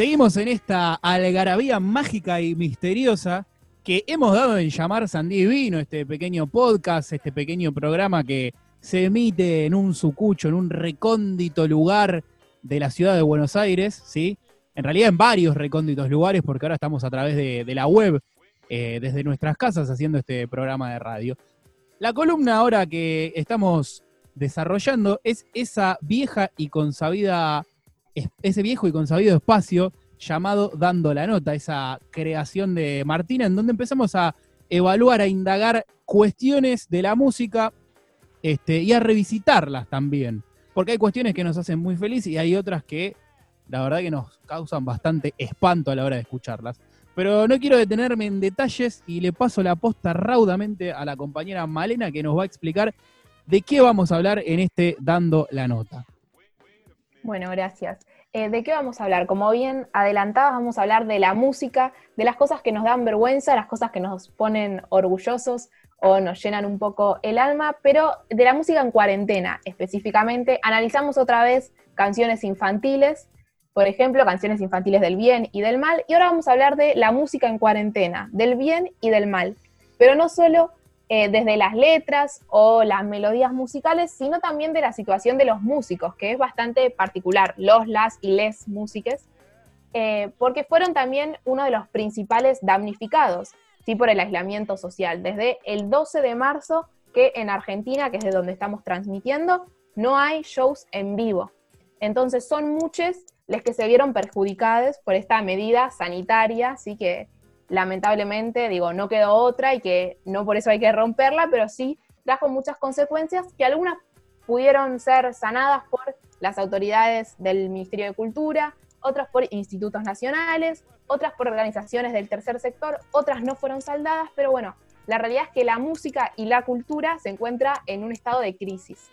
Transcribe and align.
Seguimos 0.00 0.34
en 0.38 0.48
esta 0.48 0.94
algarabía 0.94 1.78
mágica 1.78 2.40
y 2.40 2.54
misteriosa 2.54 3.46
que 3.84 4.02
hemos 4.06 4.32
dado 4.32 4.56
en 4.56 4.70
llamar 4.70 5.06
Sandí 5.06 5.44
Vino, 5.44 5.78
este 5.78 6.06
pequeño 6.06 6.46
podcast, 6.46 7.12
este 7.12 7.32
pequeño 7.32 7.70
programa 7.70 8.24
que 8.24 8.54
se 8.80 9.04
emite 9.04 9.66
en 9.66 9.74
un 9.74 9.94
sucucho, 9.94 10.48
en 10.48 10.54
un 10.54 10.70
recóndito 10.70 11.68
lugar 11.68 12.24
de 12.62 12.80
la 12.80 12.88
ciudad 12.88 13.14
de 13.14 13.20
Buenos 13.20 13.56
Aires, 13.56 14.02
¿sí? 14.06 14.38
En 14.74 14.84
realidad 14.84 15.10
en 15.10 15.18
varios 15.18 15.54
recónditos 15.54 16.08
lugares, 16.08 16.40
porque 16.42 16.64
ahora 16.64 16.76
estamos 16.76 17.04
a 17.04 17.10
través 17.10 17.36
de, 17.36 17.74
la 17.74 17.86
web, 17.86 18.22
eh, 18.70 19.00
desde 19.02 19.22
nuestras 19.22 19.58
casas, 19.58 19.90
haciendo 19.90 20.16
este 20.16 20.48
programa 20.48 20.94
de 20.94 20.98
radio. 20.98 21.36
La 21.98 22.14
columna 22.14 22.56
ahora 22.56 22.86
que 22.86 23.34
estamos 23.36 24.02
desarrollando 24.34 25.20
es 25.24 25.44
esa 25.52 25.98
vieja 26.00 26.52
y 26.56 26.70
consabida, 26.70 27.66
ese 28.14 28.62
viejo 28.62 28.88
y 28.88 28.92
consabido 28.92 29.36
espacio 29.36 29.92
llamado 30.18 30.70
Dando 30.76 31.14
la 31.14 31.26
Nota, 31.26 31.54
esa 31.54 31.98
creación 32.10 32.74
de 32.74 33.02
Martina, 33.06 33.46
en 33.46 33.56
donde 33.56 33.72
empezamos 33.72 34.14
a 34.14 34.34
evaluar, 34.68 35.20
a 35.20 35.26
indagar 35.26 35.84
cuestiones 36.04 36.88
de 36.88 37.02
la 37.02 37.14
música 37.14 37.72
este, 38.42 38.82
y 38.82 38.92
a 38.92 39.00
revisitarlas 39.00 39.88
también. 39.88 40.42
Porque 40.74 40.92
hay 40.92 40.98
cuestiones 40.98 41.34
que 41.34 41.44
nos 41.44 41.56
hacen 41.56 41.78
muy 41.78 41.96
felices 41.96 42.28
y 42.28 42.38
hay 42.38 42.54
otras 42.54 42.84
que 42.84 43.16
la 43.68 43.82
verdad 43.82 43.98
que 44.00 44.10
nos 44.10 44.38
causan 44.46 44.84
bastante 44.84 45.34
espanto 45.38 45.90
a 45.90 45.94
la 45.94 46.04
hora 46.04 46.16
de 46.16 46.22
escucharlas. 46.22 46.80
Pero 47.14 47.48
no 47.48 47.58
quiero 47.58 47.76
detenerme 47.76 48.26
en 48.26 48.40
detalles 48.40 49.02
y 49.06 49.20
le 49.20 49.32
paso 49.32 49.62
la 49.62 49.76
posta 49.76 50.12
raudamente 50.12 50.92
a 50.92 51.04
la 51.04 51.16
compañera 51.16 51.66
Malena 51.66 52.10
que 52.10 52.22
nos 52.22 52.36
va 52.36 52.42
a 52.42 52.46
explicar 52.46 52.94
de 53.46 53.62
qué 53.62 53.80
vamos 53.80 54.12
a 54.12 54.16
hablar 54.16 54.42
en 54.44 54.60
este 54.60 54.96
Dando 55.00 55.48
la 55.50 55.66
Nota. 55.66 56.06
Bueno, 57.22 57.50
gracias. 57.50 57.98
Eh, 58.32 58.48
¿De 58.48 58.62
qué 58.62 58.72
vamos 58.72 59.00
a 59.00 59.04
hablar? 59.04 59.26
Como 59.26 59.50
bien 59.50 59.88
adelantabas, 59.92 60.52
vamos 60.52 60.78
a 60.78 60.82
hablar 60.82 61.06
de 61.06 61.18
la 61.18 61.34
música, 61.34 61.92
de 62.16 62.24
las 62.24 62.36
cosas 62.36 62.62
que 62.62 62.72
nos 62.72 62.84
dan 62.84 63.04
vergüenza, 63.04 63.54
las 63.54 63.66
cosas 63.66 63.90
que 63.90 64.00
nos 64.00 64.28
ponen 64.28 64.82
orgullosos 64.88 65.68
o 65.98 66.20
nos 66.20 66.42
llenan 66.42 66.64
un 66.64 66.78
poco 66.78 67.18
el 67.22 67.38
alma, 67.38 67.76
pero 67.82 68.12
de 68.30 68.44
la 68.44 68.54
música 68.54 68.80
en 68.80 68.90
cuarentena 68.90 69.60
específicamente. 69.64 70.60
Analizamos 70.62 71.18
otra 71.18 71.44
vez 71.44 71.72
canciones 71.94 72.42
infantiles, 72.44 73.28
por 73.74 73.86
ejemplo, 73.86 74.24
canciones 74.24 74.60
infantiles 74.60 75.00
del 75.00 75.16
bien 75.16 75.48
y 75.52 75.60
del 75.60 75.78
mal, 75.78 76.04
y 76.08 76.14
ahora 76.14 76.30
vamos 76.30 76.48
a 76.48 76.52
hablar 76.52 76.76
de 76.76 76.94
la 76.94 77.12
música 77.12 77.48
en 77.48 77.58
cuarentena, 77.58 78.30
del 78.32 78.56
bien 78.56 78.90
y 79.00 79.10
del 79.10 79.26
mal, 79.26 79.56
pero 79.98 80.14
no 80.14 80.28
solo 80.28 80.70
eh, 81.12 81.28
desde 81.28 81.56
las 81.56 81.74
letras 81.74 82.44
o 82.46 82.84
las 82.84 83.02
melodías 83.02 83.52
musicales, 83.52 84.12
sino 84.12 84.38
también 84.38 84.72
de 84.72 84.80
la 84.80 84.92
situación 84.92 85.38
de 85.38 85.44
los 85.44 85.60
músicos, 85.60 86.14
que 86.14 86.30
es 86.30 86.38
bastante 86.38 86.88
particular, 86.88 87.52
los, 87.56 87.88
las 87.88 88.18
y 88.20 88.30
les 88.30 88.68
músiques, 88.68 89.28
eh, 89.92 90.30
porque 90.38 90.62
fueron 90.62 90.94
también 90.94 91.36
uno 91.44 91.64
de 91.64 91.72
los 91.72 91.88
principales 91.88 92.60
damnificados 92.62 93.50
¿sí? 93.84 93.96
por 93.96 94.08
el 94.08 94.20
aislamiento 94.20 94.76
social. 94.76 95.20
Desde 95.20 95.58
el 95.64 95.90
12 95.90 96.20
de 96.20 96.36
marzo, 96.36 96.86
que 97.12 97.32
en 97.34 97.50
Argentina, 97.50 98.12
que 98.12 98.18
es 98.18 98.24
de 98.24 98.30
donde 98.30 98.52
estamos 98.52 98.84
transmitiendo, 98.84 99.66
no 99.96 100.16
hay 100.16 100.42
shows 100.42 100.86
en 100.92 101.16
vivo. 101.16 101.50
Entonces 101.98 102.46
son 102.46 102.68
muchos 102.76 103.16
los 103.48 103.62
que 103.62 103.72
se 103.72 103.88
vieron 103.88 104.12
perjudicados 104.12 104.98
por 105.04 105.14
esta 105.14 105.42
medida 105.42 105.90
sanitaria, 105.90 106.70
así 106.70 106.96
que 106.96 107.26
lamentablemente, 107.70 108.68
digo, 108.68 108.92
no 108.92 109.08
quedó 109.08 109.34
otra 109.34 109.74
y 109.74 109.80
que 109.80 110.18
no 110.24 110.44
por 110.44 110.56
eso 110.56 110.70
hay 110.70 110.80
que 110.80 110.92
romperla, 110.92 111.48
pero 111.50 111.68
sí 111.68 111.98
trajo 112.24 112.48
muchas 112.48 112.76
consecuencias 112.76 113.46
que 113.56 113.64
algunas 113.64 113.96
pudieron 114.44 114.98
ser 114.98 115.32
sanadas 115.32 115.84
por 115.88 116.16
las 116.40 116.58
autoridades 116.58 117.36
del 117.38 117.70
Ministerio 117.70 118.06
de 118.06 118.14
Cultura, 118.14 118.74
otras 119.00 119.28
por 119.28 119.46
institutos 119.50 120.02
nacionales, 120.02 120.84
otras 121.06 121.32
por 121.34 121.48
organizaciones 121.48 122.12
del 122.12 122.28
tercer 122.28 122.58
sector, 122.60 122.98
otras 123.12 123.42
no 123.42 123.54
fueron 123.54 123.80
saldadas, 123.80 124.28
pero 124.34 124.50
bueno, 124.50 124.74
la 125.06 125.18
realidad 125.18 125.44
es 125.44 125.50
que 125.50 125.64
la 125.64 125.78
música 125.78 126.32
y 126.36 126.46
la 126.46 126.62
cultura 126.62 127.18
se 127.18 127.30
encuentra 127.30 127.82
en 127.86 128.04
un 128.04 128.12
estado 128.12 128.40
de 128.40 128.56
crisis. 128.56 129.10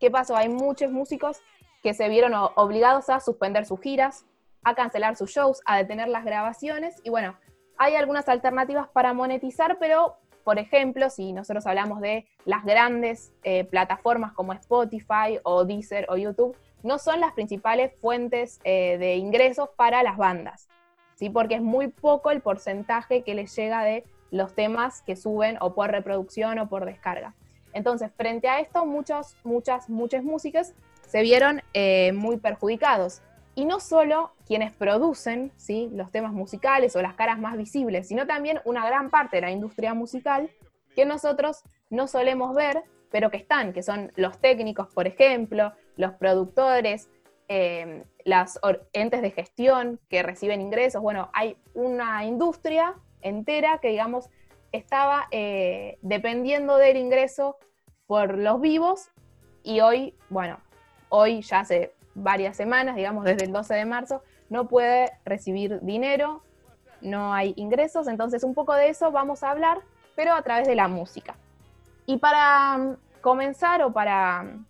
¿Qué 0.00 0.10
pasó? 0.10 0.36
Hay 0.36 0.48
muchos 0.48 0.90
músicos 0.90 1.40
que 1.82 1.94
se 1.94 2.08
vieron 2.08 2.32
obligados 2.56 3.08
a 3.10 3.20
suspender 3.20 3.64
sus 3.64 3.80
giras, 3.80 4.24
a 4.64 4.74
cancelar 4.74 5.16
sus 5.16 5.30
shows, 5.30 5.60
a 5.66 5.76
detener 5.76 6.08
las 6.08 6.24
grabaciones 6.24 7.00
y 7.04 7.10
bueno, 7.10 7.36
hay 7.76 7.96
algunas 7.96 8.28
alternativas 8.28 8.88
para 8.88 9.12
monetizar, 9.12 9.78
pero 9.78 10.16
por 10.44 10.58
ejemplo, 10.58 11.08
si 11.08 11.32
nosotros 11.32 11.66
hablamos 11.66 12.00
de 12.00 12.26
las 12.44 12.64
grandes 12.64 13.32
eh, 13.42 13.64
plataformas 13.64 14.32
como 14.34 14.52
Spotify 14.52 15.40
o 15.42 15.64
Deezer 15.64 16.06
o 16.10 16.16
YouTube, 16.16 16.54
no 16.82 16.98
son 16.98 17.18
las 17.20 17.32
principales 17.32 17.92
fuentes 18.00 18.60
eh, 18.62 18.98
de 18.98 19.16
ingresos 19.16 19.70
para 19.74 20.02
las 20.02 20.18
bandas, 20.18 20.68
¿sí? 21.14 21.30
porque 21.30 21.54
es 21.54 21.62
muy 21.62 21.88
poco 21.88 22.30
el 22.30 22.42
porcentaje 22.42 23.22
que 23.22 23.34
les 23.34 23.56
llega 23.56 23.82
de 23.82 24.04
los 24.30 24.54
temas 24.54 25.00
que 25.00 25.16
suben 25.16 25.56
o 25.60 25.74
por 25.74 25.90
reproducción 25.90 26.58
o 26.58 26.68
por 26.68 26.84
descarga. 26.84 27.34
Entonces, 27.72 28.10
frente 28.14 28.48
a 28.48 28.60
esto, 28.60 28.84
muchos, 28.84 29.36
muchas, 29.44 29.88
muchas 29.88 30.22
músicas 30.22 30.74
se 31.06 31.22
vieron 31.22 31.62
eh, 31.72 32.12
muy 32.12 32.36
perjudicados 32.36 33.22
y 33.54 33.64
no 33.64 33.80
solo 33.80 34.32
quienes 34.46 34.72
producen 34.72 35.52
¿sí? 35.56 35.88
los 35.92 36.10
temas 36.10 36.32
musicales 36.32 36.96
o 36.96 37.02
las 37.02 37.14
caras 37.14 37.38
más 37.38 37.56
visibles, 37.56 38.08
sino 38.08 38.26
también 38.26 38.60
una 38.64 38.86
gran 38.86 39.10
parte 39.10 39.36
de 39.36 39.42
la 39.42 39.50
industria 39.50 39.94
musical 39.94 40.50
que 40.94 41.04
nosotros 41.04 41.62
no 41.90 42.06
solemos 42.06 42.54
ver, 42.54 42.82
pero 43.10 43.30
que 43.30 43.36
están, 43.36 43.72
que 43.72 43.82
son 43.82 44.12
los 44.16 44.38
técnicos, 44.38 44.88
por 44.88 45.06
ejemplo, 45.06 45.72
los 45.96 46.12
productores, 46.14 47.08
eh, 47.48 48.04
las 48.24 48.58
entes 48.92 49.22
de 49.22 49.30
gestión 49.30 50.00
que 50.08 50.22
reciben 50.22 50.60
ingresos. 50.60 51.02
Bueno, 51.02 51.30
hay 51.32 51.56
una 51.74 52.24
industria 52.24 52.94
entera 53.20 53.78
que, 53.80 53.88
digamos, 53.88 54.30
estaba 54.72 55.28
eh, 55.30 55.98
dependiendo 56.02 56.76
del 56.76 56.96
ingreso 56.96 57.56
por 58.06 58.36
los 58.38 58.60
vivos 58.60 59.10
y 59.62 59.80
hoy, 59.80 60.14
bueno, 60.28 60.58
hoy 61.08 61.42
ya 61.42 61.60
hace 61.60 61.93
varias 62.14 62.56
semanas, 62.56 62.96
digamos 62.96 63.24
desde 63.24 63.44
el 63.44 63.52
12 63.52 63.74
de 63.74 63.84
marzo, 63.84 64.22
no 64.48 64.68
puede 64.68 65.12
recibir 65.24 65.80
dinero, 65.80 66.42
no 67.00 67.34
hay 67.34 67.52
ingresos, 67.56 68.08
entonces 68.08 68.44
un 68.44 68.54
poco 68.54 68.74
de 68.74 68.88
eso 68.88 69.10
vamos 69.10 69.42
a 69.42 69.50
hablar, 69.50 69.80
pero 70.14 70.34
a 70.34 70.42
través 70.42 70.66
de 70.66 70.74
la 70.74 70.88
música. 70.88 71.36
Y 72.06 72.18
para 72.18 72.78
mm, 72.78 72.96
comenzar 73.20 73.82
o 73.82 73.92
para 73.92 74.42
mm, 74.42 74.66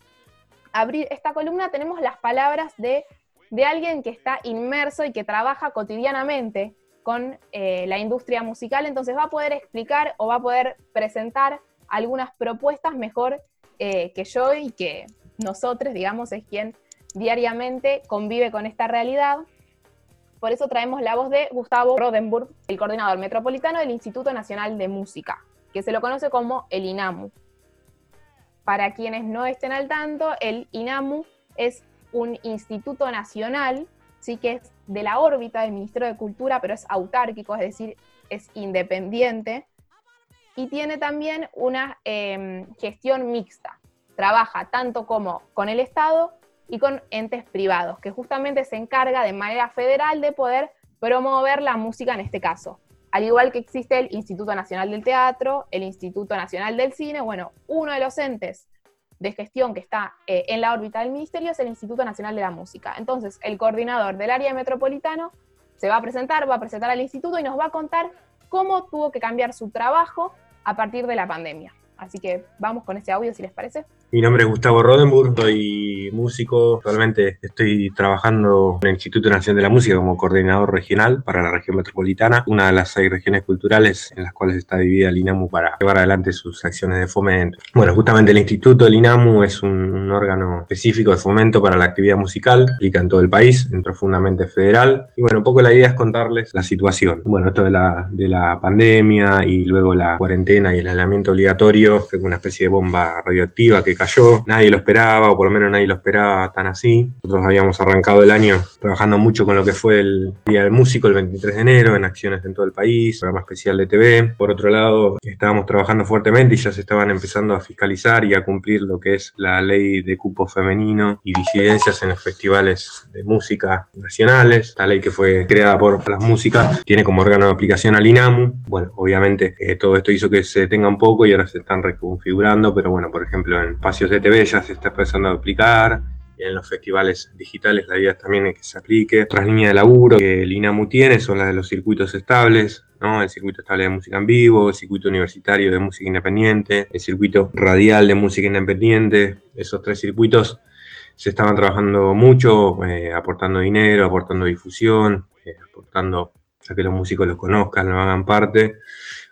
abrir 0.73 1.07
esta 1.11 1.33
columna 1.33 1.71
tenemos 1.71 2.01
las 2.01 2.19
palabras 2.19 2.73
de, 2.77 3.05
de 3.51 3.65
alguien 3.65 4.03
que 4.03 4.11
está 4.11 4.41
inmerso 4.43 5.05
y 5.05 5.13
que 5.13 5.25
trabaja 5.25 5.71
cotidianamente 5.71 6.75
con 7.03 7.39
eh, 7.53 7.87
la 7.87 7.99
industria 7.99 8.43
musical, 8.43 8.87
entonces 8.87 9.15
va 9.15 9.25
a 9.25 9.31
poder 9.31 9.53
explicar 9.53 10.15
o 10.17 10.27
va 10.27 10.37
a 10.37 10.41
poder 10.41 10.77
presentar 10.93 11.61
algunas 11.87 12.35
propuestas 12.35 12.95
mejor 12.95 13.43
eh, 13.79 14.13
que 14.15 14.25
yo 14.25 14.55
y 14.55 14.71
que 14.71 15.07
nosotros, 15.39 15.93
digamos, 15.93 16.33
es 16.33 16.45
quien 16.45 16.75
diariamente 17.15 18.03
convive 18.07 18.51
con 18.51 18.67
esta 18.67 18.87
realidad. 18.87 19.39
Por 20.41 20.53
eso 20.53 20.69
traemos 20.69 21.01
la 21.01 21.15
voz 21.17 21.31
de 21.31 21.49
Gustavo 21.53 21.97
Rodenburg, 21.97 22.49
el 22.69 22.79
coordinador 22.79 23.19
metropolitano 23.19 23.79
del 23.79 23.91
Instituto 23.91 24.33
Nacional 24.33 24.77
de 24.77 24.89
Música, 24.89 25.43
que 25.73 25.83
se 25.83 25.93
lo 25.93 26.01
conoce 26.01 26.29
como 26.29 26.67
el 26.71 26.85
INAMU. 26.85 27.31
Para 28.65 28.95
quienes 28.95 29.25
no 29.25 29.47
estén 29.47 29.73
al 29.73 29.89
tanto, 29.89 30.33
el 30.41 30.69
INAMU 30.73 31.25
es 31.57 31.83
un 32.13 32.39
instituto 32.43 33.11
nacional, 33.11 33.87
sí 34.21 34.37
que 34.37 34.53
es 34.55 34.73
de 34.87 35.03
la 35.03 35.19
órbita 35.19 35.63
del 35.63 35.73
Ministerio 35.73 36.09
de 36.09 36.17
Cultura, 36.17 36.61
pero 36.61 36.75
es 36.75 36.85
autárquico, 36.89 37.55
es 37.55 37.61
decir, 37.61 37.97
es 38.29 38.51
independiente, 38.55 39.67
y 40.57 40.69
tiene 40.69 40.99
también 40.99 41.49
una 41.53 41.99
em, 42.05 42.73
gestión 42.77 43.33
mixta. 43.33 43.81
Trabaja 44.17 44.71
tanto 44.71 45.07
como 45.07 45.43
con 45.53 45.69
el 45.69 45.81
Estado 45.81 46.33
y 46.69 46.79
con 46.79 47.03
entes 47.11 47.45
privados, 47.45 47.99
que 48.01 48.11
justamente 48.11 48.65
se 48.65 48.77
encarga 48.77 49.23
de 49.23 49.33
manera 49.33 49.69
federal 49.69 50.21
de 50.21 50.33
poder 50.33 50.71
promover 50.99 51.63
la 51.63 51.77
música 51.77 52.15
en 52.15 52.21
este 52.21 52.41
caso. 52.41 52.81
Al 53.11 53.25
igual 53.25 53.53
que 53.53 53.59
existe 53.59 53.99
el 53.99 54.09
Instituto 54.11 54.55
Nacional 54.55 54.91
del 54.91 55.05
Teatro, 55.05 55.67
el 55.71 55.83
Instituto 55.83 56.35
Nacional 56.37 56.77
del 56.77 56.93
Cine, 56.93 57.21
bueno, 57.21 57.53
uno 57.69 57.93
de 57.93 58.01
los 58.01 58.19
entes 58.19 58.69
de 59.21 59.33
gestión 59.33 59.73
que 59.73 59.81
está 59.81 60.15
eh, 60.27 60.45
en 60.49 60.61
la 60.61 60.73
órbita 60.73 61.01
del 61.01 61.13
ministerio 61.13 61.53
es 61.53 61.61
el 61.61 61.69
Instituto 61.69 62.05
Nacional 62.05 62.35
de 62.35 62.41
la 62.41 62.51
Música. 62.51 62.95
Entonces, 62.99 63.39
el 63.43 63.57
coordinador 63.57 64.17
del 64.17 64.31
área 64.31 64.53
metropolitano 64.53 65.33
se 65.77 65.89
va 65.89 65.97
a 65.97 66.03
presentar, 66.03 66.49
va 66.49 66.57
a 66.57 66.61
presentar 66.61 66.91
al 66.91 67.01
instituto 67.01 67.39
y 67.39 67.43
nos 67.43 67.59
va 67.59 67.67
a 67.67 67.71
contar 67.71 68.11
cómo 68.49 68.85
tuvo 68.85 69.11
que 69.11 69.21
cambiar 69.21 69.53
su 69.53 69.71
trabajo 69.71 70.35
a 70.65 70.77
partir 70.77 71.07
de 71.07 71.15
la 71.15 71.27
pandemia. 71.27 71.75
Así 71.97 72.19
que 72.19 72.45
vamos 72.59 72.85
con 72.85 72.97
ese 72.97 73.13
audio 73.13 73.33
si 73.35 73.43
les 73.43 73.53
parece. 73.53 73.85
Mi 74.15 74.21
nombre 74.21 74.45
es 74.45 74.49
Gustavo 74.49 74.81
Rodenburg, 74.81 75.35
soy 75.37 76.09
músico. 76.13 76.77
Actualmente 76.77 77.39
estoy 77.43 77.91
trabajando 77.91 78.79
en 78.81 78.91
el 78.91 78.95
Instituto 78.95 79.29
Nacional 79.29 79.57
de 79.57 79.63
la 79.63 79.69
Música 79.69 79.97
como 79.97 80.17
coordinador 80.17 80.73
regional 80.73 81.25
para 81.25 81.43
la 81.43 81.51
región 81.51 81.79
metropolitana, 81.79 82.45
una 82.47 82.69
de 82.69 82.75
las 82.75 82.91
seis 82.91 83.11
regiones 83.11 83.43
culturales 83.43 84.13
en 84.17 84.23
las 84.23 84.33
cuales 84.33 84.57
está 84.57 84.79
dividida 84.79 85.09
el 85.09 85.19
INAMU 85.19 85.51
para 85.51 85.77
llevar 85.81 85.99
adelante 85.99 86.33
sus 86.33 86.65
acciones 86.65 87.01
de 87.01 87.09
fomento. 87.09 87.59
Bueno, 87.75 87.93
justamente 87.93 88.31
el 88.31 88.39
Instituto 88.39 88.85
del 88.85 88.95
INAMU 88.95 89.43
es 89.43 89.61
un, 89.65 90.09
órgano 90.13 90.61
específico 90.61 91.11
de 91.11 91.17
fomento 91.17 91.61
para 91.61 91.77
la 91.77 91.87
actividad 91.87 92.17
musical, 92.17 92.67
aplica 92.77 93.01
en 93.01 93.09
todo 93.09 93.21
el 93.21 93.29
país, 93.29 93.69
en 93.73 93.83
profundamente 93.83 94.47
federal. 94.47 95.09
Y 95.17 95.23
bueno, 95.23 95.39
un 95.39 95.45
poco 95.45 95.61
la 95.61 95.75
idea 95.75 95.89
es 95.89 95.95
contarles 95.95 96.55
la 96.55 96.63
situación. 96.63 97.21
Bueno, 97.25 97.49
esto 97.49 97.65
de 97.65 97.73
la, 97.73 98.09
de 98.13 98.29
la 98.29 98.61
pandemia 98.61 99.45
y 99.45 99.65
luego 99.65 99.93
la 99.93 100.19
cuarentena 100.19 100.73
y 100.73 100.79
el 100.79 100.87
aislamiento 100.87 101.33
obligatorio, 101.33 101.99
fue 101.99 102.21
una 102.21 102.37
especie 102.37 102.67
de 102.67 102.69
bomba 102.69 103.21
radioactiva 103.21 103.83
que 103.83 103.97
nadie 104.47 104.71
lo 104.71 104.79
esperaba, 104.79 105.31
o 105.31 105.37
por 105.37 105.47
lo 105.47 105.53
menos 105.53 105.71
nadie 105.71 105.87
lo 105.87 105.95
esperaba 105.95 106.53
tan 106.53 106.67
así. 106.67 107.11
Nosotros 107.23 107.47
habíamos 107.47 107.81
arrancado 107.81 108.23
el 108.23 108.31
año 108.31 108.63
trabajando 108.81 109.19
mucho 109.19 109.45
con 109.45 109.57
lo 109.57 109.65
que 109.65 109.73
fue 109.73 110.01
el 110.01 110.35
Día 110.47 110.63
del 110.63 110.71
Músico, 110.71 111.09
el 111.09 111.15
23 111.15 111.55
de 111.55 111.61
enero, 111.61 111.97
en 111.97 112.05
acciones 112.05 112.45
en 112.45 112.55
todo 112.55 112.67
el 112.67 112.73
país, 112.73 113.19
programa 113.21 113.41
especial 113.41 113.77
de 113.77 113.87
TV. 113.87 114.35
Por 114.37 114.51
otro 114.51 114.71
lado, 114.71 115.19
estábamos 115.23 115.67
trabajando 115.67 116.05
fuertemente 116.05 116.55
y 116.55 116.59
ya 116.59 116.73
se 116.73 116.81
estaban 116.81 117.11
empezando 117.11 117.55
a 117.55 117.61
fiscalizar 117.61 118.25
y 118.25 118.35
a 118.35 118.45
cumplir 118.45 118.83
lo 118.83 118.99
que 119.01 119.15
es 119.15 119.33
la 119.37 119.61
ley 119.61 120.03
de 120.03 120.17
cupo 120.17 120.47
femenino 120.47 121.21
y 121.25 121.33
disidencias 121.33 122.03
en 122.03 122.11
los 122.11 122.23
festivales 122.23 123.09
de 123.13 123.25
música 123.25 123.89
nacionales. 123.95 124.71
Esta 124.71 124.87
ley 124.87 125.01
que 125.01 125.11
fue 125.11 125.47
creada 125.47 125.79
por 125.79 126.09
las 126.09 126.23
músicas 126.23 126.83
tiene 126.85 127.05
como 127.05 127.23
órgano 127.23 127.47
de 127.47 127.53
aplicación 127.53 127.95
al 127.95 128.07
INAMU. 128.07 128.63
Bueno, 128.67 128.93
obviamente 128.97 129.55
eh, 129.59 129.77
todo 129.77 129.97
esto 129.97 130.13
hizo 130.13 130.31
que 130.31 130.45
se 130.45 130.61
detenga 130.61 130.89
un 130.89 130.99
poco 130.99 131.27
y 131.27 131.33
ahora 131.33 131.47
se 131.47 131.59
están 131.59 131.83
reconfigurando, 131.83 132.75
pero 132.75 132.91
bueno, 132.91 133.11
por 133.11 133.23
ejemplo, 133.23 133.63
en 133.63 133.79
espacios 133.95 134.11
de 134.11 134.21
TV 134.21 134.45
ya 134.45 134.61
se 134.61 134.73
está 134.73 134.89
empezando 134.89 135.29
a 135.29 135.33
aplicar, 135.35 136.03
en 136.37 136.53
los 136.53 136.69
festivales 136.69 137.31
digitales 137.37 137.87
la 137.87 137.97
idea 137.97 138.19
también 138.19 138.49
es 138.49 138.57
que 138.57 138.65
se 138.65 138.77
aplique. 138.77 139.23
Otras 139.23 139.47
líneas 139.47 139.71
de 139.71 139.75
laburo 139.75 140.19
que 140.19 140.43
el 140.43 140.53
INAMU 140.53 140.89
tiene 140.89 141.21
son 141.21 141.39
las 141.39 141.47
de 141.47 141.53
los 141.53 141.69
circuitos 141.69 142.13
estables, 142.13 142.85
¿no? 143.01 143.23
el 143.23 143.29
circuito 143.29 143.61
estable 143.61 143.85
de 143.85 143.91
música 143.91 144.17
en 144.17 144.27
vivo, 144.27 144.69
el 144.69 144.75
circuito 144.75 145.09
universitario 145.09 145.71
de 145.71 145.79
música 145.79 146.09
independiente, 146.09 146.89
el 146.91 146.99
circuito 146.99 147.53
radial 147.55 148.09
de 148.09 148.17
música 148.17 148.49
independiente. 148.49 149.39
Esos 149.55 149.81
tres 149.81 150.01
circuitos 150.01 150.59
se 151.15 151.31
estaban 151.31 151.55
trabajando 151.55 152.15
mucho, 152.15 152.85
eh, 152.85 153.13
aportando 153.13 153.61
dinero, 153.61 154.07
aportando 154.07 154.45
difusión, 154.47 155.27
eh, 155.45 155.55
aportando 155.71 156.33
a 156.69 156.75
que 156.75 156.83
los 156.83 156.93
músicos 156.93 157.29
los 157.29 157.37
conozcan, 157.37 157.89
lo 157.91 158.01
hagan 158.01 158.25
parte 158.25 158.81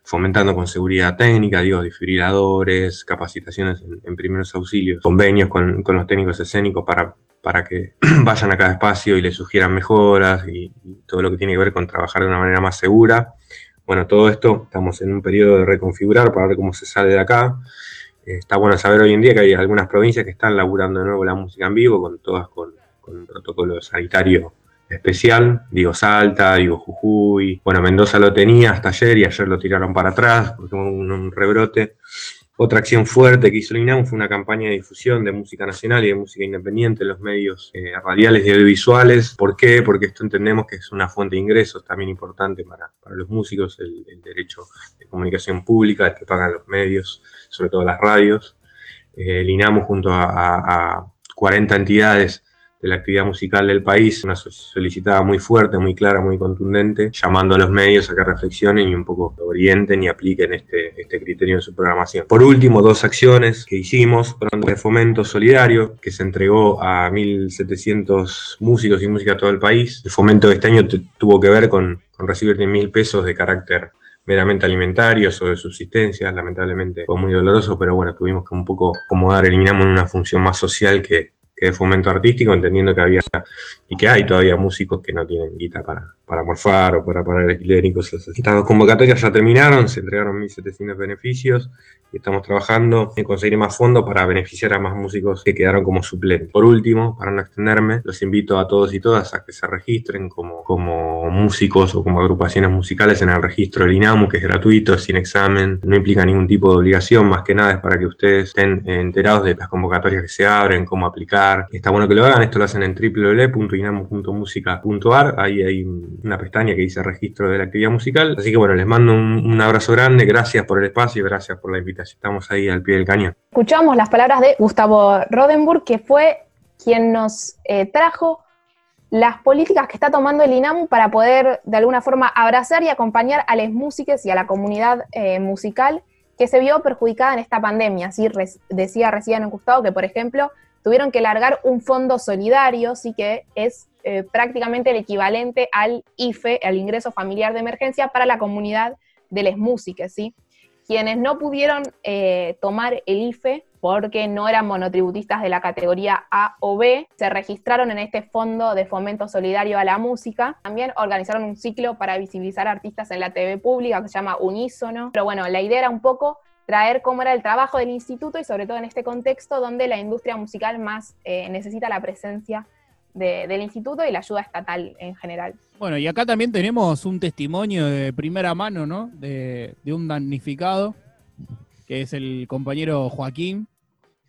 fomentando 0.04 0.54
con 0.54 0.66
seguridad 0.66 1.16
técnica, 1.16 1.60
digo, 1.60 1.82
desfibriladores, 1.82 3.04
capacitaciones 3.04 3.82
en, 4.04 4.16
primeros 4.16 4.54
auxilios, 4.54 5.00
convenios 5.02 5.48
con, 5.48 5.82
los 5.86 6.06
técnicos 6.06 6.40
escénicos 6.40 6.84
para, 6.84 7.14
para 7.40 7.64
que 7.64 7.94
vayan 8.24 8.52
a 8.52 8.58
cada 8.58 8.72
espacio 8.72 9.16
y 9.16 9.22
les 9.22 9.34
sugieran 9.34 9.72
mejoras 9.72 10.46
y, 10.48 10.72
todo 11.06 11.22
lo 11.22 11.30
que 11.30 11.36
tiene 11.36 11.52
que 11.52 11.58
ver 11.58 11.72
con 11.72 11.86
trabajar 11.86 12.22
de 12.22 12.28
una 12.28 12.38
manera 12.38 12.60
más 12.60 12.78
segura. 12.78 13.34
Bueno, 13.86 14.06
todo 14.06 14.28
esto 14.28 14.62
estamos 14.64 15.00
en 15.02 15.12
un 15.12 15.22
periodo 15.22 15.58
de 15.58 15.64
reconfigurar 15.66 16.32
para 16.32 16.46
ver 16.46 16.56
cómo 16.56 16.72
se 16.72 16.86
sale 16.86 17.10
de 17.10 17.18
acá. 17.18 17.58
Eh, 18.24 18.36
está 18.38 18.56
bueno 18.56 18.78
saber 18.78 19.02
hoy 19.02 19.12
en 19.12 19.20
día 19.20 19.34
que 19.34 19.40
hay 19.40 19.52
algunas 19.52 19.88
provincias 19.88 20.24
que 20.24 20.30
están 20.30 20.56
laburando 20.56 21.00
de 21.00 21.06
nuevo 21.06 21.24
la 21.24 21.34
música 21.34 21.66
en 21.66 21.74
vivo, 21.74 22.00
con 22.00 22.18
todas 22.20 22.48
con, 22.48 22.72
con 23.00 23.16
un 23.16 23.26
protocolo 23.26 23.80
sanitario 23.82 24.54
especial, 24.92 25.66
digo 25.70 25.94
Salta, 25.94 26.56
digo 26.56 26.78
Jujuy, 26.78 27.60
bueno, 27.64 27.80
Mendoza 27.80 28.18
lo 28.18 28.32
tenía 28.32 28.72
hasta 28.72 28.90
ayer 28.90 29.18
y 29.18 29.24
ayer 29.24 29.48
lo 29.48 29.58
tiraron 29.58 29.92
para 29.92 30.10
atrás 30.10 30.54
porque 30.56 30.74
hubo 30.74 30.84
un, 30.84 31.32
rebrote. 31.32 31.96
Otra 32.56 32.80
acción 32.80 33.06
fuerte 33.06 33.50
que 33.50 33.58
hizo 33.58 33.74
el 33.74 33.80
INAM 33.80 34.04
fue 34.04 34.16
una 34.16 34.28
campaña 34.28 34.68
de 34.68 34.74
difusión 34.74 35.24
de 35.24 35.32
música 35.32 35.64
nacional 35.66 36.04
y 36.04 36.08
de 36.08 36.14
música 36.14 36.44
independiente 36.44 37.02
en 37.02 37.08
los 37.08 37.20
medios 37.20 37.70
eh, 37.72 37.92
radiales 38.04 38.46
y 38.46 38.50
audiovisuales. 38.50 39.34
¿Por 39.34 39.56
qué? 39.56 39.82
Porque 39.82 40.06
esto 40.06 40.22
entendemos 40.22 40.66
que 40.66 40.76
es 40.76 40.92
una 40.92 41.08
fuente 41.08 41.34
de 41.34 41.40
ingresos 41.40 41.84
también 41.84 42.10
importante 42.10 42.62
para, 42.64 42.92
los 43.16 43.28
músicos, 43.30 43.80
el, 43.80 44.04
derecho 44.22 44.62
de 44.98 45.06
comunicación 45.06 45.64
pública, 45.64 46.14
que 46.14 46.26
pagan 46.26 46.52
los 46.52 46.68
medios, 46.68 47.22
sobre 47.48 47.70
todo 47.70 47.84
las 47.84 47.98
radios. 47.98 48.56
Eh, 49.16 49.44
junto 49.86 50.10
a 50.12 51.06
40 51.34 51.76
entidades 51.76 52.44
de 52.82 52.88
la 52.88 52.96
actividad 52.96 53.24
musical 53.24 53.68
del 53.68 53.82
país, 53.82 54.24
una 54.24 54.34
solicitada 54.34 55.22
muy 55.22 55.38
fuerte, 55.38 55.78
muy 55.78 55.94
clara, 55.94 56.20
muy 56.20 56.36
contundente, 56.36 57.10
llamando 57.12 57.54
a 57.54 57.58
los 57.58 57.70
medios 57.70 58.10
a 58.10 58.14
que 58.16 58.24
reflexionen 58.24 58.88
y 58.88 58.94
un 58.94 59.04
poco 59.04 59.36
orienten 59.38 60.02
y 60.02 60.08
apliquen 60.08 60.52
este, 60.54 61.00
este 61.00 61.20
criterio 61.22 61.54
en 61.54 61.62
su 61.62 61.74
programación. 61.76 62.26
Por 62.26 62.42
último, 62.42 62.82
dos 62.82 63.04
acciones 63.04 63.64
que 63.64 63.76
hicimos, 63.76 64.36
de 64.66 64.74
fomento 64.74 65.24
solidario, 65.24 65.94
que 66.02 66.10
se 66.10 66.24
entregó 66.24 66.82
a 66.82 67.08
1.700 67.08 68.56
músicos 68.58 69.00
y 69.00 69.06
música 69.06 69.34
de 69.34 69.38
todo 69.38 69.50
el 69.50 69.60
país. 69.60 70.02
El 70.04 70.10
fomento 70.10 70.48
de 70.48 70.54
este 70.54 70.66
año 70.66 70.86
tuvo 71.18 71.38
que 71.38 71.50
ver 71.50 71.68
con, 71.68 72.02
con 72.16 72.26
recibir 72.26 72.56
10.000 72.56 72.90
pesos 72.90 73.24
de 73.24 73.34
carácter 73.34 73.92
meramente 74.24 74.66
alimentarios 74.66 75.40
o 75.42 75.46
de 75.46 75.56
subsistencia, 75.56 76.30
lamentablemente 76.30 77.04
fue 77.06 77.18
muy 77.18 77.32
doloroso, 77.32 77.76
pero 77.76 77.94
bueno, 77.94 78.14
tuvimos 78.14 78.48
que 78.48 78.54
un 78.54 78.64
poco 78.64 78.92
acomodar, 78.96 79.46
eliminamos 79.46 79.84
una 79.84 80.06
función 80.06 80.42
más 80.42 80.56
social 80.58 81.02
que, 81.02 81.32
de 81.56 81.72
fomento 81.72 82.10
artístico, 82.10 82.52
entendiendo 82.52 82.94
que 82.94 83.00
había 83.00 83.20
y 83.88 83.96
que 83.96 84.08
hay 84.08 84.26
todavía 84.26 84.56
músicos 84.56 85.00
que 85.02 85.12
no 85.12 85.26
tienen 85.26 85.56
guita 85.56 85.82
para, 85.82 86.14
para 86.32 86.44
morfar 86.44 86.96
o 86.96 87.04
para 87.04 87.22
pagar 87.22 87.50
alquiler 87.50 87.84
y 87.84 87.92
cosas. 87.92 88.26
Estas 88.26 88.54
dos 88.54 88.64
convocatorias 88.64 89.20
ya 89.20 89.30
terminaron, 89.30 89.86
se 89.86 90.00
entregaron 90.00 90.40
1.700 90.40 90.96
beneficios 90.96 91.68
y 92.10 92.16
estamos 92.16 92.40
trabajando 92.42 93.12
en 93.16 93.24
conseguir 93.24 93.58
más 93.58 93.76
fondos 93.76 94.02
para 94.04 94.24
beneficiar 94.26 94.72
a 94.72 94.78
más 94.78 94.94
músicos 94.94 95.44
que 95.44 95.54
quedaron 95.54 95.84
como 95.84 96.02
suplentes. 96.02 96.48
Por 96.50 96.64
último, 96.64 97.18
para 97.18 97.32
no 97.32 97.42
extenderme, 97.42 98.00
los 98.04 98.22
invito 98.22 98.58
a 98.58 98.66
todos 98.66 98.94
y 98.94 99.00
todas 99.00 99.34
a 99.34 99.44
que 99.44 99.52
se 99.52 99.66
registren 99.66 100.30
como, 100.30 100.62
como 100.62 101.28
músicos 101.30 101.94
o 101.94 102.02
como 102.04 102.20
agrupaciones 102.20 102.70
musicales 102.70 103.20
en 103.22 103.30
el 103.30 103.42
registro 103.42 103.84
del 103.84 103.94
INAMU, 103.94 104.28
que 104.28 104.36
es 104.38 104.42
gratuito, 104.42 104.98
sin 104.98 105.16
examen, 105.16 105.80
no 105.82 105.96
implica 105.96 106.24
ningún 106.24 106.46
tipo 106.46 106.70
de 106.70 106.76
obligación, 106.78 107.26
más 107.26 107.42
que 107.42 107.54
nada 107.54 107.72
es 107.72 107.78
para 107.78 107.98
que 107.98 108.06
ustedes 108.06 108.48
estén 108.48 108.88
enterados 108.88 109.44
de 109.44 109.54
las 109.54 109.68
convocatorias 109.68 110.22
que 110.22 110.28
se 110.28 110.46
abren, 110.46 110.86
cómo 110.86 111.06
aplicar. 111.06 111.66
Está 111.70 111.90
bueno 111.90 112.08
que 112.08 112.14
lo 112.14 112.24
hagan, 112.24 112.42
esto 112.42 112.58
lo 112.58 112.64
hacen 112.64 112.82
en 112.82 112.94
www.inamu.musica.ar, 112.94 115.34
ahí 115.38 115.62
hay 115.62 115.84
una 116.24 116.38
pestaña 116.38 116.74
que 116.74 116.80
dice 116.80 117.02
registro 117.02 117.50
de 117.50 117.58
la 117.58 117.64
actividad 117.64 117.90
musical. 117.90 118.36
Así 118.38 118.50
que 118.50 118.56
bueno, 118.56 118.74
les 118.74 118.86
mando 118.86 119.12
un, 119.12 119.60
abrazo 119.60 119.92
grande, 119.92 120.24
gracias 120.24 120.64
por 120.64 120.78
el 120.78 120.86
espacio, 120.86 121.24
gracias 121.24 121.58
por 121.58 121.72
la 121.72 121.78
invitación. 121.78 122.16
Estamos 122.16 122.50
ahí 122.50 122.68
al 122.68 122.82
pie 122.82 122.96
del 122.96 123.04
cañón. 123.04 123.36
Escuchamos 123.50 123.96
las 123.96 124.08
palabras 124.08 124.40
de 124.40 124.56
Gustavo 124.58 125.20
Rodenburg, 125.30 125.84
que 125.84 125.98
fue 125.98 126.38
quien 126.82 127.12
nos 127.12 127.56
eh, 127.64 127.86
trajo 127.86 128.40
las 129.10 129.42
políticas 129.42 129.88
que 129.88 129.96
está 129.96 130.10
tomando 130.10 130.42
el 130.42 130.52
INAMU 130.52 130.88
para 130.88 131.10
poder 131.10 131.60
de 131.64 131.76
alguna 131.76 132.00
forma 132.00 132.28
abrazar 132.28 132.82
y 132.82 132.88
acompañar 132.88 133.44
a 133.46 133.56
las 133.56 133.70
músicas 133.70 134.24
y 134.24 134.30
a 134.30 134.34
la 134.34 134.46
comunidad 134.46 135.04
eh, 135.12 135.38
musical 135.38 136.02
que 136.38 136.48
se 136.48 136.60
vio 136.60 136.82
perjudicada 136.82 137.34
en 137.34 137.38
esta 137.40 137.60
pandemia. 137.60 138.08
Así 138.08 138.26
decía 138.70 139.10
recién 139.10 139.48
Gustavo 139.50 139.82
que, 139.82 139.92
por 139.92 140.04
ejemplo, 140.04 140.50
tuvieron 140.82 141.10
que 141.12 141.20
largar 141.20 141.60
un 141.62 141.80
fondo 141.80 142.18
solidario, 142.18 142.96
sí 142.96 143.14
que 143.14 143.44
es 143.54 143.86
eh, 144.04 144.24
prácticamente 144.30 144.90
el 144.90 144.96
equivalente 144.96 145.68
al 145.72 146.04
IFE, 146.16 146.60
al 146.62 146.76
ingreso 146.76 147.12
familiar 147.12 147.52
de 147.52 147.60
emergencia 147.60 148.08
para 148.08 148.26
la 148.26 148.38
comunidad 148.38 148.96
de 149.30 149.42
les 149.42 149.56
músicas, 149.56 150.12
¿sí? 150.12 150.34
Quienes 150.86 151.16
no 151.16 151.38
pudieron 151.38 151.82
eh, 152.02 152.58
tomar 152.60 153.02
el 153.06 153.22
IFE 153.22 153.64
porque 153.80 154.28
no 154.28 154.48
eran 154.48 154.66
monotributistas 154.66 155.42
de 155.42 155.48
la 155.48 155.60
categoría 155.60 156.26
A 156.30 156.56
o 156.60 156.76
B, 156.76 157.08
se 157.16 157.28
registraron 157.28 157.90
en 157.90 157.98
este 157.98 158.22
fondo 158.22 158.74
de 158.74 158.86
fomento 158.86 159.26
solidario 159.26 159.78
a 159.78 159.84
la 159.84 159.98
música. 159.98 160.58
También 160.62 160.92
organizaron 160.96 161.42
un 161.42 161.56
ciclo 161.56 161.98
para 161.98 162.16
visibilizar 162.18 162.68
artistas 162.68 163.10
en 163.10 163.20
la 163.20 163.30
TV 163.30 163.58
pública 163.58 164.00
que 164.00 164.08
se 164.08 164.14
llama 164.14 164.36
Unísono. 164.38 165.10
Pero 165.12 165.24
bueno, 165.24 165.48
la 165.48 165.60
idea 165.60 165.80
era 165.80 165.90
un 165.90 166.00
poco 166.00 166.38
traer 166.66 167.02
cómo 167.02 167.22
era 167.22 167.32
el 167.32 167.42
trabajo 167.42 167.78
del 167.78 167.90
instituto 167.90 168.38
y 168.38 168.44
sobre 168.44 168.66
todo 168.66 168.76
en 168.76 168.84
este 168.84 169.02
contexto 169.02 169.60
donde 169.60 169.88
la 169.88 169.98
industria 169.98 170.36
musical 170.36 170.78
más 170.78 171.16
eh, 171.24 171.48
necesita 171.48 171.88
la 171.88 172.00
presencia 172.00 172.66
del 173.14 173.60
instituto 173.60 174.04
y 174.06 174.12
la 174.12 174.20
ayuda 174.20 174.40
estatal 174.40 174.96
en 174.98 175.14
general. 175.16 175.54
Bueno, 175.78 175.98
y 175.98 176.06
acá 176.06 176.24
también 176.24 176.52
tenemos 176.52 177.04
un 177.04 177.20
testimonio 177.20 177.86
de 177.86 178.12
primera 178.12 178.54
mano, 178.54 178.86
¿no? 178.86 179.10
De, 179.12 179.74
un 179.86 180.08
damnificado, 180.08 180.94
que 181.86 182.02
es 182.02 182.12
el 182.12 182.46
compañero 182.48 183.08
Joaquín, 183.10 183.68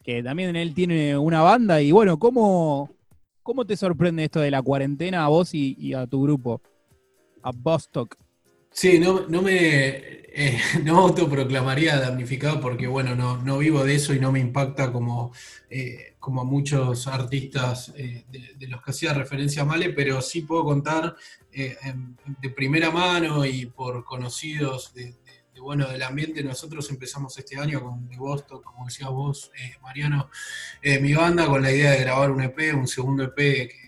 que 0.04 0.22
también 0.22 0.56
él 0.56 0.74
tiene 0.74 1.18
una 1.18 1.42
banda. 1.42 1.82
Y 1.82 1.92
bueno, 1.92 2.20
¿cómo, 2.20 2.90
cómo 3.42 3.66
te 3.66 3.78
sorprende 3.78 4.25
esto 4.25 4.42
de 4.42 4.52
la 4.52 4.62
cuarentena 4.62 5.24
a 5.24 5.30
vos 5.30 5.54
y, 5.54 5.94
a 5.94 6.06
tu 6.08 6.24
grupo? 6.24 6.62
A 7.42 7.52
Bostock. 7.54 8.18
Sí, 8.72 9.00
no, 9.00 9.28
no 9.28 9.42
me 9.42 10.24
eh, 10.34 10.60
no 10.84 10.98
autoproclamaría 10.98 12.00
damnificado 12.00 12.60
porque, 12.60 12.88
bueno, 12.88 13.16
no, 13.16 13.58
vivo 13.60 13.84
de 13.84 13.96
eso 13.96 14.13
y 14.13 14.20
no 14.20 14.32
me 14.32 14.40
impacta 14.40 14.92
como, 14.92 15.32
eh, 15.70 16.12
como 16.24 16.46
muchos 16.46 17.06
artistas 17.08 17.92
eh, 17.98 18.24
de, 18.32 18.68
los 18.70 18.82
que 18.82 18.92
hacía 18.92 19.13
referencia 19.13 19.65
Male, 19.65 19.89
pero 19.89 20.22
sí 20.22 20.44
puedo 20.44 20.63
contar 20.63 21.18
de 21.51 22.50
primera 22.50 22.92
mano 22.92 23.44
y 23.46 23.65
por 23.65 24.06
conocidos 24.06 24.94
de, 24.94 25.15
bueno, 25.60 25.88
del 25.89 26.01
ambiente, 26.03 26.42
nosotros 26.42 26.89
empezamos 26.92 27.38
este 27.38 27.58
año 27.58 27.82
con 27.82 28.08
The 28.08 28.18
Boston, 28.18 28.62
como 28.62 28.86
decías 28.86 29.10
vos, 29.10 29.51
eh, 29.58 29.75
Mariano, 29.82 30.30
eh, 30.82 31.00
mi 31.00 31.13
banda, 31.13 31.46
con 31.48 31.62
la 31.62 31.72
idea 31.72 31.92
de 31.92 32.00
grabar 32.00 32.32
un 32.32 32.42
EP, 32.42 32.74
un 32.74 32.88
segundo 32.88 33.24
EP 33.24 33.36
que 33.36 33.83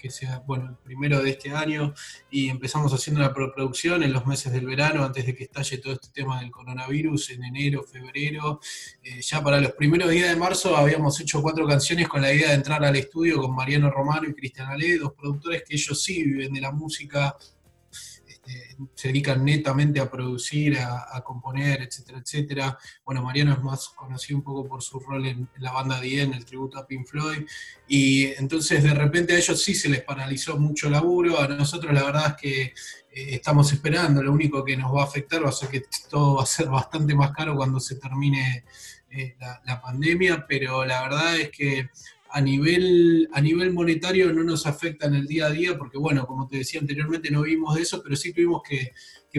que 0.00 0.10
sea, 0.10 0.42
bueno, 0.46 0.68
el 0.70 0.76
primero 0.76 1.22
de 1.22 1.30
este 1.30 1.50
año, 1.50 1.92
y 2.30 2.48
empezamos 2.48 2.92
haciendo 2.92 3.20
la 3.20 3.32
producción 3.32 4.02
en 4.02 4.12
los 4.12 4.26
meses 4.26 4.52
del 4.52 4.66
verano, 4.66 5.04
antes 5.04 5.26
de 5.26 5.34
que 5.34 5.44
estalle 5.44 5.78
todo 5.78 5.92
este 5.92 6.08
tema 6.12 6.40
del 6.40 6.50
coronavirus, 6.50 7.30
en 7.30 7.44
enero, 7.44 7.84
febrero. 7.84 8.60
Eh, 9.02 9.20
ya 9.20 9.42
para 9.42 9.60
los 9.60 9.72
primeros 9.72 10.10
días 10.10 10.30
de 10.30 10.36
marzo 10.36 10.76
habíamos 10.76 11.20
hecho 11.20 11.42
cuatro 11.42 11.66
canciones 11.66 12.08
con 12.08 12.22
la 12.22 12.32
idea 12.32 12.48
de 12.48 12.54
entrar 12.54 12.84
al 12.84 12.96
estudio 12.96 13.38
con 13.38 13.54
Mariano 13.54 13.90
Romano 13.90 14.28
y 14.28 14.34
Cristian 14.34 14.68
Ale, 14.68 14.98
dos 14.98 15.12
productores 15.12 15.62
que 15.66 15.74
ellos 15.74 16.02
sí 16.02 16.22
viven 16.24 16.52
de 16.52 16.60
la 16.60 16.72
música 16.72 17.36
se 18.94 19.08
dedican 19.08 19.44
netamente 19.44 20.00
a 20.00 20.10
producir, 20.10 20.78
a, 20.78 21.20
componer, 21.22 21.82
etcétera, 21.82 22.18
etcétera. 22.18 22.78
Bueno, 23.04 23.22
Mariano 23.22 23.52
es 23.52 23.62
más 23.62 23.88
conocido 23.90 24.38
un 24.38 24.44
poco 24.44 24.68
por 24.68 24.82
su 24.82 24.98
rol 24.98 25.26
en, 25.26 25.48
la 25.58 25.72
banda 25.72 26.00
D, 26.00 26.22
en 26.22 26.34
el 26.34 26.44
tributo 26.44 26.78
a 26.78 26.86
Pink 26.86 27.06
Floyd, 27.06 27.46
y 27.88 28.26
entonces 28.38 28.82
de 28.82 28.94
repente 28.94 29.34
a 29.34 29.38
ellos 29.38 29.62
sí 29.62 29.74
se 29.74 29.88
les 29.88 30.02
paralizó 30.02 30.58
mucho 30.58 30.86
el 30.86 30.94
laburo, 30.94 31.40
a 31.40 31.48
nosotros 31.48 31.92
la 31.92 32.04
verdad 32.04 32.26
es 32.28 32.34
que 32.40 32.62
eh, 32.62 32.74
estamos 33.34 33.72
esperando, 33.72 34.22
lo 34.22 34.32
único 34.32 34.64
que 34.64 34.76
nos 34.76 34.94
va 34.94 35.02
a 35.02 35.06
afectar 35.06 35.44
va 35.44 35.50
a 35.50 35.52
ser 35.52 35.68
que 35.68 35.82
todo 36.08 36.36
va 36.36 36.42
a 36.44 36.46
ser 36.46 36.68
bastante 36.68 37.14
más 37.14 37.32
caro 37.32 37.56
cuando 37.56 37.80
se 37.80 37.96
termine 37.96 38.64
eh, 39.10 39.36
la 39.64 39.80
pandemia, 39.80 40.46
pero 40.48 40.84
la 40.84 41.02
verdad 41.02 41.36
es 41.36 41.50
que 41.50 41.90
a 42.32 42.40
nivel, 42.40 43.28
a 43.32 43.40
nivel 43.40 43.72
monetario 43.72 44.32
no 44.32 44.44
nos 44.44 44.66
afecta 44.66 45.06
en 45.06 45.14
el 45.14 45.26
día 45.26 45.46
a 45.46 45.50
día, 45.50 45.76
porque 45.76 45.98
bueno, 45.98 46.26
como 46.26 46.46
te 46.46 46.58
decía 46.58 46.80
anteriormente, 46.80 47.30
no 47.30 47.42
vimos 47.42 47.74
de 47.74 47.82
eso, 47.82 48.00
pero 48.02 48.16
sí 48.16 48.32
tuvimos 48.32 48.62
que, 48.62 48.92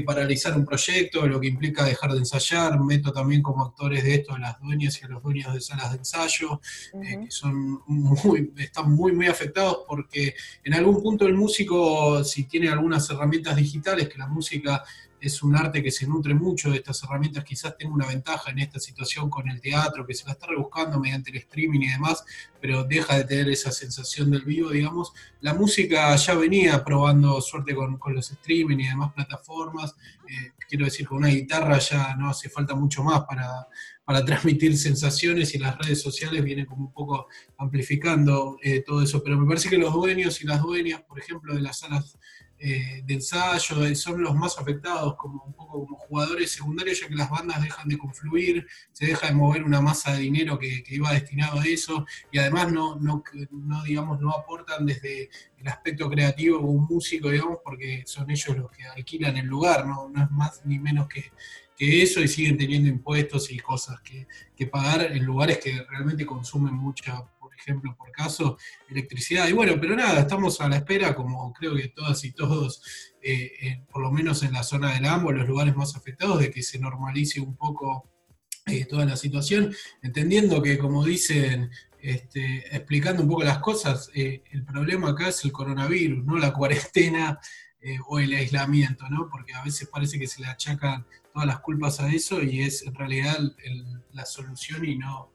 paralizar 0.05 0.55
un 0.55 0.65
proyecto, 0.65 1.27
lo 1.27 1.41
que 1.41 1.49
implica 1.49 1.83
dejar 1.83 2.13
de 2.13 2.19
ensayar. 2.19 2.79
Meto 2.79 3.11
también 3.11 3.41
como 3.41 3.65
actores 3.65 4.05
de 4.05 4.15
esto 4.15 4.33
a 4.33 4.39
las 4.39 4.57
dueñas 4.61 4.97
y 5.01 5.05
a 5.05 5.09
los 5.09 5.21
dueños 5.21 5.53
de 5.53 5.59
salas 5.59 5.91
de 5.91 5.97
ensayo, 5.97 6.61
eh, 7.03 7.25
que 7.25 7.29
son 7.29 7.81
muy, 7.87 8.53
están 8.57 8.89
muy, 8.93 9.11
muy 9.11 9.27
afectados 9.27 9.79
porque 9.85 10.33
en 10.63 10.73
algún 10.75 11.03
punto 11.03 11.27
el 11.27 11.33
músico, 11.33 12.23
si 12.23 12.45
tiene 12.45 12.69
algunas 12.69 13.09
herramientas 13.09 13.57
digitales, 13.57 14.07
que 14.07 14.17
la 14.17 14.27
música 14.27 14.81
es 15.21 15.43
un 15.43 15.55
arte 15.55 15.83
que 15.83 15.91
se 15.91 16.07
nutre 16.07 16.33
mucho 16.33 16.71
de 16.71 16.77
estas 16.77 17.03
herramientas, 17.03 17.43
quizás 17.43 17.77
tenga 17.77 17.93
una 17.93 18.07
ventaja 18.07 18.49
en 18.49 18.59
esta 18.59 18.79
situación 18.79 19.29
con 19.29 19.47
el 19.47 19.61
teatro, 19.61 20.05
que 20.05 20.15
se 20.15 20.25
la 20.25 20.31
está 20.31 20.47
rebuscando 20.47 20.99
mediante 20.99 21.29
el 21.29 21.37
streaming 21.37 21.81
y 21.81 21.91
demás, 21.91 22.25
pero 22.59 22.83
deja 22.83 23.17
de 23.17 23.25
tener 23.25 23.49
esa 23.49 23.71
sensación 23.71 24.31
del 24.31 24.41
vivo, 24.41 24.71
digamos. 24.71 25.13
La 25.39 25.53
música 25.53 26.15
ya 26.15 26.33
venía 26.33 26.83
probando 26.83 27.39
suerte 27.39 27.75
con, 27.75 27.99
los 28.07 28.31
streaming 28.31 28.79
y 28.79 28.87
demás 28.87 29.13
plataformas, 29.13 29.95
eh, 30.27 30.53
quiero 30.67 30.85
decir, 30.85 31.07
con 31.07 31.19
una 31.19 31.27
guitarra 31.27 31.77
ya 31.77 32.15
no 32.15 32.29
hace 32.29 32.49
falta 32.49 32.73
mucho 32.73 33.03
más 33.03 33.21
para, 33.21 33.67
transmitir 34.25 34.77
sensaciones 34.77 35.55
y 35.55 35.57
las 35.57 35.77
redes 35.77 36.01
sociales 36.01 36.43
vienen 36.43 36.65
como 36.65 36.87
un 36.87 36.91
poco 36.91 37.27
amplificando 37.57 38.57
eh, 38.61 38.83
todo 38.85 39.01
eso, 39.01 39.23
pero 39.23 39.37
me 39.37 39.47
parece 39.47 39.69
que 39.69 39.77
los 39.77 39.93
dueños 39.93 40.41
y 40.41 40.47
las 40.47 40.61
dueñas, 40.61 41.01
por 41.03 41.17
ejemplo, 41.17 41.55
de 41.55 41.61
las 41.61 41.79
salas 41.79 42.17
eh, 42.63 43.01
de 43.03 43.15
ensayo, 43.15 43.83
eh, 43.83 43.95
son 43.95 44.21
los 44.21 44.35
más 44.35 44.55
afectados 44.59 45.15
como 45.15 45.43
un 45.45 45.53
poco 45.53 45.83
como 45.83 45.97
jugadores 45.97 46.51
secundarios, 46.51 47.01
ya 47.01 47.07
que 47.07 47.15
las 47.15 47.31
bandas 47.31 47.59
dejan 47.59 47.89
de 47.89 47.97
confluir, 47.97 48.67
se 48.91 49.07
deja 49.07 49.27
de 49.29 49.33
mover 49.33 49.63
una 49.63 49.81
masa 49.81 50.13
de 50.13 50.19
dinero 50.19 50.59
que, 50.59 50.83
iba 50.89 51.11
destinado 51.11 51.59
a 51.59 51.65
eso, 51.65 52.05
y 52.31 52.37
además 52.37 52.71
no, 52.71 52.97
no, 52.97 53.23
no, 53.49 53.83
digamos, 53.83 54.21
no 54.21 54.29
aportan 54.29 54.85
desde 54.85 55.31
el 55.57 55.67
aspecto 55.67 56.07
creativo 56.07 56.59
un 56.59 56.85
músico, 56.85 57.31
digamos, 57.31 57.57
porque 57.63 58.03
son 58.05 58.29
ellos 58.29 58.55
los 58.55 58.69
que 58.69 58.83
alquilan 58.85 59.37
el 59.37 59.47
lugar, 59.47 59.87
no, 59.87 60.07
no 60.09 60.23
es 60.23 60.29
más 60.29 60.61
ni 60.63 60.77
menos 60.77 61.07
que, 61.07 61.31
que 61.75 62.03
eso, 62.03 62.21
y 62.21 62.27
siguen 62.27 62.59
teniendo 62.59 62.89
impuestos 62.89 63.51
y 63.51 63.57
cosas 63.57 64.01
que, 64.01 64.27
que 64.55 64.67
pagar 64.67 65.01
en 65.01 65.25
lugares 65.25 65.57
que 65.57 65.83
realmente 65.89 66.27
consumen 66.27 66.75
mucha 66.75 67.23
ejemplo, 67.61 67.95
por 67.97 68.11
caso, 68.11 68.57
electricidad. 68.89 69.47
Y 69.47 69.53
bueno, 69.53 69.75
pero 69.79 69.95
nada, 69.95 70.19
estamos 70.21 70.59
a 70.61 70.69
la 70.69 70.77
espera, 70.77 71.15
como 71.15 71.53
creo 71.53 71.75
que 71.75 71.89
todas 71.89 72.23
y 72.23 72.33
todos, 72.33 72.81
eh, 73.21 73.83
por 73.91 74.01
lo 74.01 74.11
menos 74.11 74.43
en 74.43 74.53
la 74.53 74.63
zona 74.63 74.93
del 74.93 75.05
AMBO, 75.05 75.31
los 75.31 75.47
lugares 75.47 75.75
más 75.75 75.95
afectados, 75.95 76.39
de 76.39 76.51
que 76.51 76.63
se 76.63 76.79
normalice 76.79 77.39
un 77.39 77.55
poco 77.55 78.09
eh, 78.67 78.85
toda 78.85 79.05
la 79.05 79.17
situación, 79.17 79.73
entendiendo 80.03 80.61
que, 80.61 80.77
como 80.77 81.03
dicen, 81.03 81.71
este, 81.99 82.75
explicando 82.75 83.23
un 83.23 83.29
poco 83.29 83.43
las 83.43 83.59
cosas, 83.59 84.09
eh, 84.13 84.43
el 84.51 84.63
problema 84.63 85.09
acá 85.09 85.29
es 85.29 85.43
el 85.43 85.51
coronavirus, 85.51 86.23
no 86.25 86.37
la 86.37 86.53
cuarentena 86.53 87.39
o 88.07 88.19
el 88.19 88.33
aislamiento, 88.33 89.09
¿no? 89.09 89.27
Porque 89.29 89.53
a 89.53 89.63
veces 89.63 89.87
parece 89.87 90.19
que 90.19 90.27
se 90.27 90.41
le 90.41 90.47
achacan 90.47 91.05
todas 91.33 91.47
las 91.47 91.59
culpas 91.59 91.99
a 91.99 92.09
eso 92.09 92.41
y 92.41 92.61
es 92.61 92.83
en 92.83 92.93
realidad 92.93 93.37
la 94.13 94.25
solución 94.25 94.85
y 94.85 94.97
no, 94.97 95.31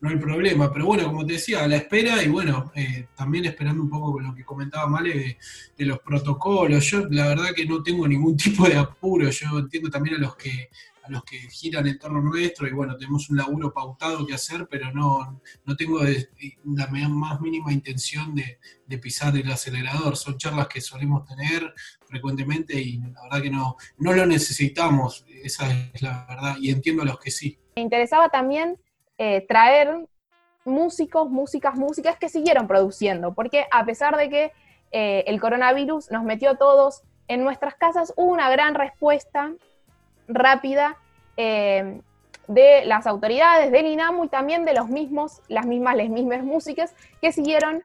no 0.00 0.08
hay 0.08 0.16
problema. 0.16 0.72
Pero 0.72 0.86
bueno, 0.86 1.04
como 1.04 1.26
te 1.26 1.34
decía, 1.34 1.64
a 1.64 1.68
la 1.68 1.76
espera 1.76 2.22
y 2.22 2.28
bueno, 2.28 2.72
eh, 2.74 3.08
también 3.14 3.44
esperando 3.44 3.82
un 3.82 3.90
poco 3.90 4.18
lo 4.20 4.34
que 4.34 4.44
comentaba 4.44 4.86
Male 4.86 5.38
de, 5.76 5.84
los 5.84 5.98
protocolos. 6.00 6.84
Yo 6.84 7.06
la 7.10 7.28
verdad 7.28 7.54
que 7.54 7.66
no 7.66 7.82
tengo 7.82 8.06
ningún 8.08 8.36
tipo 8.36 8.66
de 8.66 8.76
apuro, 8.76 9.28
yo 9.30 9.58
entiendo 9.58 9.90
también 9.90 10.16
a 10.16 10.18
los 10.18 10.36
que 10.36 10.70
los 11.10 11.24
que 11.24 11.38
giran 11.38 11.86
en 11.86 11.98
torno 11.98 12.20
nuestro 12.20 12.66
y 12.66 12.72
bueno, 12.72 12.96
tenemos 12.96 13.28
un 13.30 13.36
laburo 13.36 13.72
pautado 13.72 14.26
que 14.26 14.34
hacer, 14.34 14.66
pero 14.70 14.92
no, 14.92 15.40
no 15.64 15.76
tengo 15.76 16.00
la 16.02 17.08
más 17.08 17.40
mínima 17.40 17.72
intención 17.72 18.34
de, 18.34 18.58
pisar 18.98 19.36
el 19.36 19.50
acelerador. 19.50 20.16
Son 20.16 20.36
charlas 20.36 20.66
que 20.68 20.80
solemos 20.80 21.24
tener 21.24 21.72
frecuentemente 22.06 22.80
y 22.80 22.98
la 22.98 23.22
verdad 23.22 23.42
que 23.42 23.50
no, 23.50 23.76
no 23.98 24.12
lo 24.12 24.26
necesitamos, 24.26 25.24
esa 25.28 25.70
es 25.70 26.02
la 26.02 26.26
verdad, 26.28 26.56
y 26.60 26.70
entiendo 26.70 27.02
a 27.02 27.06
los 27.06 27.18
que 27.18 27.30
sí. 27.30 27.58
Me 27.76 27.82
interesaba 27.82 28.28
también 28.28 28.78
eh, 29.16 29.46
traer 29.48 30.06
músicos, 30.64 31.30
músicas, 31.30 31.76
músicas 31.76 32.16
que 32.18 32.28
siguieron 32.28 32.66
produciendo, 32.66 33.32
porque 33.32 33.66
a 33.70 33.84
pesar 33.84 34.16
de 34.16 34.28
que 34.28 34.52
eh, 34.92 35.24
el 35.26 35.40
coronavirus 35.40 36.10
nos 36.10 36.24
metió 36.24 36.50
a 36.50 36.56
todos 36.56 37.02
en 37.28 37.44
nuestras 37.44 37.76
casas, 37.76 38.12
hubo 38.16 38.32
una 38.32 38.50
gran 38.50 38.74
respuesta 38.74 39.52
rápida 40.32 40.96
eh, 41.36 42.00
de 42.48 42.84
las 42.84 43.06
autoridades 43.06 43.70
del 43.70 43.86
INAMU 43.86 44.24
y 44.24 44.28
también 44.28 44.64
de 44.64 44.74
los 44.74 44.88
mismos, 44.88 45.40
las 45.48 45.66
mismas, 45.66 45.96
las 45.96 46.08
mismas 46.08 46.42
músicas 46.42 46.94
que 47.20 47.32
siguieron 47.32 47.84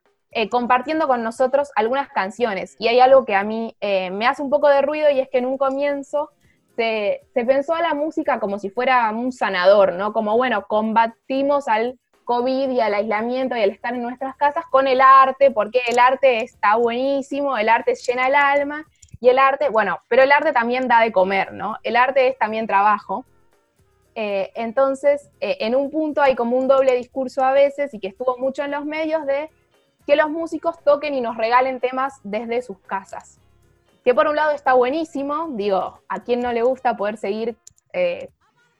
compartiendo 0.52 1.08
con 1.08 1.24
nosotros 1.24 1.72
algunas 1.78 2.10
canciones. 2.10 2.76
Y 2.78 2.90
hay 2.90 3.00
algo 3.00 3.24
que 3.24 3.36
a 3.36 3.46
mí 3.46 3.74
me 3.82 4.28
hace 4.28 4.42
un 4.42 4.50
poco 4.50 4.68
de 4.68 4.82
ruido 4.82 5.10
y 5.10 5.22
es 5.22 5.30
que 5.30 5.38
en 5.38 5.46
un 5.46 5.58
comienzo 5.58 6.30
se, 6.76 7.22
pensó 7.34 7.74
a 7.74 7.82
la 7.82 7.94
música 7.94 8.40
como 8.40 8.60
si 8.60 8.70
fuera 8.70 9.10
un 9.12 9.32
sanador, 9.32 9.94
¿no? 9.94 10.14
Como, 10.14 10.36
bueno, 10.38 10.66
combatimos 10.68 11.68
al 11.68 12.00
COVID 12.26 12.70
y 12.72 12.80
al 12.80 12.94
aislamiento 12.94 13.56
y 13.56 13.62
al 13.62 13.70
estar 13.70 13.94
en 13.94 14.02
nuestras 14.02 14.36
casas 14.36 14.66
con 14.70 14.88
el 14.88 15.00
arte, 15.02 15.52
porque 15.52 15.82
el 15.88 16.00
arte 16.00 16.44
está 16.44 16.76
buenísimo, 16.76 17.58
el 17.58 17.70
arte 17.70 17.96
llena 17.96 18.28
el 18.28 18.36
alma, 18.36 18.86
y 19.26 19.30
el 19.30 19.40
arte, 19.40 19.70
bueno, 19.70 20.00
pero 20.08 20.24
el 20.24 20.32
arte 20.32 20.54
también 20.54 20.88
da 20.88 21.02
de 21.02 21.12
comer, 21.12 21.54
¿no? 21.54 21.78
El 21.84 21.96
arte 21.96 22.28
es 22.28 22.38
también 22.38 22.68
trabajo. 22.68 23.26
Eh, 24.16 24.52
entonces, 24.56 25.30
eh, 25.42 25.58
en 25.62 25.76
un 25.76 25.92
punto 25.92 26.22
hay 26.22 26.36
como 26.36 26.58
un 26.58 26.68
doble 26.68 26.96
discurso 26.96 27.44
a 27.44 27.52
veces 27.52 27.94
y 27.94 28.00
que 28.00 28.08
estuvo 28.08 28.38
mucho 28.38 28.64
en 28.64 28.72
los 28.72 28.86
medios 28.86 29.26
de 29.26 29.50
que 30.06 30.16
los 30.16 30.30
músicos 30.30 30.82
toquen 30.84 31.14
y 31.16 31.22
nos 31.22 31.38
regalen 31.38 31.80
temas 31.80 32.20
desde 32.24 32.62
sus 32.62 32.78
casas 32.80 33.40
que 34.06 34.14
por 34.14 34.28
un 34.28 34.36
lado 34.36 34.52
está 34.52 34.74
buenísimo, 34.74 35.50
digo, 35.54 36.00
a 36.08 36.20
quien 36.20 36.40
no 36.40 36.54
le 36.54 36.62
gusta 36.62 36.96
poder 36.96 37.18
seguir 37.18 37.58
eh, 37.92 38.30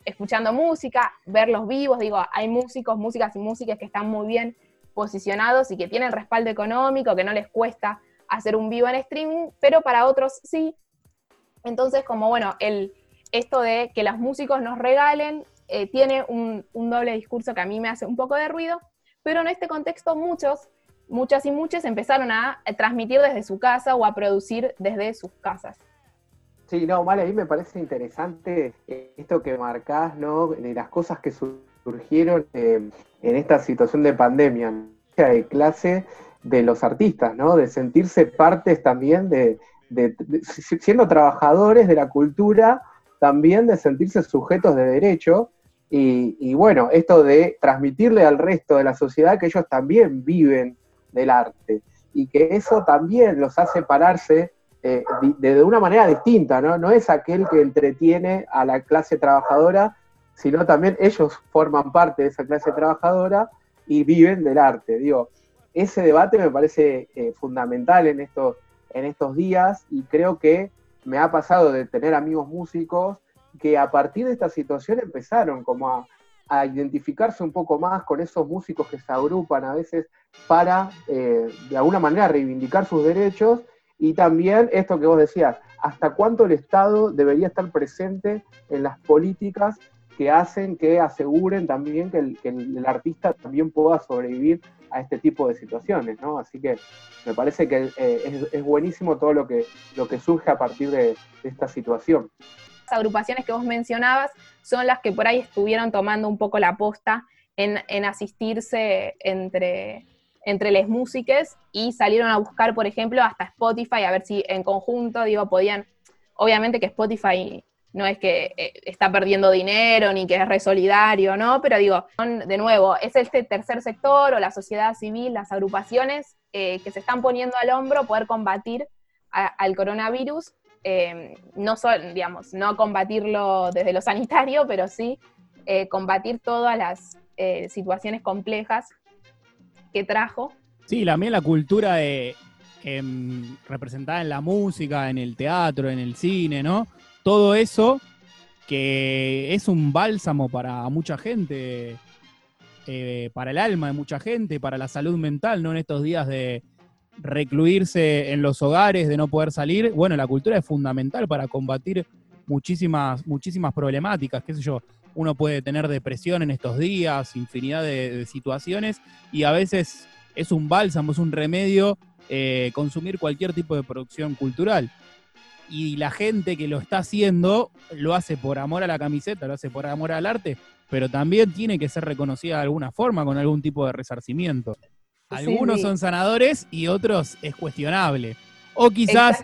escuchando 0.06 0.54
música, 0.54 1.14
verlos 1.26 1.68
vivos, 1.68 1.98
digo, 1.98 2.24
hay 2.32 2.48
músicos, 2.48 2.96
músicas 2.96 3.36
y 3.36 3.40
músicas 3.40 3.80
que 3.80 3.86
están 3.86 4.08
muy 4.08 4.28
bien 4.28 4.56
posicionados 4.94 5.72
y 5.72 5.78
que 5.78 5.88
tienen 5.88 6.12
respaldo 6.12 6.52
económico, 6.52 7.16
que 7.16 7.24
no 7.24 7.34
les 7.34 7.48
cuesta 7.48 8.00
hacer 8.30 8.56
un 8.56 8.70
vivo 8.70 8.88
en 8.88 8.96
streaming, 8.96 9.50
pero 9.60 9.82
para 9.82 10.06
otros 10.06 10.40
sí. 10.44 10.76
Entonces, 11.64 12.04
como 12.04 12.30
bueno, 12.30 12.56
el, 12.60 12.94
esto 13.32 13.62
de 13.62 13.92
que 13.94 14.04
los 14.04 14.18
músicos 14.18 14.62
nos 14.62 14.78
regalen 14.78 15.44
eh, 15.68 15.90
tiene 15.90 16.24
un, 16.28 16.66
doble 16.74 17.14
discurso 17.14 17.54
que 17.54 17.62
a 17.62 17.66
mí 17.66 17.80
me 17.80 17.90
hace 17.90 18.06
un 18.06 18.16
poco 18.16 18.36
de 18.36 18.48
ruido, 18.48 18.80
pero 19.24 19.42
en 19.42 19.48
este 19.48 19.68
contexto 19.68 20.16
muchos 20.16 20.70
muchas 21.08 21.46
y 21.46 21.52
muchas 21.52 21.86
empezaron 21.86 22.32
a 22.32 22.64
transmitir 22.78 23.22
desde 23.22 23.44
su 23.44 23.60
casa 23.60 23.96
o 23.96 24.06
a 24.06 24.16
producir 24.16 24.74
desde 24.80 25.14
sus 25.14 25.32
casas. 25.34 25.78
Sí, 26.68 26.88
no, 26.88 27.04
vale, 27.04 27.22
a 27.22 27.26
mí 27.26 27.34
me 27.34 27.46
parece 27.46 27.80
interesante 27.80 28.74
esto 28.88 29.44
que 29.44 29.56
marcás, 29.58 30.16
¿no? 30.18 30.48
De 30.48 30.74
las 30.74 30.90
cosas 30.90 31.20
que 31.20 31.32
surgieron 31.32 32.48
eh, 32.54 32.90
en 33.22 33.36
esta 33.36 33.60
situación 33.60 34.02
de 34.02 34.14
pandemia, 34.14 34.74
de 35.16 35.46
clase 35.48 36.06
de 36.46 36.62
los 36.62 36.84
artistas, 36.84 37.36
¿no? 37.36 37.56
De 37.56 37.68
sentirse 37.68 38.28
partes 38.28 38.82
también 38.84 39.30
de, 39.30 39.58
siendo 40.80 41.08
trabajadores 41.08 41.88
de 41.88 41.96
la 41.96 42.08
cultura, 42.08 42.84
también 43.20 43.66
de 43.66 43.78
sentirse 43.78 44.22
sujetos 44.22 44.76
de 44.76 44.86
derecho. 44.86 45.50
Y, 45.90 46.54
bueno, 46.56 46.90
esto 46.92 47.24
de 47.24 47.58
transmitirle 47.62 48.26
al 48.26 48.38
resto 48.38 48.76
de 48.76 48.84
la 48.84 48.94
sociedad 48.94 49.40
que 49.40 49.46
ellos 49.46 49.66
también 49.70 50.26
viven 50.26 50.78
del 51.14 51.30
arte 51.30 51.82
y 52.14 52.28
que 52.28 52.50
eso 52.52 52.84
también 52.84 53.40
los 53.40 53.58
hace 53.58 53.82
pararse 53.82 54.52
eh, 54.84 55.06
de, 55.38 55.64
una 55.64 55.80
manera 55.80 56.06
distinta, 56.06 56.60
¿no? 56.60 56.78
No 56.78 56.92
es 56.92 57.10
aquel 57.10 57.48
que 57.48 57.62
entretiene 57.62 58.46
a 58.52 58.66
la 58.66 58.82
clase 58.82 59.18
trabajadora, 59.18 59.96
sino 60.34 60.66
también 60.66 60.98
ellos 61.00 61.40
forman 61.50 61.94
parte 61.94 62.24
de 62.24 62.30
esa 62.30 62.46
clase 62.46 62.74
trabajadora 62.74 63.50
y 63.88 64.04
viven 64.04 64.44
del 64.44 64.58
arte. 64.58 65.00
Digo, 65.00 65.30
ese 65.76 66.02
debate 66.02 66.38
me 66.38 66.50
parece 66.50 67.10
eh, 67.16 67.34
fundamental 67.34 68.08
en 68.08 68.22
estos, 68.22 68.56
en 68.92 69.06
estos 69.06 69.36
días 69.36 69.86
y 69.92 70.02
creo 70.04 70.40
que 70.40 70.72
me 71.04 71.18
ha 71.18 71.30
pasado 71.30 71.72
de 71.72 71.86
tener 71.86 72.16
amigos 72.16 72.48
músicos 72.48 73.18
que 73.60 73.78
a 73.78 73.92
partir 73.92 74.26
de 74.26 74.34
esta 74.34 74.50
situación 74.50 75.00
empezaron 75.00 75.64
como 75.64 75.90
a, 75.90 76.08
identificarse 76.66 77.44
un 77.44 77.52
poco 77.52 77.80
más 77.80 78.04
con 78.04 78.22
esos 78.22 78.48
músicos 78.48 78.88
que 78.88 79.00
se 79.00 79.12
agrupan 79.12 79.66
a 79.66 79.74
veces 79.74 80.08
para 80.48 80.92
eh, 81.08 81.48
de 81.70 81.78
alguna 81.78 82.00
manera 82.00 82.28
reivindicar 82.28 82.86
sus 82.86 83.04
derechos 83.04 83.62
y 83.98 84.14
también 84.14 84.70
esto 84.72 85.00
que 85.00 85.08
vos 85.08 85.18
decías, 85.18 85.58
hasta 85.82 86.12
cuánto 86.12 86.46
el 86.46 86.52
Estado 86.52 87.12
debería 87.12 87.48
estar 87.48 87.72
presente 87.72 88.44
en 88.70 88.84
las 88.84 89.00
políticas 89.00 89.80
que 90.18 90.32
hacen 90.32 90.78
que 90.78 91.00
aseguren 91.00 91.68
también 91.68 92.10
que 92.12 92.20
el, 92.20 92.86
artista 92.86 93.34
también 93.34 93.72
pueda 93.72 94.00
sobrevivir 94.00 94.62
a 94.92 95.02
este 95.02 95.18
tipo 95.18 95.48
de 95.48 95.56
situaciones, 95.56 96.20
¿no? 96.22 96.38
Así 96.40 96.60
que 96.60 96.78
me 97.26 97.34
parece 97.34 97.68
que 97.68 97.90
eh, 97.98 98.48
es, 98.52 98.64
buenísimo 98.64 99.18
todo 99.18 99.34
lo 99.34 99.48
que, 99.48 99.66
lo 99.96 100.08
que 100.08 100.20
surge 100.20 100.52
a 100.52 100.58
partir 100.58 100.92
de, 100.92 101.16
esta 101.44 101.68
situación. 101.68 102.30
Las 102.40 103.00
agrupaciones 103.00 103.46
que 103.46 103.52
vos 103.52 103.64
mencionabas 103.64 104.32
son 104.62 104.88
las 104.88 105.00
que 105.00 105.12
por 105.12 105.28
ahí 105.28 105.40
estuvieron 105.40 105.92
tomando 105.92 106.28
un 106.28 106.38
poco 106.38 106.60
la 106.60 106.76
posta 106.78 107.26
en, 107.56 107.80
en 107.88 108.06
asistirse 108.06 109.16
entre, 109.20 110.06
entre 110.46 110.72
las 110.72 110.88
músicas 110.88 111.58
y 111.72 111.92
salieron 111.92 112.30
a 112.30 112.38
buscar, 112.38 112.74
por 112.74 112.88
ejemplo, 112.88 113.22
hasta 113.22 113.46
Spotify, 113.46 114.04
a 114.04 114.12
ver 114.12 114.26
si 114.26 114.44
en 114.48 114.64
conjunto, 114.64 115.24
digo, 115.24 115.50
podían, 115.50 115.86
obviamente 116.36 116.80
que 116.80 116.88
Spotify 116.88 117.64
no 117.96 118.06
es 118.06 118.18
que 118.18 118.54
eh, 118.58 118.74
está 118.84 119.10
perdiendo 119.10 119.50
dinero 119.50 120.12
ni 120.12 120.28
que 120.28 120.36
es 120.36 120.46
re 120.46 120.60
solidario, 120.60 121.38
¿no? 121.38 121.62
Pero 121.62 121.78
digo, 121.78 122.06
de 122.46 122.58
nuevo, 122.58 122.98
es 122.98 123.16
este 123.16 123.44
tercer 123.44 123.82
sector 123.82 124.34
o 124.34 124.40
la 124.40 124.52
sociedad 124.52 124.94
civil, 124.96 125.34
las 125.34 125.54
agrupaciones 125.54 126.36
eh, 126.52 126.82
que 126.84 126.92
se 126.92 127.00
están 127.00 127.22
poniendo 127.22 127.56
al 127.62 127.70
hombro 127.70 128.04
poder 128.04 128.28
combatir 128.28 128.86
al 129.32 129.76
coronavirus, 129.76 130.54
eh, 130.84 131.36
no 131.56 131.76
son, 131.76 132.14
digamos, 132.14 132.54
no 132.54 132.78
combatirlo 132.78 133.72
desde 133.72 133.92
lo 133.92 134.02
sanitario, 134.02 134.66
pero 134.68 134.88
sí 134.88 135.18
combatir 135.90 136.40
todas 136.40 136.78
las 136.78 137.18
situaciones 137.70 138.22
complejas 138.22 138.88
que 139.92 140.04
trajo. 140.04 140.54
Sí, 140.86 141.04
también 141.04 141.32
la 141.32 141.42
cultura 141.42 141.96
de, 141.96 142.36
em, 142.84 143.58
representada 143.68 144.22
en 144.22 144.30
la 144.30 144.42
música, 144.42 145.10
en 145.10 145.18
el 145.18 145.36
teatro, 145.36 145.90
en 145.90 146.00
el 146.00 146.16
cine, 146.16 146.62
¿no? 146.62 146.88
Todo 147.26 147.56
eso 147.56 148.00
que 148.68 149.56
es 149.56 149.68
un 149.68 149.92
bálsamo 149.92 150.48
para 150.48 150.88
mucha 150.90 151.18
gente, 151.18 151.98
eh, 152.86 153.32
para 153.34 153.50
el 153.50 153.58
alma 153.58 153.88
de 153.88 153.94
mucha 153.94 154.20
gente, 154.20 154.60
para 154.60 154.78
la 154.78 154.88
salud 154.88 155.18
mental, 155.18 155.64
¿no? 155.64 155.72
En 155.72 155.78
estos 155.78 156.04
días 156.04 156.28
de 156.28 156.62
recluirse 157.18 158.32
en 158.32 158.44
los 158.44 158.62
hogares, 158.62 159.08
de 159.08 159.18
no 159.18 159.28
poder 159.28 159.52
salir. 159.52 159.92
Bueno, 159.92 160.16
la 160.16 160.28
cultura 160.28 160.60
es 160.60 160.64
fundamental 160.64 161.28
para 161.28 161.48
combatir 161.48 162.06
muchísimas, 162.46 163.26
muchísimas 163.26 163.74
problemáticas, 163.74 164.44
qué 164.44 164.54
sé 164.54 164.62
yo 164.62 164.84
uno 165.16 165.34
puede 165.34 165.64
tener 165.64 165.88
depresión 165.88 166.44
en 166.44 166.52
estos 166.52 166.78
días, 166.78 167.36
infinidad 167.36 167.82
de, 167.82 168.28
situaciones, 168.28 169.02
y 169.32 169.46
a 169.46 169.52
veces 169.52 170.08
es 170.36 170.52
un 170.52 170.70
bálsamo, 170.70 171.14
es 171.14 171.18
un 171.18 171.32
remedio 171.32 171.98
eh, 172.30 172.70
consumir 172.76 173.18
cualquier 173.18 173.52
tipo 173.52 173.76
de 173.76 173.82
producción 173.82 174.36
cultural. 174.36 174.92
Y 175.70 175.98
la 175.98 176.12
gente 176.12 176.58
que 176.58 176.68
lo 176.68 176.80
está 176.80 177.00
haciendo 177.00 177.72
lo 177.92 178.14
hace 178.14 178.38
por 178.38 178.60
amor 178.60 178.84
a 178.84 178.88
la 178.88 179.00
camiseta, 179.00 179.48
lo 179.48 179.54
hace 179.54 179.70
por 179.70 179.86
amor 179.86 180.12
al 180.12 180.26
arte, 180.26 180.58
pero 180.90 181.10
también 181.10 181.52
tiene 181.54 181.80
que 181.80 181.90
ser 181.90 182.06
reconocida 182.06 182.58
de 182.58 182.64
alguna 182.64 182.92
forma, 182.92 183.26
con 183.26 183.38
algún 183.38 183.62
tipo 183.62 183.86
de 183.86 183.92
resarcimiento. 183.92 184.78
Algunos 185.30 185.82
son 185.82 185.98
sanadores 185.98 186.68
y 186.70 186.88
otros 186.88 187.38
es 187.42 187.56
cuestionable. 187.56 188.38
O 188.74 188.90
quizás 188.90 189.44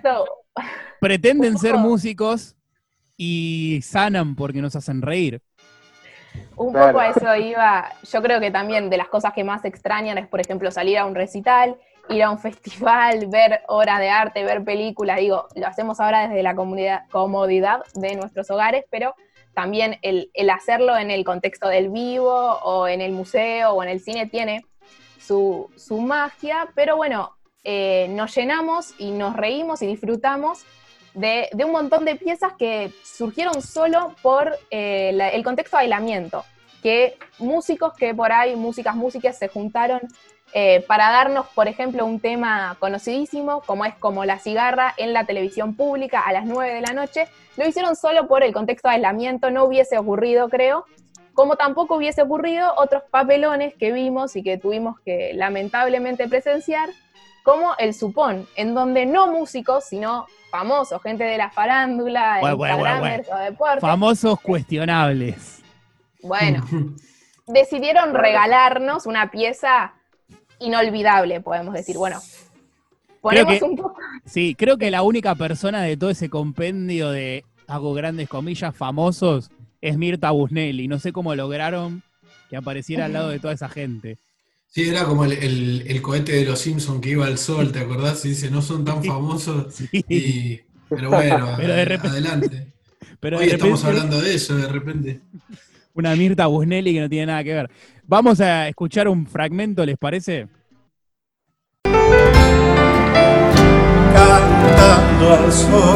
pretenden 0.99 1.57
ser 1.57 1.75
músicos 1.75 2.55
y 3.17 3.79
sanan 3.81 4.35
porque 4.35 4.61
nos 4.61 4.75
hacen 4.75 5.01
reír. 5.01 5.41
Un 6.55 6.73
poco 6.73 6.99
a 6.99 7.09
eso 7.09 7.35
iba, 7.35 7.89
yo 8.09 8.21
creo 8.21 8.39
que 8.39 8.51
también 8.51 8.89
de 8.89 8.97
las 8.97 9.09
cosas 9.09 9.33
que 9.33 9.43
más 9.43 9.65
extrañan 9.65 10.17
es, 10.17 10.27
por 10.27 10.39
ejemplo, 10.39 10.71
salir 10.71 10.97
a 10.97 11.05
un 11.05 11.15
recital, 11.15 11.75
ir 12.09 12.23
a 12.23 12.31
un 12.31 12.39
festival, 12.39 13.27
ver 13.31 13.61
obras 13.67 13.99
de 13.99 14.09
arte, 14.09 14.43
ver 14.43 14.63
películas, 14.63 15.19
digo, 15.19 15.47
lo 15.55 15.67
hacemos 15.67 15.99
ahora 15.99 16.27
desde 16.27 16.43
la 16.43 16.55
comodidad 16.55 17.83
de 17.95 18.15
nuestros 18.15 18.49
hogares, 18.51 18.85
pero 18.89 19.15
también 19.53 19.97
el, 20.01 20.29
hacerlo 20.49 20.97
en 20.97 21.11
el 21.11 21.23
contexto 21.25 21.67
del 21.67 21.89
vivo 21.89 22.31
o 22.31 22.87
en 22.87 23.01
el 23.01 23.11
museo 23.11 23.71
o 23.71 23.83
en 23.83 23.89
el 23.89 23.99
cine 23.99 24.27
tiene 24.27 24.65
su, 25.19 25.69
magia, 26.01 26.69
pero 26.75 26.97
bueno, 26.97 27.37
eh, 27.63 28.07
nos 28.09 28.35
llenamos 28.35 28.93
y 28.97 29.11
nos 29.11 29.35
reímos 29.35 29.81
y 29.81 29.87
disfrutamos 29.87 30.65
de, 31.13 31.49
un 31.63 31.71
montón 31.71 32.05
de 32.05 32.15
piezas 32.15 32.53
que 32.57 32.91
surgieron 33.03 33.61
solo 33.61 34.15
por 34.21 34.57
eh, 34.71 35.09
el 35.33 35.43
contexto 35.43 35.77
de 35.77 35.83
aislamiento, 35.83 36.43
que 36.81 37.17
músicos 37.39 37.93
que 37.93 38.13
por 38.13 38.31
ahí, 38.31 38.55
músicas, 38.55 38.95
músicas, 38.95 39.37
se 39.37 39.47
juntaron 39.47 40.01
eh, 40.53 40.83
para 40.87 41.09
darnos, 41.11 41.47
por 41.47 41.67
ejemplo, 41.67 42.05
un 42.05 42.19
tema 42.19 42.75
conocidísimo, 42.79 43.61
como 43.61 43.85
es 43.85 43.95
como 43.95 44.25
la 44.25 44.39
cigarra 44.39 44.93
en 44.97 45.13
la 45.13 45.25
televisión 45.25 45.75
pública 45.75 46.21
a 46.21 46.33
las 46.33 46.45
9 46.45 46.73
de 46.73 46.81
la 46.81 46.93
noche, 46.93 47.27
lo 47.57 47.67
hicieron 47.67 47.95
solo 47.95 48.27
por 48.27 48.43
el 48.43 48.53
contexto 48.53 48.89
de 48.89 48.95
aislamiento, 48.95 49.49
no 49.49 49.63
hubiese 49.63 49.97
ocurrido, 49.97 50.49
creo, 50.49 50.85
como 51.33 51.55
tampoco 51.55 51.95
hubiese 51.95 52.21
ocurrido 52.21 52.73
otros 52.75 53.03
papelones 53.09 53.73
que 53.75 53.91
vimos 53.91 54.35
y 54.35 54.43
que 54.43 54.57
tuvimos 54.57 54.99
que 54.99 55.31
lamentablemente 55.33 56.27
presenciar, 56.27 56.89
como 57.43 57.73
el 57.77 57.93
Supón, 57.93 58.45
en 58.55 58.73
donde 58.73 59.05
no 59.05 59.27
músicos, 59.27 59.85
sino 59.85 60.27
famosos, 60.51 61.01
gente 61.01 61.23
de 61.23 61.37
la 61.37 61.49
farándula, 61.49 62.41
Instagramers 62.41 63.29
o 63.31 63.37
deportes. 63.37 63.81
Famosos 63.81 64.39
cuestionables. 64.41 65.63
Bueno, 66.21 66.63
decidieron 67.47 68.13
regalarnos 68.13 69.05
una 69.05 69.31
pieza 69.31 69.93
inolvidable, 70.61 71.41
podemos 71.41 71.73
decir. 71.73 71.97
Bueno, 71.97 72.19
ponemos 73.21 73.61
un 73.61 73.75
poco. 73.75 73.95
Sí, 74.25 74.55
creo 74.55 74.77
que 74.77 74.91
la 74.91 75.01
única 75.03 75.35
persona 75.35 75.81
de 75.81 75.97
todo 75.97 76.09
ese 76.09 76.29
compendio 76.29 77.09
de, 77.09 77.43
hago 77.67 77.93
grandes 77.93 78.29
comillas, 78.29 78.75
famosos, 78.75 79.49
es 79.81 79.97
Mirta 79.97 80.31
Busnelli. 80.31 80.87
No 80.87 80.99
sé 80.99 81.11
cómo 81.11 81.35
lograron 81.35 82.03
que 82.49 82.57
apareciera 82.57 83.05
al 83.05 83.13
lado 83.13 83.29
de 83.29 83.39
toda 83.39 83.53
esa 83.53 83.69
gente. 83.69 84.17
Sí, 84.67 84.87
era 84.87 85.03
como 85.03 85.25
el, 85.25 86.01
cohete 86.01 86.33
de 86.33 86.45
los 86.45 86.59
Simpsons 86.59 87.01
que 87.01 87.09
iba 87.09 87.25
al 87.25 87.37
sol, 87.37 87.71
¿te 87.71 87.79
acordás? 87.79 88.23
Y 88.25 88.29
dice, 88.29 88.49
no 88.49 88.61
son 88.61 88.85
tan 88.85 89.03
famosos. 89.03 89.73
pero 90.89 91.09
bueno, 91.09 91.47
adelante. 91.55 92.67
Pero 93.19 93.37
Hoy 93.37 93.47
estamos 93.47 93.83
hablando 93.85 94.19
de 94.19 94.33
eso, 94.33 94.55
de 94.55 94.67
repente. 94.67 95.21
Una 95.93 96.15
Mirta 96.15 96.47
Busnelli 96.47 96.93
que 96.93 97.01
no 97.01 97.09
tiene 97.09 97.27
nada 97.27 97.43
que 97.43 97.53
ver. 97.53 97.69
Vamos 98.11 98.41
a 98.41 98.67
escuchar 98.67 99.07
un 99.07 99.25
fragmento, 99.25 99.85
¿les 99.85 99.97
parece? 99.97 100.49
Cantando 104.13 105.33
al 105.33 105.49
sol 105.49 105.95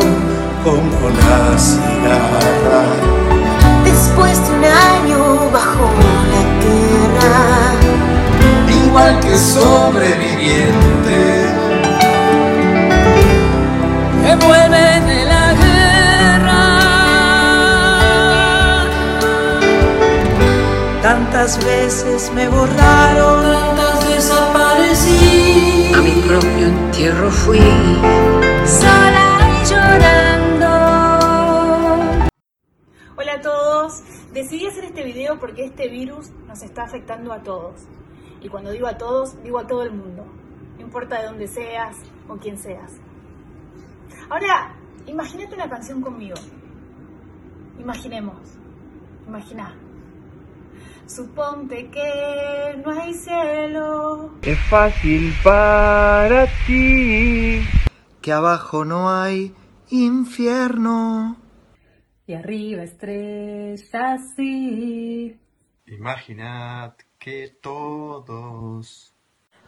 como 0.64 1.10
la 1.10 1.58
cigarra. 1.58 2.84
Después 3.84 4.48
de 4.48 4.54
un 4.56 4.64
año 4.64 5.52
bajo 5.52 5.92
la 6.32 6.44
tierra 6.64 7.36
igual 8.86 9.20
que 9.20 9.36
sobreviviente. 9.38 11.20
Que 14.24 14.36
vuelve 14.46 14.86
de 15.02 15.20
la 15.26 15.35
Tantas 21.36 21.66
veces 21.66 22.32
me 22.32 22.48
borraron, 22.48 23.44
tantas 23.44 24.08
desaparecí. 24.08 25.92
A 25.94 26.02
mi 26.02 26.12
propio 26.22 26.68
entierro 26.68 27.30
fui. 27.30 27.60
Sola 28.66 29.62
y 29.62 29.66
llorando. 29.66 30.70
Hola 33.18 33.34
a 33.34 33.42
todos. 33.42 34.02
Decidí 34.32 34.66
hacer 34.66 34.86
este 34.86 35.04
video 35.04 35.38
porque 35.38 35.66
este 35.66 35.90
virus 35.90 36.32
nos 36.48 36.64
está 36.64 36.84
afectando 36.84 37.34
a 37.34 37.44
todos. 37.44 37.82
Y 38.42 38.48
cuando 38.48 38.72
digo 38.72 38.88
a 38.88 38.98
todos, 38.98 39.44
digo 39.44 39.60
a 39.60 39.68
todo 39.68 39.84
el 39.84 39.92
mundo. 39.92 40.26
No 40.78 40.82
importa 40.82 41.20
de 41.20 41.26
dónde 41.26 41.50
seas 41.50 41.98
o 42.30 42.38
quién 42.38 42.58
seas. 42.58 42.94
Ahora, 44.30 44.74
imagínate 45.06 45.54
una 45.54 45.70
canción 45.70 46.00
conmigo. 46.00 46.38
Imaginemos. 47.78 48.40
Imagina. 49.28 49.76
Suponte 51.08 51.90
que 51.90 52.82
no 52.84 52.92
hay 52.92 53.14
cielo. 53.14 54.32
Es 54.42 54.60
fácil 54.70 55.34
para 55.44 56.48
ti. 56.66 57.62
que 58.22 58.32
abajo 58.32 58.84
no 58.86 59.10
hay 59.10 59.54
infierno. 59.90 61.38
Y 62.28 62.34
arriba 62.34 62.84
estrellas 62.84 64.22
sí. 64.36 65.40
Imaginad 65.86 66.94
que 67.20 67.58
todos 67.62 69.16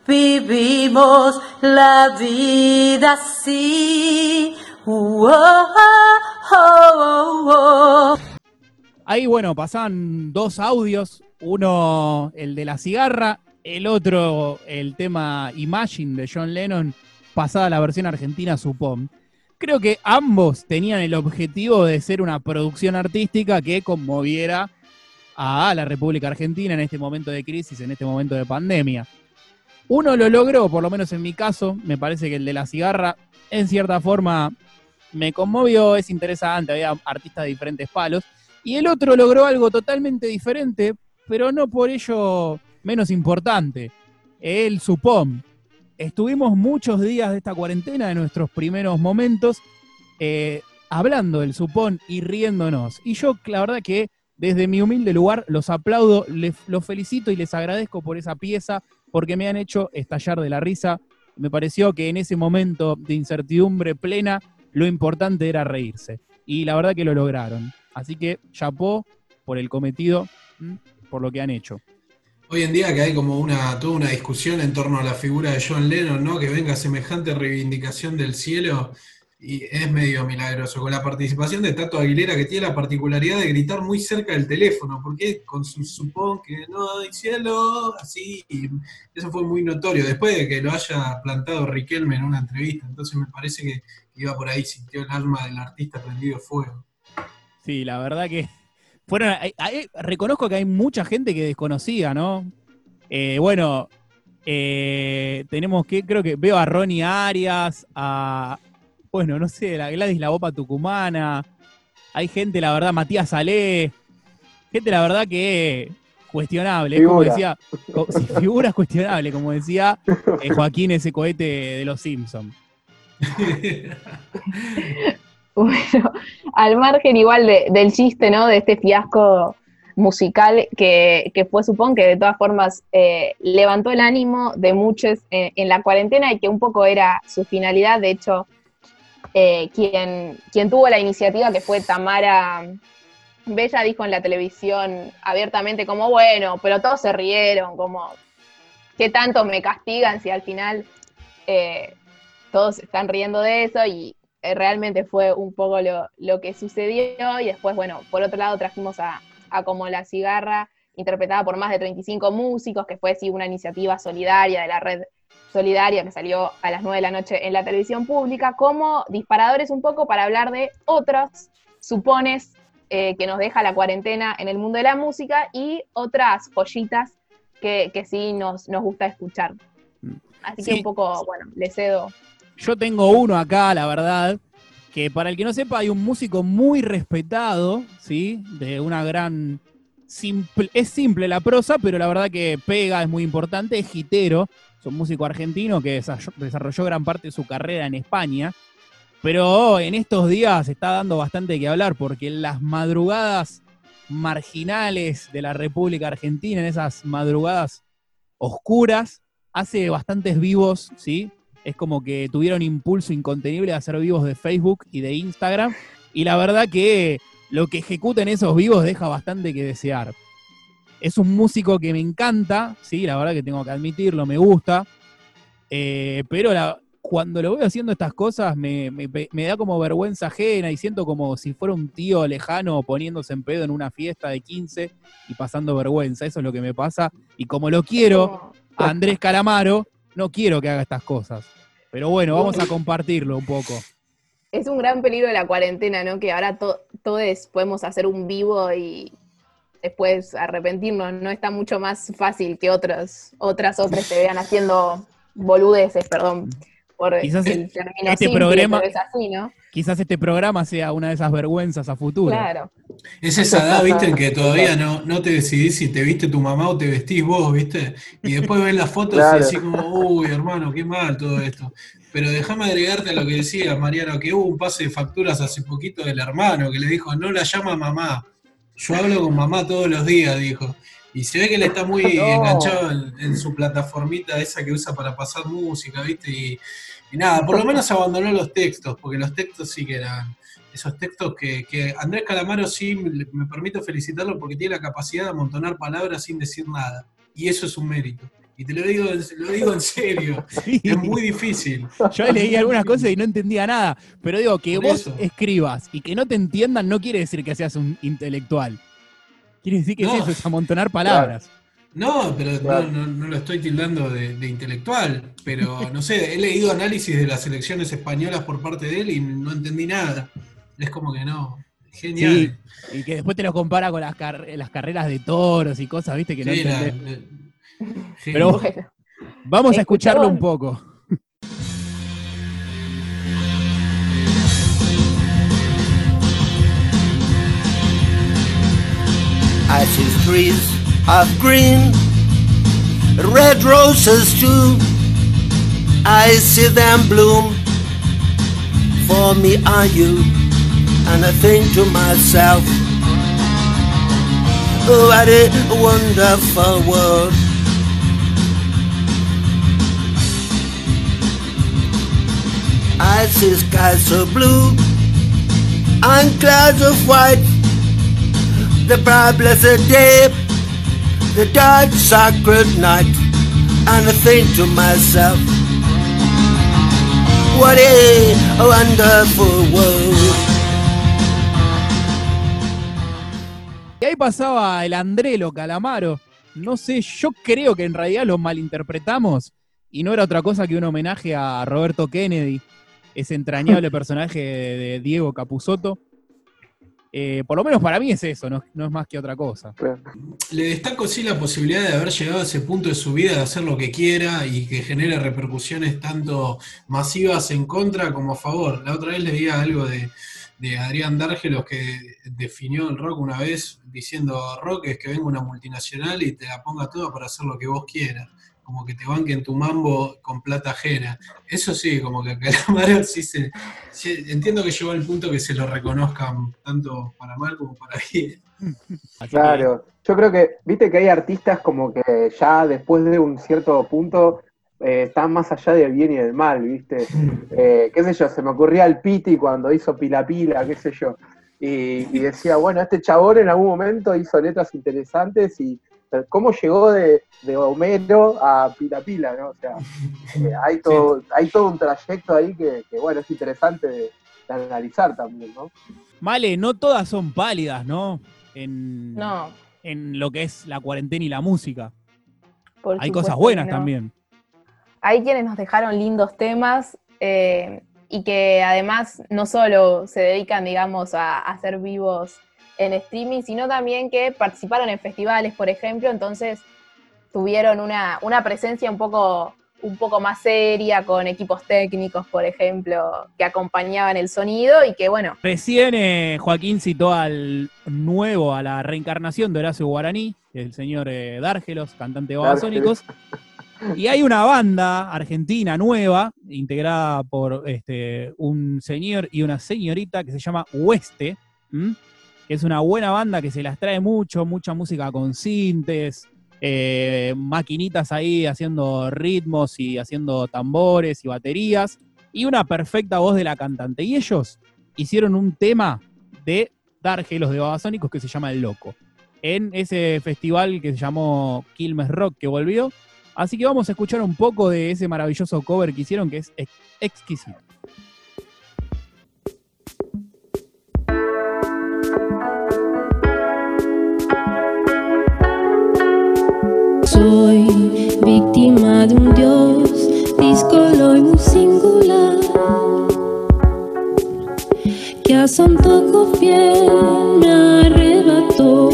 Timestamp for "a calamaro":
422.31-423.01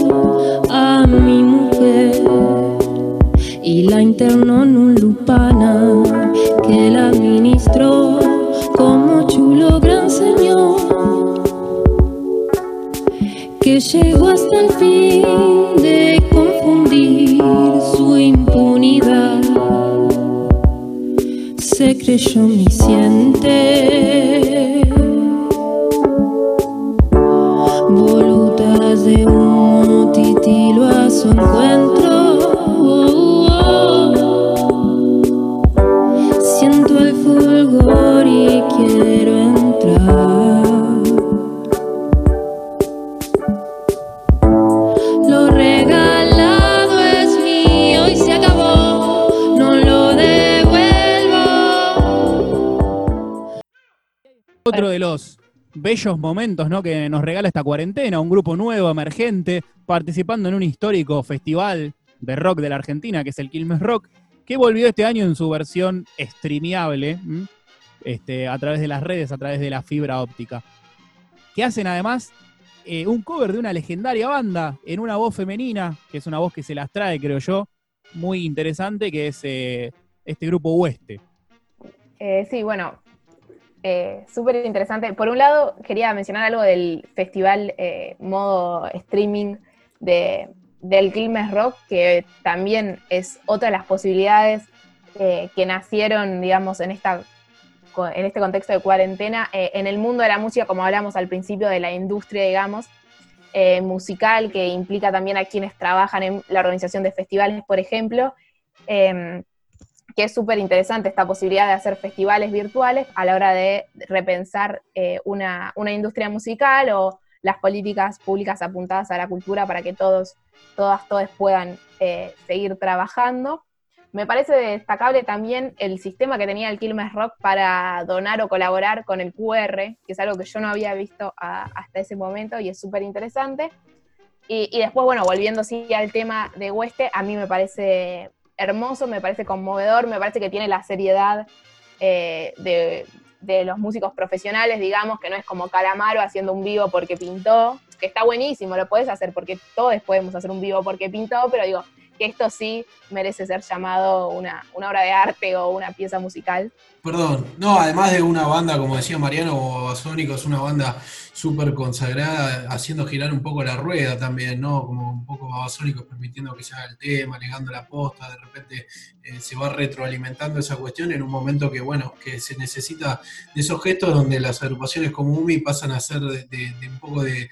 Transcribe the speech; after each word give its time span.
a 0.70 1.06
mi 1.06 1.44
mujer 1.44 2.24
y 3.62 3.90
la 3.90 4.02
internó 4.02 4.64
en 4.64 4.78
un 4.78 4.96
lupana 4.96 6.02
que 6.66 6.92
la 6.92 7.10
administró 7.10 8.20
como 8.78 9.28
chulo 9.28 9.82
gran 9.82 10.10
señor 10.10 11.44
que 13.60 13.82
llegó 13.82 14.30
hasta 14.30 14.60
el 14.62 14.70
fin 14.72 15.76
de 15.84 16.24
Se 21.58 21.98
creyó 21.98 22.42
omnisciente, 22.42 23.50
volutas 27.90 29.06
de 29.06 29.26
un 29.26 29.48
mono 29.48 30.12
estilo 30.14 30.86
a 30.86 31.10
su 31.10 31.32
encuentro. 31.32 32.03
Otro 54.66 54.88
de 54.88 54.98
los 54.98 55.38
bellos 55.76 56.18
momentos 56.18 56.70
¿no? 56.70 56.82
que 56.82 57.10
nos 57.10 57.22
regala 57.22 57.50
esta 57.50 57.64
cuarentena, 57.64 58.22
un 58.22 58.30
grupo 58.30 58.56
nuevo, 58.56 58.90
emergente, 58.90 59.62
participando 59.86 60.48
en 60.48 60.56
un 60.56 60.64
histórico 60.64 61.22
festival 61.22 61.94
de 62.22 62.36
rock 62.38 62.62
de 62.62 62.70
la 62.70 62.76
Argentina, 62.76 63.26
que 63.26 63.32
es 63.32 63.40
el 63.40 63.50
Quilmes 63.50 63.82
Rock, 63.82 64.08
que 64.46 64.56
volvió 64.56 64.88
este 64.88 65.04
año 65.04 65.26
en 65.26 65.36
su 65.36 65.50
versión 65.50 66.06
streameable, 66.18 67.20
este, 68.06 68.48
a 68.48 68.58
través 68.58 68.80
de 68.80 68.88
las 68.88 69.04
redes, 69.04 69.34
a 69.34 69.38
través 69.38 69.60
de 69.60 69.70
la 69.70 69.82
fibra 69.82 70.22
óptica. 70.22 70.64
Que 71.54 71.66
hacen 71.66 71.88
además 71.88 72.32
eh, 72.86 73.06
un 73.06 73.22
cover 73.22 73.52
de 73.52 73.60
una 73.60 73.74
legendaria 73.74 74.30
banda 74.30 74.78
en 74.86 75.02
una 75.02 75.18
voz 75.18 75.36
femenina, 75.36 75.98
que 76.10 76.20
es 76.20 76.28
una 76.28 76.40
voz 76.40 76.54
que 76.54 76.64
se 76.64 76.74
las 76.74 76.90
trae, 76.90 77.20
creo 77.20 77.40
yo, 77.40 77.68
muy 78.14 78.46
interesante, 78.46 79.12
que 79.12 79.28
es 79.28 79.42
eh, 79.44 79.92
este 80.24 80.46
grupo 80.46 80.74
Hueste. 80.76 81.20
Eh, 82.20 82.48
sí, 82.50 82.64
bueno, 82.64 83.03
eh, 83.84 84.26
súper 84.34 84.66
interesante. 84.66 85.14
Por 85.14 85.28
un 85.28 85.38
lado, 85.38 85.76
quería 85.84 86.14
mencionar 86.14 86.46
algo 86.46 86.62
del 86.62 87.08
festival 87.16 87.74
eh, 87.78 88.16
modo 88.18 88.88
streaming 88.88 89.58
de, 90.00 90.48
del 90.80 91.12
Quilmes 91.12 91.52
Rock, 91.52 91.76
que 91.90 92.26
también 92.44 93.00
es 93.10 93.42
otra 93.46 93.68
de 93.68 93.78
las 93.78 93.86
posibilidades 93.86 94.64
eh, 95.20 95.50
que 95.54 95.66
nacieron, 95.66 96.40
digamos, 96.40 96.80
en, 96.80 96.92
esta, 96.92 97.24
en 98.16 98.26
este 98.26 98.40
contexto 98.40 98.72
de 98.72 98.80
cuarentena, 98.80 99.50
eh, 99.52 99.72
en 99.74 99.86
el 99.86 99.98
mundo 99.98 100.24
de 100.24 100.30
la 100.30 100.38
música, 100.38 100.66
como 100.66 100.86
hablamos 100.86 101.18
al 101.18 101.28
principio, 101.28 101.68
de 101.68 101.82
la 101.82 101.92
industria, 101.92 102.44
digamos, 102.44 102.88
musical, 103.84 104.52
que 104.52 104.66
implica 104.66 105.12
también 105.12 105.38
a 105.38 105.46
quienes 105.46 105.78
trabajan 105.78 106.24
en 106.24 106.42
la 106.48 106.62
organización 106.62 107.04
de 107.04 107.12
festivales, 107.12 107.62
por 107.68 107.78
ejemplo. 107.78 108.34
Em, 108.88 109.44
que 110.16 110.24
es 110.26 110.34
súper 110.34 110.60
interesante 110.60 111.10
esta 111.10 111.26
posibilidad 111.26 111.68
de 111.68 111.74
hacer 111.74 111.96
festivales 111.96 112.52
virtuales 112.52 113.08
a 113.16 113.26
la 113.26 113.36
hora 113.36 113.54
de 113.54 113.86
repensar 114.08 114.82
eh, 114.96 115.20
una, 115.26 115.74
una 115.76 115.92
industria 115.92 116.30
musical 116.30 116.90
o 116.90 117.20
las 117.42 117.58
políticas 117.58 118.20
públicas 118.20 118.62
apuntadas 118.62 119.12
a 119.12 119.18
la 119.18 119.28
cultura 119.28 119.68
para 119.68 119.82
que 119.82 119.94
todos, 119.94 120.36
todas, 120.76 121.08
todos 121.08 121.30
puedan 121.38 121.78
eh, 122.00 122.34
seguir 122.48 122.78
trabajando. 122.78 123.64
Me 124.12 124.26
parece 124.26 124.54
destacable 124.54 125.24
también 125.24 125.74
el 125.80 126.00
sistema 126.00 126.38
que 126.38 126.46
tenía 126.46 126.70
el 126.70 126.80
Quilmes 126.80 127.12
Rock 127.14 127.34
para 127.42 128.06
donar 128.06 128.42
o 128.42 128.48
colaborar 128.48 129.06
con 129.06 129.20
el 129.20 129.34
QR, 129.34 129.76
que 130.06 130.14
es 130.14 130.20
algo 130.20 130.38
que 130.38 130.46
yo 130.46 130.60
no 130.60 130.70
había 130.70 130.94
visto 130.94 131.34
hasta 131.38 132.00
ese 132.00 132.16
momento 132.16 132.60
y 132.60 132.70
es 132.70 132.80
súper 132.80 133.02
interesante. 133.02 133.72
Y, 134.48 134.70
y 134.72 134.80
después, 134.80 135.04
bueno, 135.04 135.24
volviendo 135.24 135.64
sí 135.64 135.92
al 135.94 136.12
tema 136.12 136.52
de 136.56 136.70
Hueste, 136.70 137.10
a 137.12 137.24
mí 137.24 137.36
me 137.36 137.48
parece 137.48 138.30
hermoso, 138.58 139.08
me 139.08 139.22
parece 139.22 139.46
conmovedor, 139.46 140.08
me 140.08 140.20
parece 140.20 140.40
que 140.40 140.50
tiene 140.50 140.68
la 140.68 140.84
seriedad 140.84 141.48
eh, 142.00 142.54
de, 142.58 143.06
de 143.42 143.66
los 143.66 143.78
músicos 143.78 144.14
profesionales, 144.14 144.80
digamos, 144.80 145.20
que 145.20 145.30
no 145.30 145.36
es 145.36 145.46
como 145.46 145.68
Calamaro 145.68 146.22
haciendo 146.22 146.54
un 146.54 146.64
vivo 146.64 146.90
porque 146.90 147.18
pintó, 147.18 147.80
que 148.00 148.06
está 148.06 148.24
buenísimo, 148.24 148.76
lo 148.76 148.88
puedes 148.88 149.10
hacer 149.10 149.34
porque 149.34 149.58
todos 149.76 150.02
podemos 150.04 150.36
hacer 150.36 150.52
un 150.52 150.62
vivo 150.62 150.84
porque 150.84 151.10
pintó, 151.10 151.48
pero 151.52 151.66
digo 151.66 151.84
que 152.18 152.26
esto 152.26 152.50
sí 152.50 152.86
merece 153.10 153.46
ser 153.46 153.62
llamado 153.62 154.30
una, 154.30 154.66
una 154.74 154.90
obra 154.90 155.02
de 155.02 155.12
arte 155.12 155.56
o 155.56 155.70
una 155.70 155.92
pieza 155.92 156.20
musical. 156.20 156.72
Perdón, 157.04 157.46
no, 157.58 157.80
además 157.80 158.14
de 158.14 158.22
una 158.22 158.48
banda, 158.48 158.78
como 158.78 158.96
decía 158.96 159.18
Mariano, 159.18 159.52
como 159.52 159.82
Babasónicos, 159.82 160.46
una 160.46 160.62
banda 160.62 161.02
súper 161.34 161.74
consagrada, 161.74 162.68
haciendo 162.70 163.06
girar 163.06 163.34
un 163.34 163.42
poco 163.42 163.64
la 163.64 163.76
rueda 163.76 164.18
también, 164.18 164.62
¿no? 164.62 164.86
Como 164.86 165.12
un 165.12 165.26
poco 165.26 165.50
Babasónicos 165.50 166.04
permitiendo 166.04 166.56
que 166.56 166.64
se 166.64 166.76
haga 166.76 166.86
el 166.86 166.98
tema, 166.98 167.38
legando 167.38 167.72
la 167.72 167.88
posta, 167.88 168.30
de 168.30 168.38
repente 168.38 168.88
eh, 169.24 169.40
se 169.42 169.56
va 169.56 169.70
retroalimentando 169.70 170.60
esa 170.60 170.78
cuestión 170.78 171.12
en 171.12 171.22
un 171.22 171.30
momento 171.30 171.70
que, 171.70 171.82
bueno, 171.82 172.14
que 172.24 172.40
se 172.40 172.56
necesita 172.56 173.22
de 173.54 173.62
esos 173.62 173.84
gestos 173.84 174.14
donde 174.14 174.40
las 174.40 174.64
agrupaciones 174.64 175.12
como 175.12 175.34
UMI 175.34 175.58
pasan 175.58 175.92
a 175.92 176.00
ser 176.00 176.22
de 176.22 176.88
un 176.88 177.00
poco 177.00 177.24
de 177.24 177.50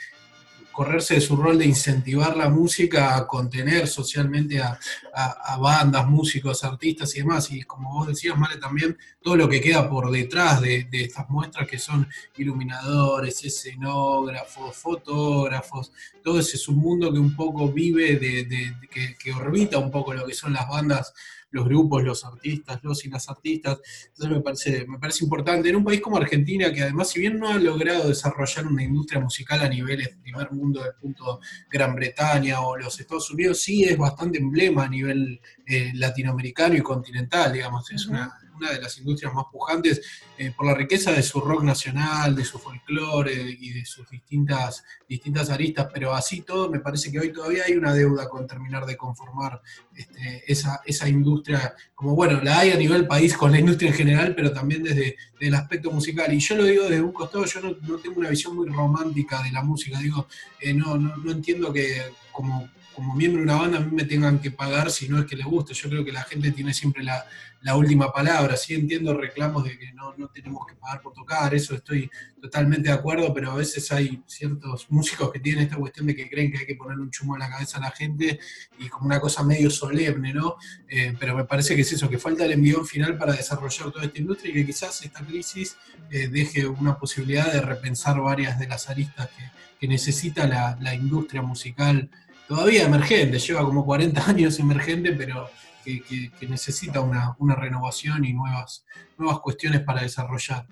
correrse 0.71 1.15
de 1.15 1.21
su 1.21 1.35
rol 1.35 1.57
de 1.57 1.65
incentivar 1.65 2.35
la 2.37 2.49
música 2.49 3.15
a 3.15 3.27
contener 3.27 3.87
socialmente 3.87 4.59
a, 4.61 4.77
a- 5.13 5.57
bandas, 5.57 6.07
músicos, 6.07 6.63
artistas 6.63 7.13
y 7.15 7.19
demás. 7.19 7.51
Y 7.51 7.63
como 7.63 7.91
vos 7.93 8.07
decías, 8.07 8.37
Male, 8.37 8.57
también 8.57 8.97
todo 9.21 9.35
lo 9.35 9.47
que 9.49 9.61
queda 9.61 9.89
por 9.89 10.09
detrás 10.11 10.61
de, 10.61 10.85
de 10.85 11.03
estas 11.03 11.29
muestras 11.29 11.67
que 11.67 11.77
son 11.77 12.07
iluminadores, 12.37 13.43
escenógrafos, 13.43 14.75
fotógrafos, 14.75 15.91
todo 16.23 16.39
ese 16.39 16.57
submundo 16.57 17.11
que 17.11 17.19
un 17.19 17.35
poco 17.35 17.71
vive, 17.71 18.15
de, 18.17 18.75
que 19.19 19.33
orbita 19.33 19.77
un 19.77 19.91
poco 19.91 20.13
lo 20.13 20.25
que 20.25 20.33
son 20.33 20.53
las 20.53 20.67
bandas, 20.67 21.13
los 21.51 21.65
grupos, 21.65 22.03
los 22.03 22.25
artistas, 22.25 22.79
los 22.83 23.05
y 23.05 23.09
las 23.09 23.29
artistas. 23.29 23.79
Entonces 24.07 24.37
me 24.37 24.41
parece, 24.41 24.85
me 24.87 24.99
parece 24.99 25.23
importante. 25.23 25.69
En 25.69 25.75
un 25.75 25.83
país 25.83 26.01
como 26.01 26.17
Argentina, 26.17 26.71
que 26.73 26.81
además, 26.81 27.09
si 27.09 27.19
bien 27.19 27.37
no 27.39 27.49
ha 27.49 27.59
logrado 27.59 28.07
desarrollar 28.07 28.67
una 28.67 28.83
industria 28.83 29.21
musical 29.21 29.61
a 29.61 29.69
niveles 29.69 30.17
primer 30.21 30.51
mundo 30.51 30.83
del 30.83 30.93
punto 30.95 31.39
Gran 31.69 31.95
Bretaña 31.95 32.61
o 32.61 32.77
los 32.77 32.99
Estados 32.99 33.29
Unidos, 33.31 33.61
sí 33.61 33.83
es 33.83 33.97
bastante 33.97 34.37
emblema 34.37 34.85
a 34.85 34.89
nivel 34.89 35.39
eh, 35.65 35.91
latinoamericano 35.95 36.75
y 36.75 36.81
continental, 36.81 37.53
digamos. 37.53 37.91
Es 37.91 38.07
una, 38.07 38.40
una 38.55 38.71
de 38.71 38.81
las 38.81 38.97
industrias 38.97 39.33
más 39.33 39.45
pujantes 39.51 40.01
eh, 40.37 40.51
por 40.55 40.65
la 40.65 40.73
riqueza 40.73 41.11
de 41.11 41.21
su 41.21 41.39
rock 41.39 41.63
nacional, 41.63 42.35
de 42.35 42.43
su 42.43 42.57
folclore 42.57 43.33
y 43.59 43.71
de 43.71 43.85
sus 43.85 44.09
distintas, 44.09 44.83
distintas 45.07 45.49
aristas, 45.49 45.87
pero 45.93 46.13
así 46.13 46.41
todo 46.41 46.69
me 46.69 46.79
parece 46.79 47.11
que 47.11 47.19
hoy 47.19 47.31
todavía 47.31 47.63
hay 47.65 47.73
una 47.73 47.93
deuda 47.93 48.27
con 48.29 48.47
terminar 48.47 48.85
de 48.85 48.97
conformar 48.97 49.61
este, 49.95 50.43
esa, 50.51 50.81
esa 50.85 51.07
industria, 51.07 51.75
como 51.93 52.15
bueno, 52.15 52.41
la 52.41 52.59
hay 52.59 52.71
a 52.71 52.77
nivel 52.77 53.07
país 53.07 53.35
con 53.35 53.51
la 53.51 53.59
industria 53.59 53.89
en 53.91 53.97
general, 53.97 54.33
pero 54.35 54.51
también 54.51 54.83
desde, 54.83 55.15
el 55.39 55.55
aspecto 55.55 55.91
musical. 55.91 56.31
Y 56.33 56.39
yo 56.39 56.55
lo 56.55 56.65
digo 56.65 56.83
desde 56.83 57.01
un 57.01 57.11
costado, 57.11 57.45
yo 57.45 57.61
no, 57.61 57.75
no 57.81 57.97
tengo 57.97 58.19
una 58.19 58.29
visión 58.29 58.55
muy 58.55 58.67
romántica 58.67 59.41
de 59.41 59.51
la 59.51 59.63
música, 59.63 59.99
digo, 59.99 60.27
eh, 60.59 60.73
no, 60.73 60.97
no, 60.97 61.17
no 61.17 61.31
entiendo 61.31 61.73
que 61.73 62.01
como, 62.31 62.69
como 62.93 63.15
miembro 63.15 63.39
de 63.39 63.45
una 63.45 63.55
banda 63.55 63.77
a 63.77 63.81
mí 63.81 63.91
me 63.91 64.05
tengan 64.05 64.39
que 64.39 64.51
pagar 64.51 64.91
si 64.91 65.07
no 65.07 65.19
es 65.19 65.25
que 65.25 65.35
les 65.35 65.45
guste. 65.45 65.73
Yo 65.73 65.89
creo 65.89 66.05
que 66.05 66.11
la 66.11 66.23
gente 66.23 66.51
tiene 66.51 66.73
siempre 66.73 67.03
la, 67.03 67.25
la 67.61 67.75
última 67.75 68.11
palabra. 68.11 68.57
Sí 68.57 68.73
entiendo 68.73 69.13
reclamos 69.13 69.63
de 69.63 69.77
que 69.77 69.91
no, 69.93 70.13
no 70.17 70.27
tenemos 70.29 70.65
que 70.65 70.75
pagar 70.75 71.01
por 71.01 71.13
tocar, 71.13 71.53
eso 71.53 71.75
estoy 71.75 72.09
totalmente 72.41 72.89
de 72.89 72.95
acuerdo, 72.95 73.33
pero 73.33 73.51
a 73.51 73.55
veces 73.55 73.91
hay 73.91 74.21
ciertos 74.25 74.89
músicos 74.89 75.31
que 75.31 75.39
tienen 75.39 75.65
esta 75.65 75.77
cuestión 75.77 76.07
de 76.07 76.15
que 76.15 76.29
creen 76.29 76.51
que 76.51 76.59
hay 76.59 76.65
que 76.65 76.75
ponerle 76.75 77.03
un 77.03 77.11
chumo 77.11 77.35
en 77.35 77.41
la 77.41 77.49
cabeza 77.49 77.77
a 77.77 77.81
la 77.81 77.91
gente 77.91 78.39
y 78.79 78.89
como 78.89 79.05
una 79.05 79.19
cosa 79.19 79.43
medio 79.43 79.69
solemne, 79.69 80.33
¿no? 80.33 80.55
Eh, 80.87 81.13
pero 81.19 81.35
me 81.35 81.45
parece 81.45 81.75
que 81.75 81.81
es 81.81 81.91
eso, 81.91 82.09
que 82.09 82.17
falta 82.17 82.45
el 82.45 82.53
envión 82.53 82.85
final 82.85 83.17
para 83.17 83.33
desarrollar 83.33 83.91
toda 83.91 84.05
esta 84.05 84.19
industria 84.19 84.51
y 84.51 84.53
que 84.53 84.65
quizás 84.65 85.03
esta 85.03 85.25
crisis 85.25 85.77
eh, 86.09 86.27
deje 86.27 86.67
una 86.67 86.97
posibilidad 86.97 87.51
de 87.51 87.61
repensar 87.61 88.19
varias 88.19 88.59
de 88.59 88.67
las 88.67 88.89
aristas 88.89 89.29
que, 89.29 89.43
que 89.79 89.87
necesita 89.87 90.47
la, 90.47 90.77
la 90.81 90.95
industria 90.95 91.41
musical 91.41 92.09
todavía 92.47 92.83
emergente, 92.83 93.39
lleva 93.39 93.63
como 93.63 93.85
40 93.85 94.29
años 94.29 94.59
emergente, 94.59 95.13
pero 95.13 95.49
que, 95.83 96.01
que- 96.01 96.31
que 96.39 96.47
necesita 96.47 97.01
una, 97.01 97.35
una 97.39 97.55
renovación 97.55 98.23
y 98.25 98.33
nuevas, 98.33 98.85
nuevas 99.17 99.39
cuestiones 99.39 99.81
para 99.81 100.01
desarrollar. 100.01 100.65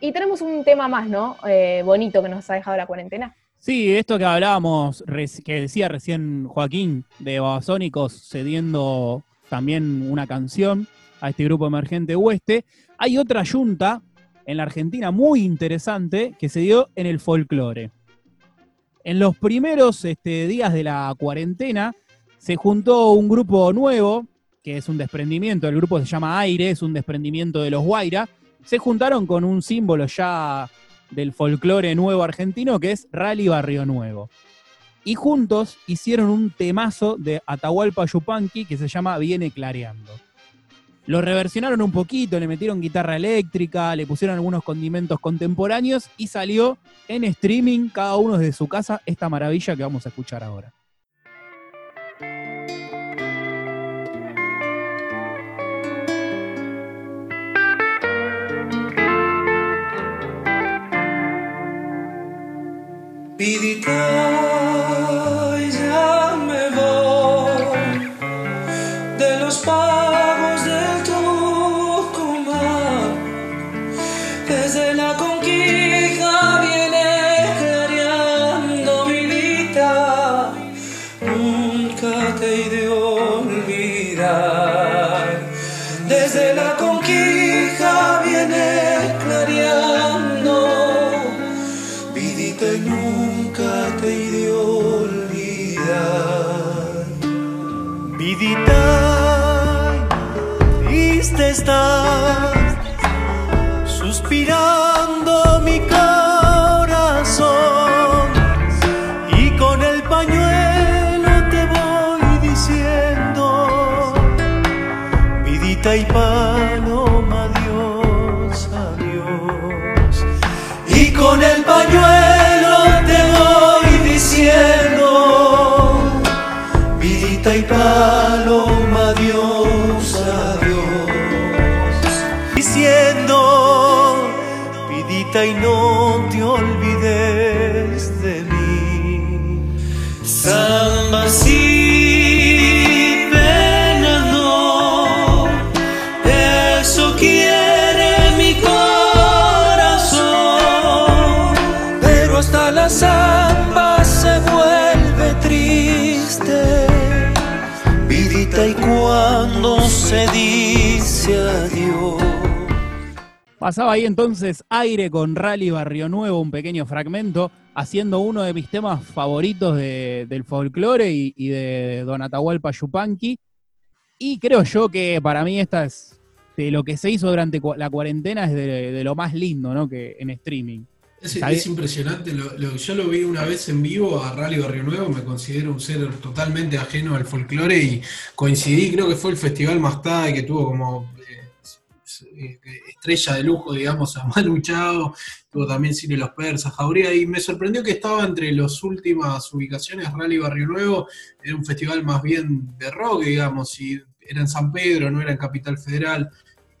Y 0.00 0.12
tenemos 0.12 0.40
un 0.42 0.62
tema 0.64 0.88
más, 0.88 1.08
¿no? 1.08 1.36
Eh, 1.48 1.82
bonito 1.84 2.22
que 2.22 2.28
nos 2.28 2.48
ha 2.50 2.54
dejado 2.54 2.76
la 2.76 2.86
cuarentena. 2.86 3.34
Sí, 3.58 3.96
esto 3.96 4.18
que 4.18 4.24
hablábamos, 4.24 5.02
que 5.44 5.60
decía 5.62 5.88
recién 5.88 6.46
Joaquín 6.46 7.04
de 7.18 7.40
Babasónicos 7.40 8.28
cediendo 8.28 9.22
también 9.48 10.10
una 10.10 10.26
canción 10.26 10.86
a 11.20 11.30
este 11.30 11.44
grupo 11.44 11.66
emergente 11.66 12.14
Hueste, 12.14 12.64
hay 12.98 13.16
otra 13.16 13.42
yunta 13.42 14.02
en 14.44 14.58
la 14.58 14.64
Argentina 14.64 15.10
muy 15.10 15.42
interesante 15.42 16.34
que 16.38 16.48
se 16.50 16.60
dio 16.60 16.90
en 16.94 17.06
el 17.06 17.18
folclore. 17.18 17.90
En 19.02 19.18
los 19.18 19.36
primeros 19.38 20.04
este, 20.04 20.46
días 20.46 20.72
de 20.72 20.84
la 20.84 21.14
cuarentena 21.18 21.94
se 22.38 22.56
juntó 22.56 23.12
un 23.12 23.28
grupo 23.28 23.72
nuevo, 23.72 24.26
que 24.66 24.76
es 24.76 24.88
un 24.88 24.98
desprendimiento, 24.98 25.68
el 25.68 25.76
grupo 25.76 25.96
se 26.00 26.06
llama 26.06 26.40
Aire, 26.40 26.70
es 26.70 26.82
un 26.82 26.92
desprendimiento 26.92 27.62
de 27.62 27.70
los 27.70 27.84
Guaira, 27.84 28.28
se 28.64 28.78
juntaron 28.78 29.24
con 29.24 29.44
un 29.44 29.62
símbolo 29.62 30.06
ya 30.06 30.68
del 31.08 31.32
folclore 31.32 31.94
nuevo 31.94 32.24
argentino 32.24 32.80
que 32.80 32.90
es 32.90 33.06
Rally 33.12 33.46
Barrio 33.46 33.86
Nuevo. 33.86 34.28
Y 35.04 35.14
juntos 35.14 35.78
hicieron 35.86 36.30
un 36.30 36.50
temazo 36.50 37.14
de 37.16 37.40
Atahualpa 37.46 38.06
Yupanqui 38.06 38.64
que 38.64 38.76
se 38.76 38.88
llama 38.88 39.16
Viene 39.18 39.52
Clareando. 39.52 40.10
Lo 41.06 41.20
reversionaron 41.20 41.80
un 41.80 41.92
poquito, 41.92 42.40
le 42.40 42.48
metieron 42.48 42.80
guitarra 42.80 43.14
eléctrica, 43.14 43.94
le 43.94 44.04
pusieron 44.04 44.34
algunos 44.34 44.64
condimentos 44.64 45.20
contemporáneos 45.20 46.10
y 46.16 46.26
salió 46.26 46.76
en 47.06 47.22
streaming, 47.22 47.88
cada 47.90 48.16
uno 48.16 48.36
desde 48.36 48.52
su 48.52 48.66
casa, 48.66 49.00
esta 49.06 49.28
maravilla 49.28 49.76
que 49.76 49.84
vamos 49.84 50.06
a 50.06 50.08
escuchar 50.08 50.42
ahora. 50.42 50.75
Vidita, 63.38 64.75
nunca 92.88 93.70
te 94.00 94.08
he 94.08 94.30
de 94.30 94.44
olvidar. 94.52 95.86
Vidita, 98.18 98.82
triste 100.84 101.50
estás, 101.50 102.65
Pasaba 163.66 163.94
ahí 163.94 164.04
entonces 164.06 164.62
aire 164.68 165.10
con 165.10 165.34
Rally 165.34 165.70
Barrio 165.70 166.08
Nuevo, 166.08 166.38
un 166.40 166.52
pequeño 166.52 166.86
fragmento, 166.86 167.50
haciendo 167.74 168.20
uno 168.20 168.44
de 168.44 168.54
mis 168.54 168.68
temas 168.70 169.04
favoritos 169.04 169.76
de- 169.76 170.24
del 170.28 170.44
folclore 170.44 171.10
y, 171.10 171.34
y 171.36 171.48
de 171.48 172.04
Don 172.06 172.22
Atahualpa 172.22 172.70
Yupanqui. 172.70 173.36
Y 174.20 174.38
creo 174.38 174.62
yo 174.62 174.88
que 174.88 175.18
para 175.20 175.42
mí 175.42 175.58
esta 175.58 175.84
es 175.84 176.16
de 176.56 176.70
lo 176.70 176.84
que 176.84 176.96
se 176.96 177.10
hizo 177.10 177.28
durante 177.28 177.60
la 177.76 177.90
cuarentena 177.90 178.44
es 178.44 178.52
de, 178.52 178.92
de 178.92 179.02
lo 179.02 179.16
más 179.16 179.34
lindo, 179.34 179.74
¿no? 179.74 179.88
Que 179.88 180.14
en 180.20 180.30
streaming. 180.30 180.84
Es, 181.20 181.66
impresionante, 181.66 182.32
lo- 182.34 182.56
lo- 182.56 182.76
yo 182.76 182.94
lo 182.94 183.08
vi 183.08 183.24
una 183.24 183.42
vez 183.44 183.68
en 183.68 183.82
vivo 183.82 184.22
a 184.22 184.30
Rally 184.32 184.60
Barrio 184.60 184.84
Nuevo, 184.84 185.08
me 185.08 185.24
considero 185.24 185.72
un 185.72 185.80
ser 185.80 186.08
totalmente 186.18 186.78
ajeno 186.78 187.16
al 187.16 187.24
folclore 187.24 187.82
y 187.82 188.00
coincidí, 188.36 188.92
creo 188.92 189.08
que 189.08 189.16
fue 189.16 189.32
el 189.32 189.36
festival 189.36 189.80
más 189.80 190.00
tarde 190.02 190.34
que 190.34 190.42
tuvo 190.44 190.66
como 190.66 191.12
eh, 191.18 192.60
eh, 192.64 192.85
estrella 193.06 193.38
de 193.38 193.44
lujo, 193.44 193.72
digamos, 193.72 194.16
a 194.16 194.24
Manu 194.24 194.60
Chao, 194.60 195.14
tuvo 195.50 195.66
también 195.66 195.94
Cine 195.94 196.16
Los 196.16 196.30
Persas, 196.30 196.72
Jauría, 196.74 197.14
y 197.14 197.26
me 197.26 197.40
sorprendió 197.40 197.82
que 197.82 197.92
estaba 197.92 198.24
entre 198.24 198.50
las 198.52 198.82
últimas 198.82 199.52
ubicaciones 199.52 200.12
Rally 200.12 200.38
Barrio 200.38 200.66
Nuevo, 200.66 201.08
era 201.42 201.54
un 201.54 201.64
festival 201.64 202.04
más 202.04 202.22
bien 202.22 202.76
de 202.78 202.90
rock, 202.90 203.24
digamos, 203.24 203.80
y 203.80 204.00
era 204.20 204.40
en 204.40 204.48
San 204.48 204.72
Pedro, 204.72 205.10
no 205.10 205.20
era 205.20 205.32
en 205.32 205.38
Capital 205.38 205.78
Federal, 205.78 206.30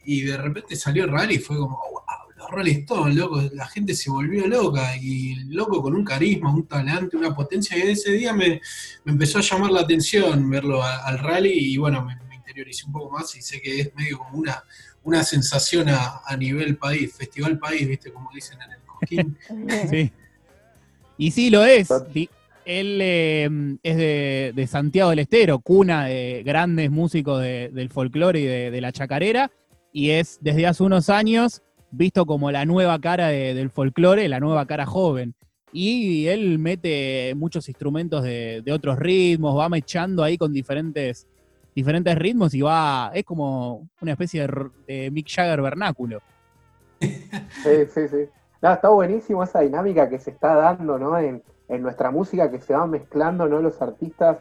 y 0.04 0.22
de 0.22 0.36
repente 0.36 0.74
salió 0.76 1.06
Rally 1.06 1.36
y 1.36 1.38
fue 1.38 1.56
como, 1.56 1.76
wow, 1.76 2.32
los 2.36 2.50
Rolling 2.50 2.80
Stones, 2.80 3.16
loco, 3.16 3.42
la 3.52 3.66
gente 3.66 3.94
se 3.94 4.10
volvió 4.10 4.46
loca 4.46 4.96
y 4.96 5.36
loco 5.46 5.80
con 5.80 5.94
un 5.94 6.04
carisma, 6.04 6.52
un 6.52 6.66
talante, 6.66 7.16
una 7.16 7.34
potencia, 7.34 7.76
y 7.78 7.90
ese 7.90 8.12
día 8.12 8.32
me, 8.32 8.60
me 9.04 9.12
empezó 9.12 9.38
a 9.38 9.42
llamar 9.42 9.70
la 9.70 9.80
atención 9.80 10.48
verlo 10.50 10.82
al 10.82 11.18
rally 11.18 11.52
y 11.52 11.76
bueno, 11.76 12.04
me, 12.04 12.16
me 12.28 12.36
interioricé 12.36 12.84
un 12.86 12.92
poco 12.92 13.10
más 13.10 13.34
y 13.36 13.42
sé 13.42 13.60
que 13.60 13.80
es 13.80 13.94
medio 13.94 14.18
como 14.18 14.38
una, 14.38 14.62
una 15.06 15.22
sensación 15.22 15.88
a, 15.88 16.20
a 16.26 16.36
nivel 16.36 16.76
país, 16.76 17.14
festival 17.14 17.58
país, 17.58 17.86
viste, 17.88 18.12
como 18.12 18.28
dicen 18.34 18.58
en 18.60 18.72
el 18.72 18.78
Cosquín. 18.86 19.38
Sí. 19.90 20.12
Y 21.16 21.30
sí 21.30 21.48
lo 21.48 21.64
es. 21.64 21.88
Él 22.64 22.98
eh, 23.00 23.48
es 23.84 23.96
de, 23.96 24.52
de 24.54 24.66
Santiago 24.66 25.10
del 25.10 25.20
Estero, 25.20 25.60
cuna 25.60 26.06
de 26.06 26.42
grandes 26.44 26.90
músicos 26.90 27.40
de- 27.40 27.70
del 27.72 27.88
folclore 27.90 28.40
y 28.40 28.44
de, 28.44 28.70
de 28.72 28.80
la 28.80 28.90
chacarera, 28.90 29.50
y 29.92 30.10
es 30.10 30.38
desde 30.40 30.66
hace 30.66 30.82
unos 30.82 31.08
años 31.08 31.62
visto 31.92 32.26
como 32.26 32.50
la 32.50 32.64
nueva 32.64 32.98
cara 33.00 33.28
de- 33.28 33.54
del 33.54 33.70
folclore, 33.70 34.28
la 34.28 34.40
nueva 34.40 34.66
cara 34.66 34.84
joven. 34.84 35.34
Y 35.72 36.26
él 36.26 36.58
mete 36.58 37.34
muchos 37.36 37.68
instrumentos 37.68 38.24
de, 38.24 38.62
de 38.64 38.72
otros 38.72 38.98
ritmos, 38.98 39.56
va 39.56 39.68
mechando 39.68 40.24
ahí 40.24 40.36
con 40.36 40.52
diferentes, 40.52 41.26
diferentes 41.76 42.16
ritmos 42.16 42.54
y 42.54 42.62
va, 42.62 43.10
es 43.14 43.22
como 43.22 43.86
una 44.00 44.12
especie 44.12 44.46
de, 44.46 44.70
de 44.86 45.10
Mick 45.10 45.28
Jagger 45.28 45.60
vernáculo. 45.60 46.20
Sí, 46.98 47.86
sí, 47.92 48.08
sí. 48.08 48.28
No, 48.62 48.72
está 48.72 48.88
buenísimo 48.88 49.44
esa 49.44 49.60
dinámica 49.60 50.08
que 50.08 50.18
se 50.18 50.30
está 50.30 50.54
dando, 50.54 50.98
¿no? 50.98 51.18
En, 51.18 51.42
en 51.68 51.82
nuestra 51.82 52.10
música, 52.10 52.50
que 52.50 52.60
se 52.60 52.72
van 52.72 52.90
mezclando, 52.90 53.46
¿no? 53.46 53.60
Los 53.60 53.80
artistas. 53.82 54.38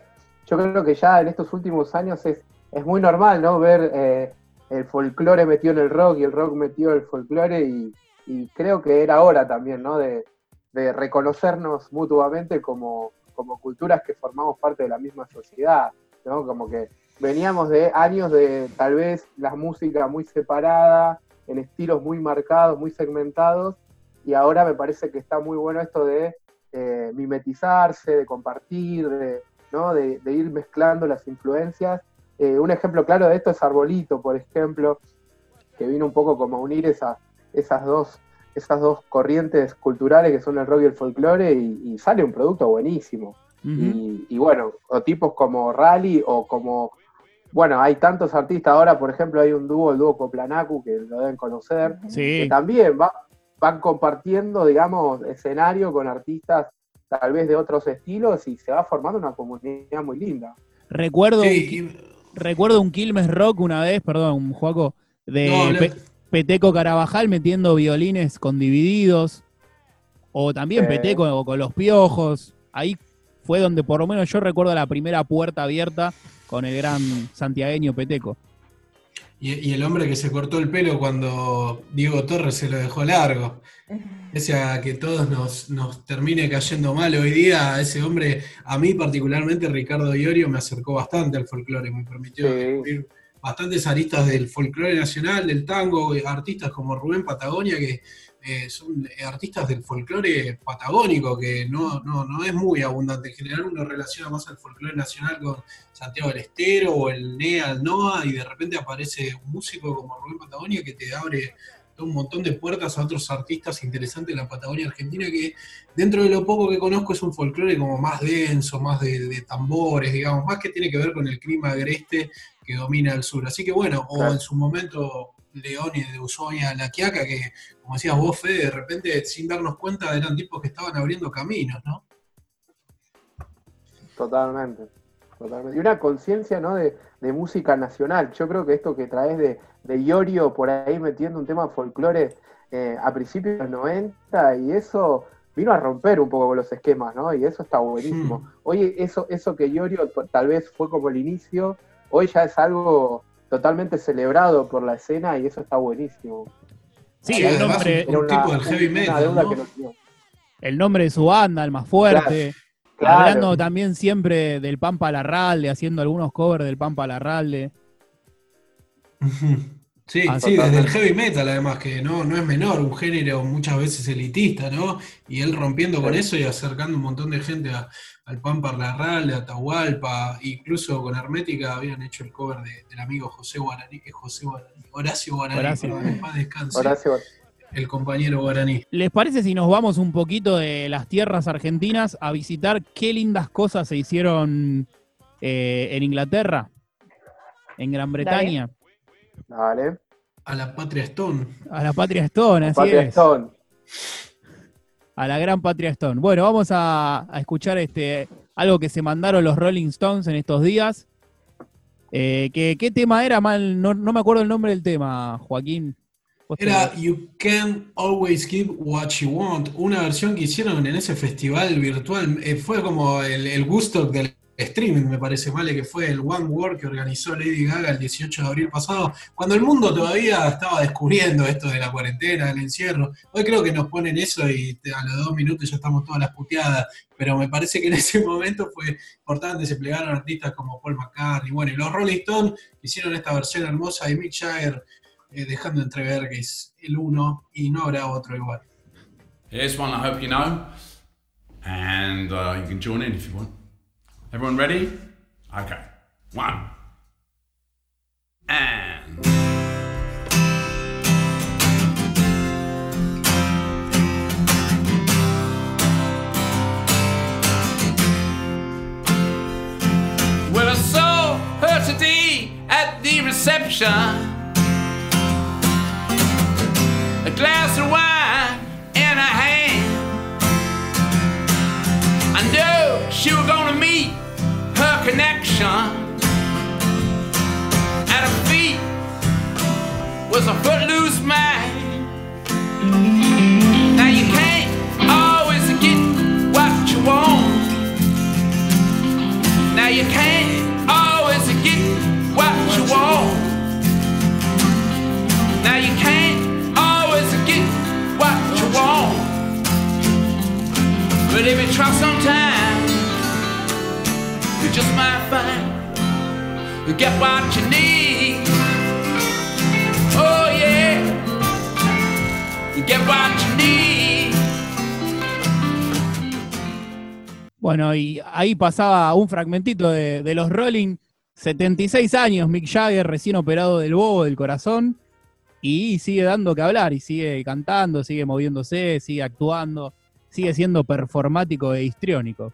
Yo 0.48 0.58
creo 0.58 0.86
que 0.86 0.96
ya 0.96 1.20
en 1.20 1.28
estos 1.28 1.52
últimos 1.52 1.94
años 1.94 2.26
es, 2.26 2.42
es 2.72 2.86
muy 2.86 3.02
normal, 3.02 3.42
¿no? 3.42 3.60
Ver 3.60 3.92
eh, 3.94 4.34
el 4.70 4.86
folclore 4.86 5.46
metido 5.46 5.74
en 5.74 5.80
el 5.80 5.90
rock 5.90 6.20
y 6.20 6.24
el 6.24 6.32
rock 6.32 6.54
metido 6.54 6.92
en 6.92 7.00
el 7.00 7.06
folclore 7.06 7.66
y, 7.66 7.94
y 8.28 8.48
creo 8.56 8.82
que 8.82 9.04
era 9.04 9.22
hora 9.22 9.46
también, 9.46 9.84
¿no? 9.84 9.98
De, 9.98 10.24
de 10.72 10.94
reconocernos 10.94 11.92
mutuamente 11.92 12.62
como, 12.62 13.12
como 13.36 13.60
culturas 13.60 14.02
que 14.04 14.14
formamos 14.14 14.58
parte 14.58 14.84
de 14.84 14.90
la 14.90 14.98
misma 14.98 15.28
sociedad, 15.28 15.92
¿no? 16.24 16.48
Como 16.48 16.70
que 16.70 16.88
veníamos 17.20 17.70
de 17.70 17.92
años 17.94 18.32
de 18.32 18.70
tal 18.78 18.96
vez 18.96 19.28
la 19.38 19.56
música 19.56 20.08
muy 20.08 20.24
separada, 20.26 21.20
en 21.48 21.60
estilos 21.60 22.02
muy 22.02 22.20
marcados, 22.20 22.80
muy 22.80 22.92
segmentados, 22.92 23.76
y 24.26 24.34
ahora 24.34 24.66
me 24.66 24.74
parece 24.74 25.12
que 25.12 25.20
está 25.20 25.40
muy 25.40 25.58
bueno 25.58 25.82
esto 25.82 26.06
de 26.06 26.36
eh, 26.72 27.12
mimetizarse, 27.14 28.18
de 28.18 28.26
compartir, 28.26 29.08
de, 29.08 29.42
¿no? 29.72 29.94
de, 29.94 30.20
de 30.20 30.32
ir 30.34 30.50
mezclando 30.50 31.06
las 31.08 31.28
influencias. 31.28 32.02
Eh, 32.38 32.60
un 32.60 32.72
ejemplo 32.72 33.06
claro 33.06 33.30
de 33.30 33.36
esto 33.36 33.52
es 33.52 33.62
Arbolito, 33.64 34.22
por 34.22 34.36
ejemplo, 34.36 35.00
que 35.78 35.88
vino 35.88 36.06
un 36.06 36.12
poco 36.14 36.38
como 36.38 36.58
a 36.58 36.60
unir 36.60 36.86
esa- 36.88 37.18
esas, 37.54 37.86
dos, 37.86 38.20
esas 38.56 38.82
dos 38.82 39.02
corrientes 39.08 39.76
culturales 39.76 40.32
que 40.32 40.42
son 40.42 40.58
el 40.58 40.66
rock 40.66 40.82
y 40.82 40.86
el 40.86 40.94
folclore, 40.94 41.54
y, 41.54 41.94
y 41.94 41.98
sale 41.98 42.24
un 42.24 42.34
producto 42.34 42.68
buenísimo. 42.68 43.36
Y, 43.64 44.26
y 44.30 44.38
bueno, 44.38 44.74
o 44.90 45.02
tipos 45.02 45.34
como 45.34 45.72
Rally 45.74 46.24
o 46.26 46.46
como, 46.48 46.92
bueno, 47.56 47.80
hay 47.80 47.96
tantos 47.96 48.34
artistas 48.34 48.74
ahora, 48.74 49.00
por 49.00 49.10
ejemplo, 49.10 49.40
hay 49.40 49.54
un 49.54 49.66
dúo, 49.66 49.94
el 49.94 49.98
dúo 49.98 50.18
Coplanacu, 50.18 50.84
que 50.84 50.98
lo 51.08 51.22
deben 51.22 51.38
conocer, 51.38 51.98
Sí. 52.10 52.42
que 52.42 52.48
también 52.50 53.00
va- 53.00 53.14
van 53.60 53.80
compartiendo, 53.80 54.66
digamos, 54.66 55.22
escenario 55.24 55.94
con 55.94 56.06
artistas 56.06 56.68
tal 57.08 57.32
vez 57.32 57.48
de 57.48 57.56
otros 57.56 57.88
estilos 57.88 58.46
y 58.50 58.58
se 58.58 58.74
va 58.74 58.84
formando 58.84 59.18
una 59.20 59.32
comunidad 59.32 60.04
muy 60.04 60.20
linda. 60.20 60.54
Recuerdo, 60.90 61.44
Sí, 61.44 61.80
un, 61.80 61.98
recuerdo 62.34 62.82
un 62.82 62.92
Quilmes 62.92 63.28
Rock 63.34 63.62
una 63.62 63.80
vez, 63.84 64.02
perdón, 64.02 64.52
Juaco, 64.52 64.94
de 65.26 65.48
No, 65.48 65.64
habla- 65.64 65.80
Pe- 65.80 65.94
Peteco 66.32 66.74
Carabajal 66.74 67.30
metiendo 67.30 67.74
violines 67.76 68.38
con 68.38 68.60
divididos, 68.60 69.46
o 70.34 70.54
también. 70.54 70.88
Peteco 70.90 71.46
con 71.46 71.58
los 71.58 71.74
piojos. 71.74 72.54
Ahí 72.74 72.98
fue 73.44 73.60
donde 73.62 73.82
por 73.82 74.02
lo 74.02 74.08
menos 74.08 74.28
yo 74.30 74.42
recuerdo 74.42 74.76
la 74.76 74.86
primera 74.88 75.24
puerta 75.24 75.64
abierta 75.64 76.12
con 76.48 76.66
el 76.66 76.76
gran 76.78 77.30
santiagueño 77.34 77.94
Peteco. 77.94 78.38
Y, 79.40 79.54
y 79.70 79.74
el 79.74 79.84
hombre 79.84 80.08
que 80.08 80.16
se 80.16 80.32
cortó 80.32 80.60
el 80.60 80.70
pelo 80.70 80.98
cuando 80.98 81.84
Diego 81.92 82.24
Torres 82.24 82.56
se 82.56 82.70
lo 82.70 82.78
dejó 82.78 83.04
largo. 83.04 83.62
Pese 84.32 84.54
a 84.56 84.82
que 84.82 84.94
todos 84.96 85.30
nos, 85.30 85.70
nos 85.70 86.06
termine 86.06 86.50
cayendo 86.50 86.94
mal 86.94 87.14
hoy 87.16 87.32
día, 87.32 87.80
ese 87.80 88.02
hombre, 88.02 88.44
a 88.64 88.78
mí 88.80 88.94
particularmente 88.94 89.68
Ricardo 89.68 90.16
Iorio, 90.16 90.50
me 90.50 90.58
acercó 90.58 90.94
bastante 90.94 91.38
al 91.38 91.48
folclore, 91.48 91.92
me 91.92 92.04
permitió 92.04 92.48
Sí. 92.48 92.54
descubrir 92.56 93.08
bastantes 93.42 93.86
aristas 93.86 94.26
del 94.28 94.48
folclore 94.50 94.96
nacional, 94.96 95.46
del 95.46 95.66
tango, 95.66 96.16
artistas 96.26 96.72
como 96.72 96.96
Rubén 96.96 97.24
Patagonia, 97.24 97.78
que 97.78 98.02
eh, 98.46 98.70
son 98.70 99.10
artistas 99.26 99.68
del 99.68 99.84
folclore 99.84 100.60
patagónico, 100.64 101.38
que 101.38 101.68
no, 101.68 102.02
no, 102.02 102.44
es 102.44 102.54
muy 102.54 102.84
abundante. 102.84 103.30
En 103.30 103.36
general 103.36 103.66
uno 103.66 103.84
relaciona 103.84 104.30
más 104.30 104.48
al 104.48 104.58
folclore 104.58 104.96
nacional 104.96 105.40
con 105.40 105.64
Santiago 105.92 106.30
del 106.30 106.42
Estero 106.42 106.94
o 106.94 107.10
el 107.10 107.38
NEA, 107.38 107.72
el 107.72 107.84
NOA, 107.84 108.26
y 108.26 108.34
de 108.34 108.44
repente 108.44 108.78
aparece 108.78 109.34
un 109.44 109.52
músico 109.52 109.96
como 109.96 110.20
Rubén 110.20 110.38
Patagonia 110.38 110.84
que 110.84 110.94
te 110.94 111.16
abre 111.16 111.56
un 111.98 112.14
montón 112.14 112.44
de 112.44 112.54
puertas 112.54 112.98
a 112.98 113.04
otros 113.04 113.32
artistas 113.32 113.84
interesantes 113.84 114.36
de 114.36 114.42
la 114.42 114.50
Patagonia 114.50 114.88
Argentina 114.88 115.26
que 115.28 115.56
dentro 115.96 116.24
de 116.24 116.30
lo 116.30 116.46
poco 116.46 116.70
que 116.70 116.78
conozco 116.78 117.14
es 117.14 117.22
un 117.24 117.34
folclore 117.34 117.78
como 117.78 117.98
más 117.98 118.20
denso, 118.20 118.80
más 118.80 119.00
de, 119.00 119.44
tambores, 119.48 120.12
digamos, 120.12 120.46
más 120.46 120.60
que 120.60 120.70
tiene 120.70 120.92
que 120.92 120.98
ver 120.98 121.14
con 121.14 121.28
el 121.28 121.40
clima 121.40 121.70
agreste 121.70 122.32
que 122.64 122.76
domina 122.76 123.14
el 123.14 123.24
sur. 123.24 123.48
Así 123.48 123.64
que 123.64 123.72
bueno, 123.72 124.06
o 124.10 124.26
en 124.26 124.40
su 124.40 124.56
momento 124.56 125.35
León 125.62 125.92
y 125.94 126.04
de 126.04 126.20
Ushuaia 126.20 126.76
La 126.76 126.90
Quiaca, 126.90 127.26
que 127.26 127.54
como 127.82 127.96
decías 127.96 128.18
vos, 128.18 128.40
Fede, 128.40 128.66
de 128.66 128.72
repente 128.72 129.26
sin 129.26 129.48
darnos 129.48 129.78
cuenta 129.78 130.16
eran 130.16 130.36
tipos 130.36 130.62
que 130.62 130.68
estaban 130.68 130.96
abriendo 130.96 131.32
caminos, 131.32 131.82
¿no? 131.86 132.04
Totalmente. 134.18 134.88
Totalmente. 135.38 135.78
Y 135.78 135.80
una 135.80 136.00
conciencia 136.00 136.60
¿no? 136.60 136.76
de, 136.76 136.98
música 137.22 137.76
nacional. 137.76 138.32
Yo 138.34 138.48
creo 138.48 138.66
que 138.68 138.76
esto 138.76 138.96
que 138.96 139.08
traes 139.08 139.38
de, 139.40 139.60
de 139.84 140.02
Iorio 140.02 140.54
por 140.54 140.70
ahí 140.70 141.00
metiendo 141.00 141.40
un 141.40 141.46
tema 141.48 141.70
folclore 141.70 142.36
eh, 142.72 142.98
a 143.02 143.12
principios 143.14 143.58
de 143.58 143.64
los 143.64 143.72
90 143.72 144.58
y 144.58 144.72
eso 144.72 145.26
vino 145.56 145.72
a 145.72 145.78
romper 145.78 146.20
un 146.20 146.30
poco 146.30 146.48
con 146.48 146.58
los 146.58 146.72
esquemas, 146.72 147.16
¿no? 147.16 147.34
Y 147.34 147.46
eso 147.46 147.64
está 147.64 147.80
buenísimo. 147.80 148.40
Hmm. 148.40 148.48
Hoy 148.64 148.96
eso, 148.98 149.26
eso 149.30 149.56
que 149.56 149.68
Iorio 149.68 150.12
tal 150.32 150.48
vez 150.48 150.72
fue 150.72 150.90
como 150.90 151.10
el 151.10 151.18
inicio, 151.18 151.78
hoy 152.10 152.28
ya 152.28 152.44
es 152.44 152.58
algo 152.60 153.24
totalmente 153.56 153.98
celebrado 153.98 154.68
por 154.68 154.84
la 154.84 154.96
escena 154.96 155.38
y 155.38 155.48
eso 155.48 155.62
está 155.62 155.78
buenísimo. 155.78 156.46
Sí, 157.22 157.44
el 157.44 157.58
nombre, 157.58 158.06
un, 158.08 158.28
tipo 158.28 158.52
del 158.52 158.62
heavy 158.62 158.90
metal, 158.90 159.36
El 160.62 160.78
nombre 160.78 161.06
de 161.06 161.10
su 161.10 161.26
banda, 161.26 161.64
el 161.64 161.72
más 161.72 161.88
fuerte. 161.88 162.54
Hablando 163.00 163.58
también 163.58 163.96
siempre 163.96 164.60
del 164.60 164.78
Pampa 164.78 165.12
Larralde, 165.12 165.70
haciendo 165.70 166.02
algunos 166.02 166.32
covers 166.32 166.66
del 166.66 166.78
Pampa 166.78 167.08
Larralde. 167.08 167.72
Sí, 170.08 170.22
sí, 170.40 170.56
desde 170.56 170.78
el 170.78 170.88
heavy 170.88 171.14
metal 171.16 171.50
además, 171.50 171.80
que 171.80 172.02
no, 172.02 172.24
no 172.24 172.38
es 172.38 172.46
menor, 172.46 172.80
un 172.80 172.96
género 172.96 173.44
muchas 173.44 173.78
veces 173.78 174.08
elitista, 174.08 174.70
¿no? 174.70 175.00
Y 175.28 175.42
él 175.42 175.56
rompiendo 175.56 176.00
con 176.00 176.14
eso 176.14 176.38
y 176.38 176.44
acercando 176.44 176.96
un 176.96 177.02
montón 177.02 177.32
de 177.32 177.40
gente 177.40 177.72
al 178.26 178.40
Pampa 178.40 178.72
Larralde, 178.74 179.34
a 179.34 179.38
Atahualpa, 179.38 180.38
incluso 180.44 181.02
con 181.02 181.16
Hermética 181.16 181.76
habían 181.76 182.04
hecho 182.04 182.24
el 182.24 182.32
cover 182.32 182.60
del 182.88 183.00
amigo 183.00 183.30
José 183.30 183.58
Guaraní, 183.58 184.02
José 184.12 184.46
Guaraní, 184.46 184.84
Horacio 184.92 185.36
Guaraní, 185.36 185.60
Horacio. 185.60 185.96
Horacio 186.76 187.14
el 187.76 187.88
compañero 187.88 188.42
guaraní. 188.42 188.86
¿Les 188.90 189.12
parece 189.12 189.44
si 189.44 189.54
nos 189.54 189.70
vamos 189.70 189.98
un 189.98 190.12
poquito 190.12 190.58
de 190.58 190.90
las 190.90 191.08
tierras 191.08 191.48
argentinas 191.48 192.18
a 192.22 192.32
visitar 192.32 192.82
qué 192.82 193.14
lindas 193.14 193.50
cosas 193.50 193.88
se 193.88 193.98
hicieron 193.98 194.88
eh, 195.42 195.90
en 195.92 196.04
Inglaterra, 196.04 196.70
en 197.78 197.92
Gran 197.92 198.12
Bretaña? 198.12 198.70
Dale. 199.48 200.00
A 200.44 200.56
la 200.56 200.76
Patria 200.76 201.04
Stone. 201.04 201.48
A 201.72 201.84
la 201.84 201.94
Patria 201.94 202.26
Stone, 202.26 202.68
así 202.68 202.76
Patria 202.76 203.02
Stone. 203.04 203.48
A 205.16 205.28
la 205.28 205.40
gran 205.40 205.62
Patria 205.62 205.90
Stone. 205.92 206.20
Bueno, 206.22 206.44
vamos 206.44 206.68
a, 206.72 207.28
escuchar 207.36 207.78
este 207.78 208.28
algo 208.56 208.80
que 208.80 208.90
se 208.90 209.02
mandaron 209.02 209.44
los 209.44 209.56
Rolling 209.56 209.88
Stones 209.88 210.28
en 210.28 210.36
estos 210.36 210.62
días. 210.62 211.08
Eh, 212.12 212.50
¿qué, 212.54 212.92
tema 212.92 213.26
era? 213.26 213.42
Mal, 213.42 213.82
no, 213.82 213.94
no 213.94 214.14
me 214.14 214.20
acuerdo 214.20 214.44
el 214.44 214.48
nombre 214.48 214.72
del 214.72 214.84
tema, 214.84 215.38
Joaquín. 215.40 215.96
Era 216.58 216.94
You 216.96 217.30
Can 217.40 217.92
Always 217.96 218.46
Give 218.46 218.72
What 218.78 219.10
You 219.10 219.32
Want, 219.32 219.70
una 219.76 220.02
versión 220.04 220.36
que 220.36 220.44
hicieron 220.44 220.86
en 220.86 220.96
ese 220.96 221.16
festival 221.16 221.80
virtual. 221.80 222.38
Eh, 222.44 222.56
fue 222.56 222.84
como 222.84 223.24
el, 223.24 223.48
el 223.48 223.66
gusto 223.66 224.06
del 224.06 224.36
streaming, 224.58 225.10
me 225.10 225.18
parece, 225.18 225.52
¿vale? 225.52 225.76
Que 225.76 225.84
fue 225.84 226.10
el 226.10 226.20
One 226.20 226.46
World 226.46 226.80
que 226.80 226.88
organizó 226.88 227.36
Lady 227.36 227.66
Gaga 227.66 227.90
el 227.90 228.00
18 228.00 228.42
de 228.42 228.48
abril 228.48 228.70
pasado, 228.70 229.14
cuando 229.34 229.56
el 229.56 229.62
mundo 229.62 229.94
todavía 229.94 230.48
estaba 230.48 230.82
descubriendo 230.82 231.46
esto 231.46 231.68
de 231.68 231.80
la 231.80 231.92
cuarentena, 231.92 232.48
del 232.48 232.60
encierro. 232.60 233.12
Hoy 233.32 233.44
creo 233.44 233.62
que 233.62 233.72
nos 233.72 233.88
ponen 233.88 234.18
eso 234.18 234.50
y 234.50 234.80
a 234.96 235.04
los 235.06 235.26
dos 235.26 235.36
minutos 235.36 235.70
ya 235.70 235.76
estamos 235.76 236.06
todas 236.06 236.22
las 236.22 236.32
puteadas, 236.32 236.88
pero 237.18 237.38
me 237.38 237.50
parece 237.50 237.82
que 237.82 237.88
en 237.88 237.94
ese 237.94 238.24
momento 238.24 238.70
fue 238.74 238.98
importante, 239.20 239.66
se 239.66 239.76
plegaron 239.76 240.10
artistas 240.10 240.54
como 240.54 240.82
Paul 240.82 240.96
McCartney, 240.96 241.52
bueno, 241.52 241.74
y 241.74 241.76
los 241.76 241.92
Rolling 241.92 242.20
Stones 242.20 242.54
hicieron 242.82 243.14
esta 243.14 243.34
versión 243.34 243.64
hermosa 243.66 244.10
y 244.10 244.16
Mick 244.16 244.34
Jagger 244.34 244.84
eh, 245.32 245.46
dejando 245.46 245.82
entrever 245.82 246.30
que 246.30 246.40
es 246.40 246.74
el 246.82 246.98
uno 246.98 247.50
y 247.54 247.70
no 247.70 247.84
habrá 247.84 248.08
otro 248.08 248.36
igual. 248.36 248.62
Here's 249.50 249.78
one 249.78 249.92
I 249.92 250.00
hope 250.00 250.22
you 250.22 250.28
know, 250.28 250.66
and 251.64 252.32
uh, 252.32 252.56
you 252.62 252.68
can 252.68 252.82
join 252.82 253.02
in 253.02 253.14
if 253.14 253.28
you 253.28 253.36
want. 253.36 253.55
Everyone 254.36 254.58
ready? 254.58 254.92
Okay. 255.58 255.80
One. 256.34 256.70
And. 258.50 259.24
Well, 270.54 270.68
I 270.68 270.74
saw 270.74 271.38
her 271.62 271.94
today 271.94 272.52
at 272.68 273.02
the 273.04 273.22
reception. 273.22 273.88
A 277.26 277.32
glass 277.38 277.78
of 277.80 277.90
wine 277.90 278.05
connection. 285.56 285.68
At 288.10 288.24
her 288.28 288.46
feet 288.50 288.80
was 290.30 290.48
a 290.48 290.56
footloose 290.56 291.22
man. 291.22 292.06
Now 293.96 294.08
you 294.08 294.26
can't 294.26 294.70
always 295.10 295.68
get 295.80 296.00
what 296.54 296.90
you 296.92 297.04
want. 297.04 297.56
Now 299.76 299.88
you 299.88 300.04
can't 300.04 300.90
always 300.90 301.46
get 301.64 301.82
what 302.36 302.56
you 302.76 302.84
want. 302.92 303.34
Now 305.64 305.78
you 305.78 305.96
can't 305.96 306.78
always 306.78 307.32
get 307.46 307.66
what 308.20 308.40
you 308.58 308.68
want. 308.76 309.16
But 311.32 311.48
if 311.48 311.68
you 311.68 311.74
try 311.74 311.92
sometime, 311.92 312.36
you 312.40 312.45
just 314.76 314.94
might 314.94 315.22
find 315.30 315.72
you 316.86 316.94
get 316.98 317.18
what 317.18 317.44
you 317.56 317.62
need. 317.70 318.44
Oh 320.18 320.50
yeah, 320.52 321.00
you 322.76 322.84
get 322.86 323.00
what 323.08 323.32
you 323.40 323.56
need. 323.56 324.34
Bueno, 327.58 327.96
y 327.96 328.20
ahí 328.34 328.54
pasaba 328.56 329.14
un 329.14 329.30
fragmentito 329.30 329.90
de, 329.90 330.22
de 330.24 330.36
los 330.36 330.50
Rolling. 330.50 330.98
76 331.36 332.14
años, 332.14 332.50
Mick 332.50 332.68
Jagger, 332.68 333.08
recién 333.08 333.38
operado 333.38 333.80
del 333.80 333.96
bobo 333.96 334.26
del 334.26 334.36
corazón, 334.36 334.98
y 335.62 336.00
sigue 336.00 336.24
dando 336.24 336.54
que 336.54 336.62
hablar, 336.62 336.92
y 336.92 337.00
sigue 337.00 337.42
cantando, 337.46 338.04
sigue 338.04 338.26
moviéndose, 338.26 339.00
sigue 339.00 339.24
actuando 339.24 339.94
sigue 340.36 340.54
siendo 340.54 340.84
performático 340.84 341.74
e 341.74 341.86
histriónico. 341.86 342.52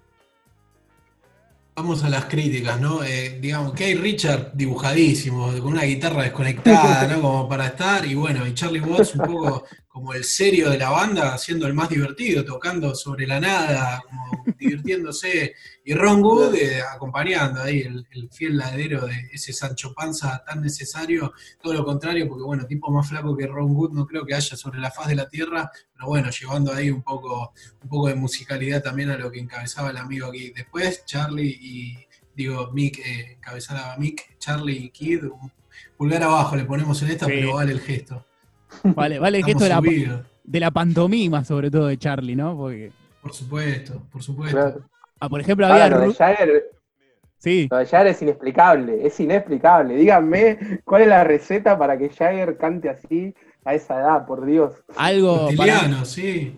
Vamos 1.74 2.04
a 2.04 2.10
las 2.10 2.26
críticas, 2.26 2.80
¿no? 2.82 3.04
Eh, 3.04 3.40
digamos, 3.42 3.74
que 3.74 3.86
hay 3.86 3.96
Richard 3.96 4.52
dibujadísimo, 4.54 5.48
con 5.54 5.74
una 5.74 5.84
guitarra 5.84 6.24
desconectada, 6.24 7.08
¿no? 7.08 7.22
Como 7.22 7.48
para 7.48 7.68
estar, 7.68 8.06
y 8.06 8.14
bueno, 8.14 8.46
y 8.46 8.54
Charlie 8.54 8.82
Watts 8.82 9.16
un 9.16 9.26
poco 9.26 9.64
como 9.92 10.14
el 10.14 10.24
serio 10.24 10.70
de 10.70 10.78
la 10.78 10.90
banda, 10.90 11.38
siendo 11.38 11.68
el 11.68 11.74
más 11.74 11.90
divertido, 11.90 12.46
tocando 12.46 12.96
sobre 12.96 13.28
la 13.28 13.42
nada, 13.42 14.02
como 14.06 14.46
divirtiéndose, 14.58 15.54
y 15.86 15.94
Ron 15.94 16.24
Wood 16.24 16.56
eh, 16.56 16.82
acompañando 16.82 17.62
ahí 17.62 17.82
el, 17.82 18.30
fiel 18.32 18.58
ladero 18.58 19.06
de 19.06 19.30
ese 19.34 19.52
Sancho 19.52 19.94
Panza 19.94 20.44
tan 20.46 20.62
necesario, 20.62 21.34
todo 21.62 21.74
lo 21.74 21.84
contrario, 21.84 22.28
porque 22.30 22.44
bueno, 22.44 22.66
tipo 22.66 22.90
más 22.90 23.10
flaco 23.10 23.36
que 23.36 23.48
Ron 23.48 23.76
Wood 23.76 23.92
no 23.92 24.08
creo 24.08 24.26
que 24.26 24.34
haya 24.34 24.56
sobre 24.56 24.80
la 24.80 24.92
faz 24.92 25.10
de 25.10 25.16
la 25.16 25.28
tierra, 25.28 25.70
pero 25.94 26.08
bueno, 26.08 26.30
llevando 26.30 26.72
ahí 26.72 26.90
un 26.90 27.04
poco, 27.04 27.52
un 27.84 27.90
poco 27.90 28.08
de 28.08 28.16
musicalidad 28.16 28.82
también 28.82 29.10
a 29.10 29.18
lo 29.18 29.30
que 29.30 29.40
encabezaba 29.40 29.90
el 29.90 29.98
amigo 29.98 30.28
aquí. 30.28 30.52
Después, 30.56 31.04
Charlie 31.06 31.58
y, 31.62 31.98
digo, 32.34 32.72
Mick, 32.72 33.00
eh, 33.00 33.34
encabezaba 33.34 33.94
a 33.94 33.98
Mick, 33.98 34.38
Charlie 34.38 34.86
y 34.86 34.90
Kid, 34.90 35.26
pulgar 35.98 36.24
abajo 36.24 36.56
le 36.56 36.64
ponemos 36.64 37.02
en 37.02 37.10
esta, 37.10 37.26
pero 37.26 37.56
vale 37.56 37.74
el 37.74 37.82
gesto. 37.82 38.26
Vale, 38.84 39.20
vale 39.20 39.44
que 39.44 39.52
esto 39.52 39.64
de 39.64 39.70
la, 39.70 39.82
de 40.44 40.60
la, 40.60 40.72
pantomima, 40.72 41.44
sobre 41.44 41.70
todo 41.70 41.88
de 41.88 41.98
Charlie, 41.98 42.36
¿no? 42.36 42.56
Porque... 42.58 42.92
Por 43.22 43.34
supuesto, 43.34 44.02
por 44.12 44.24
supuesto. 44.24 44.82
Ah, 45.20 45.30
por 45.30 45.40
ejemplo, 45.42 45.68
había. 45.68 45.90
Sí. 47.38 47.68
Lo 47.72 47.78
de 47.78 47.86
Jagger 47.86 48.08
es 48.08 48.22
inexplicable, 48.22 49.06
es 49.06 49.20
inexplicable. 49.20 49.96
Díganme 49.96 50.80
cuál 50.84 51.04
es 51.04 51.08
la 51.08 51.24
receta 51.24 51.78
para 51.78 51.98
que 51.98 52.10
Jagger 52.10 52.58
cante 52.58 52.90
así 52.90 53.34
a 53.66 53.74
esa 53.74 54.00
edad, 54.00 54.26
por 54.26 54.46
Dios. 54.46 54.74
Algo 54.96 55.36
para- 55.36 55.74
Reptiliano, 55.74 56.06
sí. 56.06 56.56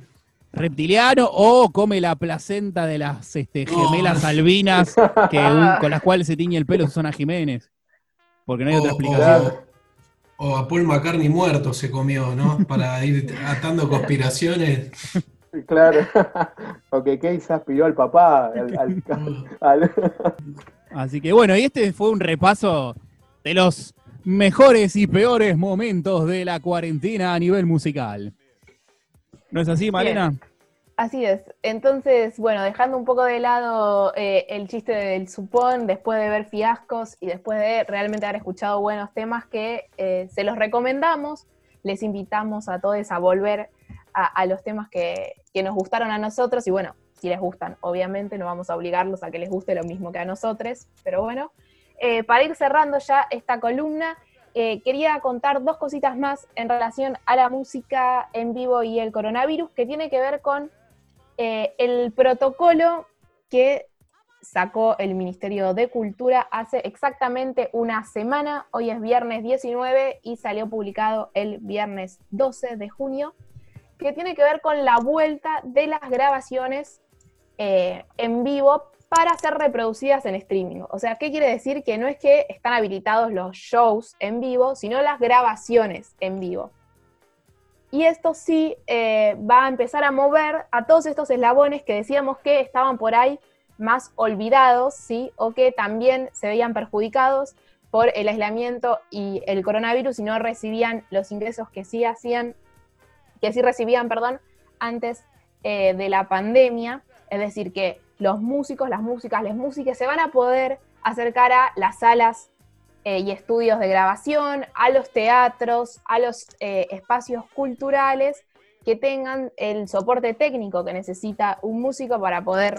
reptiliano 0.52 1.30
o 1.32 1.70
come 1.72 2.00
la 2.02 2.16
placenta 2.16 2.86
de 2.86 2.98
las 2.98 3.36
este, 3.36 3.66
No. 3.66 3.90
gemelas 3.90 4.24
albinas 4.26 4.94
que 5.32 5.42
con 5.80 5.90
las 5.90 6.02
cuales 6.02 6.28
se 6.28 6.36
tiñe 6.38 6.58
el 6.58 6.66
pelo 6.66 6.86
Susana 6.86 7.12
Jiménez. 7.12 7.72
Porque 8.46 8.64
no 8.66 8.70
hay 8.72 8.76
otra 8.78 8.92
O- 8.92 8.96
explicación. 9.00 9.54
O 10.46 10.58
a 10.58 10.68
Paul 10.68 10.84
McCartney 10.84 11.30
muerto 11.30 11.74
se 11.74 11.90
comió, 11.90 12.36
¿no? 12.36 12.58
Para 12.68 13.04
ir 13.06 13.34
atando 13.48 13.88
conspiraciones. 13.90 14.92
Claro. 15.68 16.00
o 16.90 17.04
que 17.04 17.18
Case 17.20 17.54
aspiró 17.54 17.86
al 17.86 17.94
papá. 17.94 18.48
al- 18.48 18.78
al- 18.78 19.46
al- 19.62 19.92
Así 20.92 21.22
que 21.22 21.32
bueno, 21.32 21.56
y 21.56 21.62
este 21.64 21.94
fue 21.94 22.10
un 22.10 22.20
repaso 22.20 22.96
de 23.44 23.54
los 23.54 23.94
mejores 24.26 24.96
y 24.96 25.08
peores 25.08 25.58
momentos 25.58 26.28
de 26.28 26.44
la 26.44 26.60
cuarentena 26.60 27.34
a 27.34 27.40
nivel 27.40 27.66
musical. 27.66 28.34
¿No 29.52 29.62
es 29.62 29.70
así, 29.70 29.92
Malena? 29.92 30.34
Así 30.96 31.26
es. 31.26 31.42
Entonces, 31.64 32.38
bueno, 32.38 32.62
dejando 32.62 32.98
un 32.98 33.06
poco 33.06 33.24
de 33.24 33.40
lado 33.40 34.14
eh, 34.16 34.46
el 34.50 34.68
chiste 34.68 34.92
del 34.92 35.28
supón, 35.28 35.88
después 35.88 36.20
de 36.20 36.30
ver 36.30 36.46
fiascos 36.46 37.18
y 37.20 37.26
después 37.26 37.60
de 37.60 37.84
realmente 37.86 38.28
haber 38.28 38.38
escuchado 38.38 38.80
buenos 38.80 39.12
temas 39.12 39.46
que 39.46 39.90
eh, 39.98 40.30
se 40.32 40.44
los 40.44 40.56
recomendamos, 40.56 41.48
les 41.82 42.04
invitamos 42.04 42.70
a 42.70 42.80
todos 42.80 43.12
a 43.12 43.18
volver 43.18 43.70
a, 44.14 44.46
los 44.46 44.64
temas 44.64 44.88
que, 44.90 45.34
que 45.52 45.64
nos 45.64 45.74
gustaron 45.74 46.12
a 46.12 46.20
nosotros 46.20 46.68
y 46.68 46.72
bueno, 46.72 46.94
si 47.20 47.30
les 47.30 47.40
gustan, 47.40 47.78
obviamente 47.82 48.38
no 48.38 48.46
vamos 48.46 48.70
a 48.70 48.76
obligarlos 48.76 49.24
a 49.24 49.32
que 49.32 49.40
les 49.40 49.50
guste 49.50 49.74
lo 49.74 49.84
mismo 49.84 50.12
que 50.12 50.20
a 50.20 50.26
nosotros, 50.26 50.88
pero 51.04 51.24
bueno, 51.24 51.52
eh, 51.98 52.24
para 52.24 52.44
ir 52.44 52.56
cerrando 52.56 53.00
ya 53.00 53.26
esta 53.32 53.60
columna, 53.60 54.16
quería 54.54 55.20
contar 55.20 55.64
dos 55.64 55.78
cositas 55.78 56.16
más 56.16 56.48
en 56.54 56.70
relación 56.70 57.18
a 57.26 57.36
la 57.36 57.50
música 57.50 58.30
en 58.34 58.54
vivo 58.54 58.84
y 58.84 59.00
el 59.00 59.12
coronavirus, 59.12 59.72
que 59.72 59.88
tiene 59.88 60.12
que 60.12 60.20
ver 60.20 60.42
con 60.42 60.70
eh, 61.38 61.74
el 61.78 62.12
protocolo 62.12 63.08
que 63.50 63.88
sacó 64.42 64.98
el 64.98 65.16
Ministerio 65.16 65.74
de 65.74 65.90
Cultura 65.90 66.48
hace 66.52 66.80
exactamente 66.80 67.70
una 67.72 68.04
semana. 68.04 68.68
Hoy 68.72 68.90
es 68.90 69.00
viernes 69.02 69.44
19 69.44 70.20
y 70.22 70.38
salió 70.38 70.68
publicado 70.68 71.32
el 71.34 71.60
viernes 71.60 72.20
12 72.32 72.76
de 72.76 72.90
junio, 72.90 73.34
que 73.98 74.12
tiene 74.12 74.36
que 74.36 74.44
ver 74.44 74.62
con 74.62 74.84
la 74.86 74.98
vuelta 74.98 75.62
de 75.64 75.88
las 75.88 76.02
grabaciones 76.10 77.02
eh, 77.58 78.06
en 78.18 78.44
vivo 78.44 78.84
para 79.10 79.38
ser 79.38 79.54
reproducidas 79.54 80.26
en 80.26 80.36
streaming. 80.36 80.82
O 80.90 81.00
sea, 81.00 81.16
¿qué 81.16 81.32
quiere 81.32 81.48
decir? 81.48 81.84
Que 81.84 81.98
no 81.98 82.08
es 82.08 82.18
que 82.18 82.48
están 82.50 82.74
habilitados 82.74 83.32
los 83.32 83.56
shows 83.56 84.16
en 84.20 84.40
vivo, 84.40 84.76
sino 84.76 85.02
las 85.02 85.20
grabaciones 85.20 86.16
en 86.20 86.40
vivo. 86.40 86.72
Y 87.94 88.06
esto 88.06 88.34
sí 88.34 88.76
eh, 88.88 89.38
va 89.48 89.66
a 89.66 89.70
empezar 89.70 90.04
a 90.04 90.10
mover 90.10 90.66
a 90.72 90.88
todos 90.88 91.06
estos 91.06 91.30
eslabones 91.30 91.84
que 91.84 91.94
decíamos 91.94 92.40
que 92.40 92.60
estaban 92.60 92.98
por 92.98 93.14
ahí 93.14 93.40
más 93.78 94.12
olvidados, 94.16 94.96
¿sí? 94.96 95.32
O 95.36 95.52
que 95.52 95.72
también 95.72 96.32
se 96.34 96.48
veían 96.48 96.74
perjudicados 96.74 97.56
por 97.92 98.12
el 98.16 98.28
aislamiento 98.30 98.98
y 99.12 99.44
el 99.46 99.64
coronavirus 99.64 100.18
y 100.18 100.24
no 100.24 100.40
recibían 100.40 101.06
los 101.12 101.32
ingresos 101.32 101.70
que 101.70 101.86
sí 101.86 102.04
hacían, 102.04 102.56
que 103.42 103.54
sí 103.54 103.62
recibían, 103.62 104.10
perdón, 104.10 104.42
antes 104.80 105.24
eh, 105.62 105.94
de 105.94 106.10
la 106.10 106.28
pandemia. 106.28 107.04
Es 107.30 107.38
decir, 107.38 107.74
que 107.74 108.02
los 108.18 108.42
músicos, 108.42 108.90
las 108.90 109.02
músicas, 109.02 109.44
las 109.44 109.56
músicas 109.56 110.00
se 110.00 110.08
van 110.08 110.20
a 110.20 110.32
poder 110.32 110.80
acercar 111.04 111.52
a 111.52 111.72
las 111.76 112.00
salas 112.00 112.50
eh, 113.06 113.20
y 113.20 113.32
estudios 113.32 113.80
de 113.80 113.90
grabación, 113.90 114.66
a 114.74 114.90
los 114.90 115.10
teatros, 115.10 116.00
a 116.06 116.20
los 116.20 116.48
eh, 116.62 116.88
espacios 116.90 117.44
culturales 117.54 118.46
que 118.86 118.96
tengan 118.96 119.52
el 119.58 119.90
soporte 119.90 120.34
técnico 120.34 120.86
que 120.86 120.94
necesita 120.94 121.60
un 121.62 121.82
músico 121.82 122.18
para 122.22 122.44
poder 122.44 122.78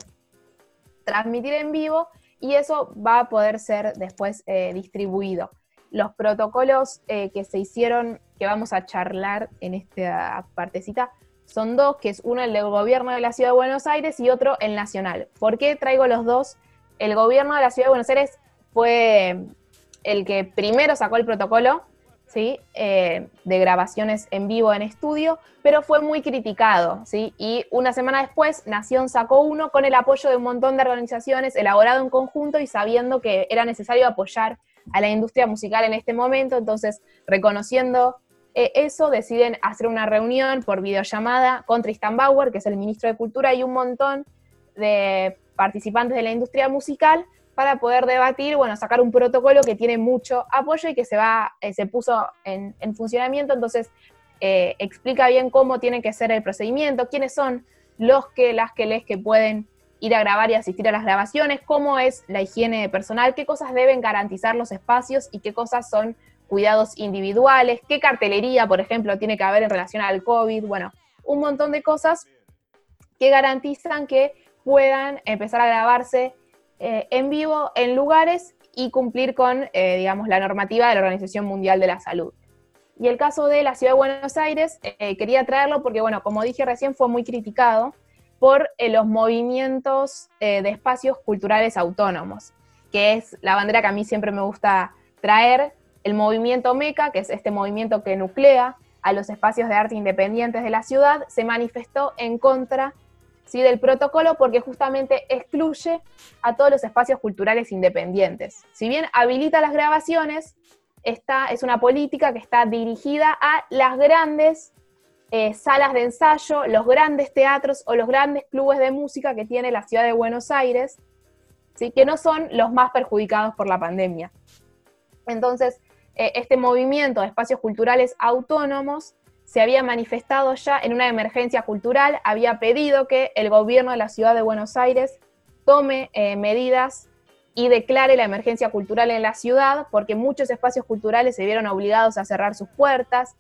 transmitir 1.05 1.53
en 1.53 1.73
vivo 1.73 2.09
y 2.41 2.55
eso 2.55 2.95
va 2.95 3.21
a 3.21 3.29
poder 3.29 3.59
ser 3.59 3.95
después 3.97 4.43
eh, 4.47 4.73
distribuido. 4.73 5.51
Los 5.91 6.15
protocolos 6.15 7.03
que 7.07 7.45
se 7.45 7.59
hicieron, 7.59 8.19
que 8.37 8.47
vamos 8.47 8.73
a 8.73 8.85
charlar 8.85 9.49
en 9.61 9.75
esta 9.75 10.45
partecita, 10.57 11.13
son 11.45 11.77
dos, 11.77 11.99
que 11.99 12.09
es 12.09 12.21
uno 12.25 12.43
el 12.43 12.53
del 12.53 12.65
gobierno 12.65 13.13
de 13.13 13.21
la 13.21 13.33
Ciudad 13.33 13.51
de 13.51 13.55
Buenos 13.55 13.87
Aires 13.87 14.19
y 14.19 14.29
otro 14.29 14.57
el 14.59 14.75
nacional. 14.75 15.29
¿Por 15.39 15.57
qué 15.57 15.77
traigo 15.77 16.09
los 16.09 16.25
dos? 16.25 16.57
El 16.99 17.15
gobierno 17.15 17.55
de 17.55 17.61
la 17.61 17.71
Ciudad 17.71 17.87
de 17.87 17.91
Buenos 17.91 18.09
Aires 18.09 18.41
fue 18.73 19.47
el 20.05 20.25
que 20.25 20.45
primero 20.45 20.95
sacó 20.95 21.17
el 21.17 21.25
protocolo 21.25 21.83
¿sí? 22.27 22.59
Eh, 22.75 23.29
de 23.45 23.59
grabaciones 23.59 24.29
en 24.31 24.49
vivo 24.49 24.73
en 24.73 24.83
estudio, 24.83 25.39
pero 25.63 25.83
fue 25.83 26.01
muy 26.01 26.23
criticado. 26.23 27.05
¿sí? 27.07 27.35
Y 27.39 27.65
una 27.71 27.93
semana 27.93 28.23
después, 28.23 28.67
Nación 28.67 29.09
sacó 29.09 29.43
uno 29.43 29.71
con 29.71 29.85
el 29.85 29.95
apoyo 29.95 30.31
de 30.31 30.37
un 30.37 30.43
montón 30.43 30.77
de 30.77 30.83
organizaciones, 30.83 31.57
elaborado 31.57 32.03
en 32.03 32.11
conjunto 32.11 32.59
y 32.59 32.67
sabiendo 32.67 33.21
que 33.21 33.47
era 33.51 33.65
necesario 33.65 34.07
apoyar 34.07 34.59
a 34.93 35.01
la 35.01 35.09
industria 35.09 35.47
musical 35.47 35.85
en 35.85 35.95
este 35.95 36.13
momento. 36.13 36.57
Entonces, 36.57 37.01
reconociendo 37.27 38.17
eh, 38.55 38.73
eso, 38.75 39.11
deciden 39.11 39.59
hacer 39.63 39.87
una 39.87 40.07
reunión 40.07 40.63
por 40.63 40.81
videollamada 40.81 41.65
con 41.67 41.83
Tristan 41.83 42.17
Bauer, 42.17 42.53
que 42.53 42.59
es 42.59 42.67
el 42.67 42.77
ministro 42.77 43.09
de 43.09 43.17
Cultura, 43.17 43.55
y 43.55 43.63
un 43.63 43.73
montón 43.73 44.27
de 44.77 45.39
participantes 45.57 46.17
de 46.17 46.23
la 46.23 46.33
industria 46.33 46.69
musical 46.69 47.25
para 47.55 47.77
poder 47.77 48.07
debatir, 48.07 48.57
bueno, 48.57 48.77
sacar 48.77 49.01
un 49.01 49.13
protocolo 49.13 49.61
que 49.63 49.75
tiene 49.75 49.99
mucho 49.99 50.45
apoyo 50.51 50.89
y 50.89 50.95
que 50.95 51.05
se 51.05 51.17
va, 51.17 51.53
eh, 51.61 51.73
se 51.73 51.87
puso 51.87 52.27
en, 52.45 52.75
en 52.81 52.95
funcionamiento, 52.95 53.55
entonces 53.55 53.91
eh, 54.41 54.75
explica 54.79 55.29
bien 55.29 55.51
cómo 55.51 55.79
tiene 55.79 56.03
que 56.03 56.13
ser 56.13 56.33
el 56.33 56.43
procedimiento, 56.43 57.09
quiénes 57.09 57.35
son 57.35 57.65
los 57.99 58.29
que, 58.31 58.53
las 58.53 58.73
que 58.73 58.87
les 58.87 59.05
que 59.05 59.17
pueden 59.17 59.69
ir 60.01 60.15
a 60.15 60.21
grabar 60.21 60.51
y 60.51 60.55
asistir 60.55 60.87
a 60.89 60.93
las 60.93 61.05
grabaciones, 61.05 61.61
cómo 61.65 61.99
es 61.99 62.25
la 62.29 62.43
higiene 62.43 62.89
personal, 62.89 63.35
qué 63.35 63.47
cosas 63.47 63.73
deben 63.73 64.01
garantizar 64.01 64.55
los 64.55 64.73
espacios 64.73 65.29
y 65.33 65.39
qué 65.39 65.55
cosas 65.55 65.89
son 65.89 66.17
cuidados 66.49 66.99
individuales, 66.99 67.81
qué 67.89 68.01
cartelería, 68.01 68.67
por 68.67 68.81
ejemplo, 68.81 69.19
tiene 69.19 69.39
que 69.39 69.45
haber 69.45 69.63
en 69.63 69.71
relación 69.71 70.03
al 70.03 70.23
COVID, 70.23 70.65
bueno, 70.65 70.93
un 71.25 71.41
montón 71.41 71.73
de 71.73 71.83
cosas 71.83 72.27
que 73.19 73.31
garantizan 73.31 74.07
que 74.07 74.33
puedan 74.63 75.23
empezar 75.25 75.61
a 75.61 75.67
grabarse 75.67 76.35
eh, 76.79 77.07
en 77.11 77.31
vivo 77.31 77.71
en 77.75 77.95
lugares 77.97 78.55
y 78.75 78.91
cumplir 78.91 79.35
con, 79.35 79.69
eh, 79.73 79.97
digamos, 79.99 80.29
la 80.29 80.41
normativa 80.41 80.89
de 80.89 80.95
la 80.95 81.01
Organización 81.01 81.45
Mundial 81.45 81.81
de 81.81 81.87
la 81.87 82.01
Salud. 82.01 82.33
Y 82.99 83.09
el 83.09 83.17
caso 83.17 83.47
de 83.47 83.63
la 83.63 83.75
Ciudad 83.75 83.93
de 83.93 83.97
Buenos 83.97 84.37
Aires, 84.37 84.79
eh, 84.83 85.17
quería 85.17 85.45
traerlo 85.45 85.83
porque, 85.83 86.01
bueno, 86.01 86.23
como 86.23 86.43
dije 86.43 86.65
recién, 86.65 86.95
fue 86.95 87.09
muy 87.09 87.25
criticado 87.25 87.95
por 88.39 88.69
los 88.79 89.07
movimientos 89.07 90.29
de 90.39 90.69
espacios 90.69 91.17
culturales 91.25 91.79
autónomos, 91.79 92.53
que 92.93 93.15
es 93.15 93.39
la 93.41 93.55
bandera 93.55 93.81
que 93.81 93.87
a 93.87 93.93
mí 93.93 94.05
siempre 94.05 94.33
me 94.33 94.43
gusta 94.43 94.93
traer, 95.23 95.73
el 96.03 96.13
movimiento 96.13 96.75
MECA, 96.75 97.11
que 97.11 97.21
es 97.21 97.31
este 97.31 97.51
movimiento 97.51 98.05
que 98.05 98.17
nuclea 98.17 98.77
a 99.01 99.13
los 99.15 99.31
espacios 99.31 99.69
de 99.69 99.75
arte 99.75 99.95
independientes 99.95 100.63
de 100.63 100.71
la 100.71 100.83
ciudad, 100.83 101.25
se 101.29 101.45
manifestó 101.45 102.13
en 102.19 102.39
contra 102.39 102.95
¿sí? 103.45 103.63
del 103.63 103.81
protocolo 103.81 104.35
porque 104.35 104.61
justamente 104.61 105.25
excluye 105.29 106.01
a 106.43 106.57
todos 106.57 106.71
los 106.71 106.85
espacios 106.85 107.21
culturales 107.21 107.73
independientes. 107.73 108.63
Si 108.73 108.89
bien 108.89 109.07
habilita 109.13 109.61
las 109.61 109.73
grabaciones, 109.73 110.57
esta 111.03 111.47
es 111.47 111.63
una 111.63 111.81
política 111.81 112.33
que 112.33 112.39
está 112.39 112.65
dirigida 112.67 113.37
a 113.41 113.67
las 113.71 113.99
grandes 113.99 114.73
eh, 115.31 115.53
salas 115.55 115.93
de 115.93 116.05
ensayo, 116.05 116.67
los 116.67 116.87
grandes 116.87 117.33
teatros 117.35 117.83
o 117.87 117.95
los 117.95 118.07
grandes 118.07 118.45
clubes 118.51 118.79
de 118.79 118.91
música 118.91 119.35
que 119.35 119.45
tiene 119.45 119.71
la 119.71 119.83
ciudad 119.83 120.05
de 120.05 120.13
Buenos 120.13 120.51
Aires, 120.51 120.99
¿sí? 121.75 121.91
que 121.91 122.05
no 122.05 122.17
son 122.17 122.49
los 122.53 122.73
más 122.73 122.91
perjudicados 122.93 123.55
por 123.55 123.67
la 123.67 123.79
pandemia. 123.79 124.31
Entonces, 125.27 125.81
eh, 126.15 126.33
este 126.37 126.57
movimiento 126.57 127.21
de 127.21 127.27
espacios 127.27 127.61
culturales 127.61 128.15
autónomos 128.19 129.15
se 129.45 129.61
había 129.61 129.83
manifestado 129.83 130.55
ya 130.55 130.79
en 130.79 130.93
una 130.93 131.09
emergencia 131.09 131.63
cultural, 131.63 132.21
había 132.25 132.59
pedido 132.59 133.07
que 133.07 133.31
el 133.37 133.51
gobierno 133.51 133.91
de 133.91 133.97
la 133.97 134.09
ciudad 134.09 134.35
de 134.35 134.43
Buenos 134.43 134.77
Aires 134.77 135.19
tome 135.65 136.11
eh, 136.13 136.37
medidas 136.37 137.09
y 137.55 137.69
declare 137.69 138.17
la 138.17 138.25
emergencia 138.25 138.71
cultural 138.71 139.11
en 139.11 139.23
la 139.23 139.35
ciudad, 139.35 139.87
porque 139.91 140.17
muchos 140.17 140.51
espacios 140.51 140.85
culturales 140.85 141.37
se 141.37 141.45
vieron 141.45 141.67
obligados 141.67 142.19
a 142.19 142.25
cerrar 142.25 142.55
sus 142.55 142.69
puertas, 142.69 143.37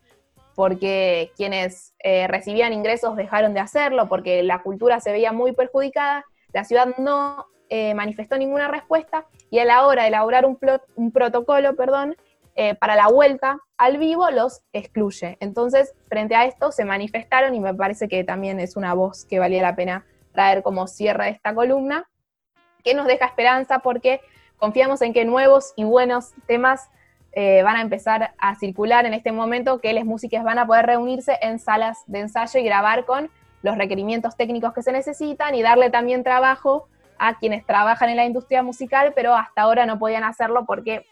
porque 0.54 1.32
quienes 1.36 1.94
eh, 1.98 2.28
recibían 2.28 2.72
ingresos 2.72 3.16
dejaron 3.16 3.54
de 3.54 3.60
hacerlo, 3.60 4.08
porque 4.08 4.42
la 4.44 4.62
cultura 4.62 5.00
se 5.00 5.10
veía 5.10 5.32
muy 5.32 5.52
perjudicada, 5.52 6.24
la 6.52 6.64
ciudad 6.64 6.94
no 6.96 7.46
eh, 7.68 7.92
manifestó 7.94 8.38
ninguna 8.38 8.68
respuesta 8.68 9.26
y 9.50 9.58
a 9.58 9.64
la 9.64 9.84
hora 9.86 10.02
de 10.02 10.08
elaborar 10.08 10.46
un, 10.46 10.58
un 10.94 11.10
protocolo, 11.10 11.74
perdón, 11.74 12.14
eh, 12.56 12.74
para 12.74 12.94
la 12.94 13.08
vuelta 13.08 13.58
al 13.76 13.98
vivo 13.98 14.30
los 14.30 14.62
excluye. 14.72 15.36
Entonces, 15.40 15.94
frente 16.08 16.36
a 16.36 16.44
esto 16.44 16.70
se 16.70 16.84
manifestaron 16.84 17.54
y 17.54 17.60
me 17.60 17.74
parece 17.74 18.08
que 18.08 18.22
también 18.22 18.60
es 18.60 18.76
una 18.76 18.94
voz 18.94 19.24
que 19.24 19.40
valía 19.40 19.62
la 19.62 19.74
pena 19.74 20.06
traer 20.32 20.62
como 20.62 20.86
cierre 20.86 21.24
de 21.24 21.30
esta 21.30 21.54
columna, 21.54 22.08
que 22.84 22.94
nos 22.94 23.06
deja 23.06 23.26
esperanza 23.26 23.80
porque 23.80 24.20
confiamos 24.56 25.02
en 25.02 25.12
que 25.12 25.24
nuevos 25.24 25.72
y 25.76 25.84
buenos 25.84 26.32
temas 26.46 26.90
eh, 27.32 27.62
van 27.64 27.76
a 27.76 27.80
empezar 27.80 28.34
a 28.38 28.54
circular 28.54 29.06
en 29.06 29.14
este 29.14 29.32
momento, 29.32 29.80
que 29.80 29.92
las 29.92 30.04
músicas 30.04 30.44
van 30.44 30.58
a 30.58 30.66
poder 30.66 30.86
reunirse 30.86 31.36
en 31.40 31.58
salas 31.58 32.04
de 32.06 32.20
ensayo 32.20 32.60
y 32.60 32.62
grabar 32.62 33.04
con 33.04 33.30
los 33.62 33.76
requerimientos 33.76 34.36
técnicos 34.36 34.72
que 34.72 34.82
se 34.82 34.92
necesitan 34.92 35.56
y 35.56 35.62
darle 35.62 35.90
también 35.90 36.22
trabajo 36.22 36.86
a 37.18 37.38
quienes 37.38 37.66
trabajan 37.66 38.10
en 38.10 38.16
la 38.16 38.24
industria 38.24 38.62
musical, 38.62 39.12
pero 39.16 39.34
hasta 39.34 39.62
ahora 39.62 39.86
no 39.86 39.98
podían 39.98 40.22
hacerlo 40.22 40.64
porque 40.66 41.06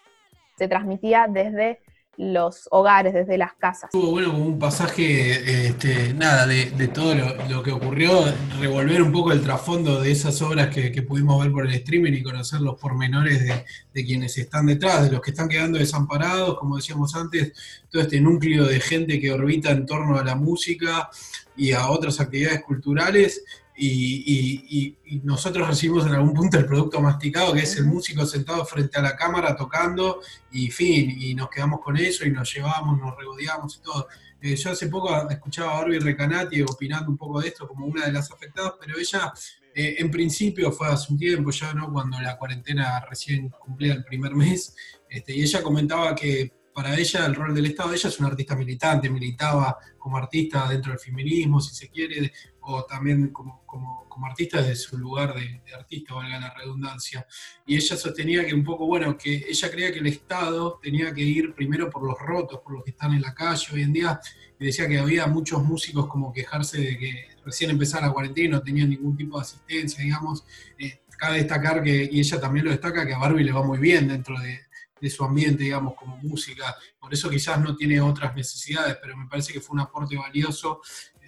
se 0.63 0.69
transmitía 0.69 1.27
desde 1.29 1.81
los 2.17 2.69
hogares, 2.71 3.15
desde 3.15 3.37
las 3.37 3.55
casas. 3.55 3.91
Estuvo 3.93 4.13
bueno 4.13 4.31
como 4.31 4.45
un 4.45 4.59
pasaje, 4.59 5.67
este, 5.67 6.15
nada, 6.15 6.47
de, 6.47 6.89
todo 6.89 7.17
lo, 7.17 7.63
que 7.65 7.73
ocurrió, 7.73 8.25
revolver 8.61 9.03
un 9.03 9.11
poco 9.11 9.33
el 9.33 9.43
trasfondo 9.43 10.01
de 10.01 10.13
esas 10.13 10.41
obras 10.41 10.73
que, 10.73 11.03
pudimos 11.03 11.43
ver 11.43 11.51
por 11.51 11.67
el 11.67 11.73
streaming 11.73 12.13
y 12.13 12.23
conocer 12.23 12.61
los 12.61 12.79
pormenores 12.79 13.41
de, 13.43 13.65
de, 13.93 14.05
quienes 14.05 14.39
están 14.39 14.67
detrás, 14.67 15.03
de 15.03 15.11
los 15.11 15.21
que 15.21 15.33
están 15.33 15.49
quedando 15.49 15.79
desamparados, 15.79 16.57
como 16.59 16.77
decíamos 16.77 17.17
antes, 17.17 17.55
todo 17.91 18.03
este 18.03 18.21
núcleo 18.21 18.67
de 18.67 18.79
gente 18.79 19.19
que 19.19 19.33
orbita 19.33 19.73
en 19.73 19.85
torno 19.85 20.17
a 20.17 20.25
la 20.25 20.37
música 20.37 21.11
y 21.57 21.73
a 21.73 21.89
otras 21.89 22.21
actividades 22.21 22.63
culturales 22.63 23.43
y, 23.77 24.99
nosotros 25.25 25.68
recibimos 25.68 26.07
en 26.07 26.14
algún 26.14 26.35
punto 26.35 26.59
el 26.59 26.66
producto 26.66 27.01
masticado, 27.01 27.53
que 27.53 27.61
es 27.61 27.77
el 27.77 27.85
músico 27.85 28.27
sentado 28.27 28.64
frente 28.64 28.99
a 28.99 29.03
la 29.03 29.16
cámara 29.16 29.55
tocando, 29.55 30.20
y 30.51 30.70
fin, 30.70 31.14
y 31.16 31.35
nos 31.35 31.49
quedamos 31.49 31.81
con 31.81 31.97
eso 31.97 32.25
y 32.25 32.31
nos 32.31 32.53
llevamos, 32.53 32.99
nos 32.99 33.16
regodeamos 33.16 33.77
y 33.77 33.83
todo. 33.83 34.09
Eh, 34.41 34.57
yo 34.57 34.70
hace 34.70 34.89
poco 34.89 35.31
escuchaba 35.31 35.73
a 35.73 35.75
Barbie 35.83 36.01
Recanati 36.01 36.62
opinando 36.62 37.11
un 37.11 37.16
poco 37.16 37.41
de 37.41 37.49
esto 37.49 37.68
como 37.68 37.87
una 37.87 38.07
de 38.07 38.12
las 38.12 38.31
afectadas, 38.33 38.75
pero 38.81 38.99
ella 38.99 39.33
eh, 39.75 39.97
en 39.99 40.11
principio 40.11 40.73
fue 40.73 40.89
hace 40.89 41.12
un 41.12 41.18
tiempo 41.18 41.51
ya, 41.51 41.73
¿no? 41.73 41.93
Cuando 41.93 42.20
la 42.20 42.37
cuarentena 42.37 43.01
recién 43.09 43.49
cumplía 43.51 43.95
el 43.95 44.05
primer 44.05 44.35
mes, 44.35 44.75
este, 45.09 45.35
y 45.35 45.43
ella 45.43 45.62
comentaba 45.62 46.14
que 46.14 46.53
para 46.75 46.99
ella 46.99 47.27
el 47.27 47.35
rol 47.35 47.55
del 47.55 47.66
Estado, 47.66 47.93
ella 47.93 48.09
es 48.09 48.18
una 48.18 48.29
artista 48.29 48.57
militante, 48.57 49.11
militaba 49.11 49.77
como 49.99 50.16
artista 50.16 50.68
dentro 50.68 50.93
del 50.93 51.01
feminismo, 51.01 51.61
si 51.61 51.75
se 51.75 51.89
quiere, 51.89 52.33
o 52.63 52.85
también 52.85 53.29
como, 53.29 53.65
como, 53.67 54.07
como 54.09 54.27
artista 54.27 54.61
desde 54.61 54.77
su 54.77 54.99
lugar 54.99 55.35
de, 55.35 55.63
artista, 55.75 56.15
valga 56.15 56.39
la 56.39 56.55
redundancia. 56.55 57.27
Y 57.67 57.77
ella 57.77 57.97
sostenía 57.97 58.47
que 58.47 58.55
un 58.55 58.65
poco, 58.65 58.87
bueno, 58.87 59.17
que 59.17 59.45
ella 59.49 59.71
creía 59.71 59.93
que 59.93 59.99
el 59.99 60.07
Estado 60.07 60.79
tenía 60.83 61.13
que 61.13 61.23
ir 61.23 61.55
primero 61.55 61.91
por 61.91 62.05
los 62.05 62.19
rotos, 62.19 62.61
por 62.61 62.75
los 62.75 62.85
que 62.85 62.91
están 62.91 63.15
en 63.15 63.23
la 63.23 63.35
calle 63.35 63.67
hoy 63.73 63.83
en 63.83 63.93
día, 63.93 64.21
y 64.59 64.67
decía 64.67 64.89
que 64.89 64.99
había 64.99 65.27
muchos 65.27 65.63
músicos 65.65 66.07
como 66.07 66.33
quejarse 66.33 66.81
de 66.81 66.99
que 66.99 67.29
recién 67.45 67.71
empezara 67.71 68.07
la 68.07 68.13
cuarentena 68.13 68.59
no 68.59 68.63
tenían 68.63 68.91
ningún 68.91 69.17
tipo 69.17 69.39
de 69.39 69.43
asistencia, 69.43 70.03
digamos. 70.03 70.45
Eh, 70.79 71.01
cabe 71.19 71.39
destacar 71.39 71.83
que, 71.83 72.09
y 72.11 72.21
ella 72.21 72.41
también 72.41 72.67
lo 72.67 72.71
destaca, 72.71 73.07
que 73.07 73.15
a 73.15 73.19
Barbie 73.19 73.45
le 73.45 73.53
va 73.53 73.63
muy 73.63 73.79
bien 73.79 74.09
dentro 74.09 74.39
de, 74.39 74.61
de 75.01 75.11
su 75.11 75.25
ambiente, 75.25 75.65
digamos, 75.65 75.95
como 75.95 76.17
música. 76.19 76.77
Por 77.01 77.13
eso 77.13 77.29
quizás 77.29 77.61
no 77.61 77.75
tiene 77.75 78.01
otras 78.01 78.35
necesidades, 78.37 78.99
pero 79.03 79.17
me 79.17 79.27
parece 79.27 79.53
que 79.53 79.61
fue 79.61 79.75
un 79.75 79.81
aporte 79.81 80.17
valioso 80.17 80.81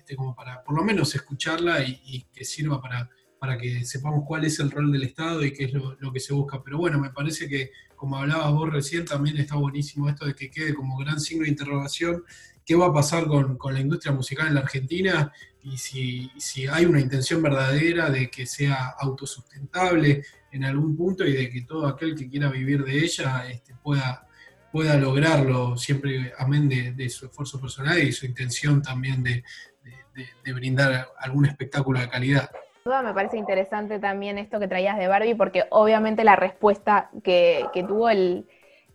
este, 0.05 0.17
como 0.17 0.35
para 0.37 0.63
por 0.63 0.77
lo 0.77 0.85
menos 0.85 1.15
escucharla 1.15 1.83
y, 1.83 2.27
que 2.35 2.45
sirva 2.45 2.79
para, 2.79 3.09
para 3.39 3.57
que 3.57 3.87
sepamos 3.87 4.25
cuál 4.27 4.45
es 4.45 4.61
el 4.61 4.71
rol 4.71 4.93
del 4.93 5.05
Estado 5.05 5.43
y 5.43 5.51
qué 5.51 5.65
es 5.65 5.73
lo, 5.73 6.13
que 6.13 6.21
se 6.21 6.35
busca. 6.35 6.63
Pero 6.63 6.77
bueno, 6.77 7.01
me 7.01 7.09
parece 7.09 7.49
que, 7.49 7.71
como 7.97 8.19
hablabas 8.19 8.53
vos 8.53 8.71
recién, 8.71 9.07
también 9.07 9.39
está 9.39 9.57
buenísimo 9.57 10.11
esto 10.11 10.27
de 10.27 10.35
que 10.35 10.51
quede 10.51 10.75
como 10.75 10.99
gran 10.99 11.19
signo 11.19 11.45
de 11.45 11.49
interrogación 11.49 12.23
qué 12.67 12.75
va 12.75 12.87
a 12.87 12.93
pasar 12.93 13.27
con, 13.27 13.59
la 13.73 13.81
industria 13.81 14.13
musical 14.13 14.49
en 14.49 14.55
la 14.55 14.61
Argentina 14.61 15.33
y 15.63 15.77
si, 15.79 16.31
si, 16.37 16.67
hay 16.67 16.85
una 16.85 17.01
intención 17.01 17.43
verdadera 17.43 18.11
de 18.11 18.31
que 18.31 18.47
sea 18.47 18.95
autosustentable 18.99 20.23
en 20.53 20.65
algún 20.65 20.97
punto 20.97 21.27
y 21.27 21.33
de 21.33 21.51
que 21.51 21.63
todo 21.63 21.87
aquel 21.87 22.15
que 22.15 22.29
quiera 22.29 22.51
vivir 22.51 22.85
de 22.85 22.99
ella 22.99 23.49
este, 23.51 23.75
pueda, 23.83 24.27
pueda 24.73 24.97
lograrlo, 24.99 25.77
siempre 25.77 26.33
amén 26.39 26.69
de, 26.69 26.93
de, 26.93 27.09
su 27.09 27.27
esfuerzo 27.27 27.61
personal 27.61 28.03
y 28.03 28.13
su 28.13 28.27
intención 28.27 28.83
también 28.83 29.23
de, 29.23 29.45
de, 30.15 30.53
brindar 30.53 31.09
algún 31.19 31.47
espectáculo 31.47 32.01
de 32.01 32.09
calidad. 32.09 32.51
Me 32.85 33.15
parece 33.15 33.39
interesante 33.39 33.99
también 33.99 34.37
esto 34.37 34.61
que 34.61 34.69
traías 34.69 34.99
de 34.99 35.09
Barbie, 35.09 35.35
porque 35.35 35.65
obviamente 35.71 36.23
la 36.23 36.37
respuesta 36.37 37.11
que, 37.23 37.67
tuvo 37.89 38.11
el, 38.11 38.47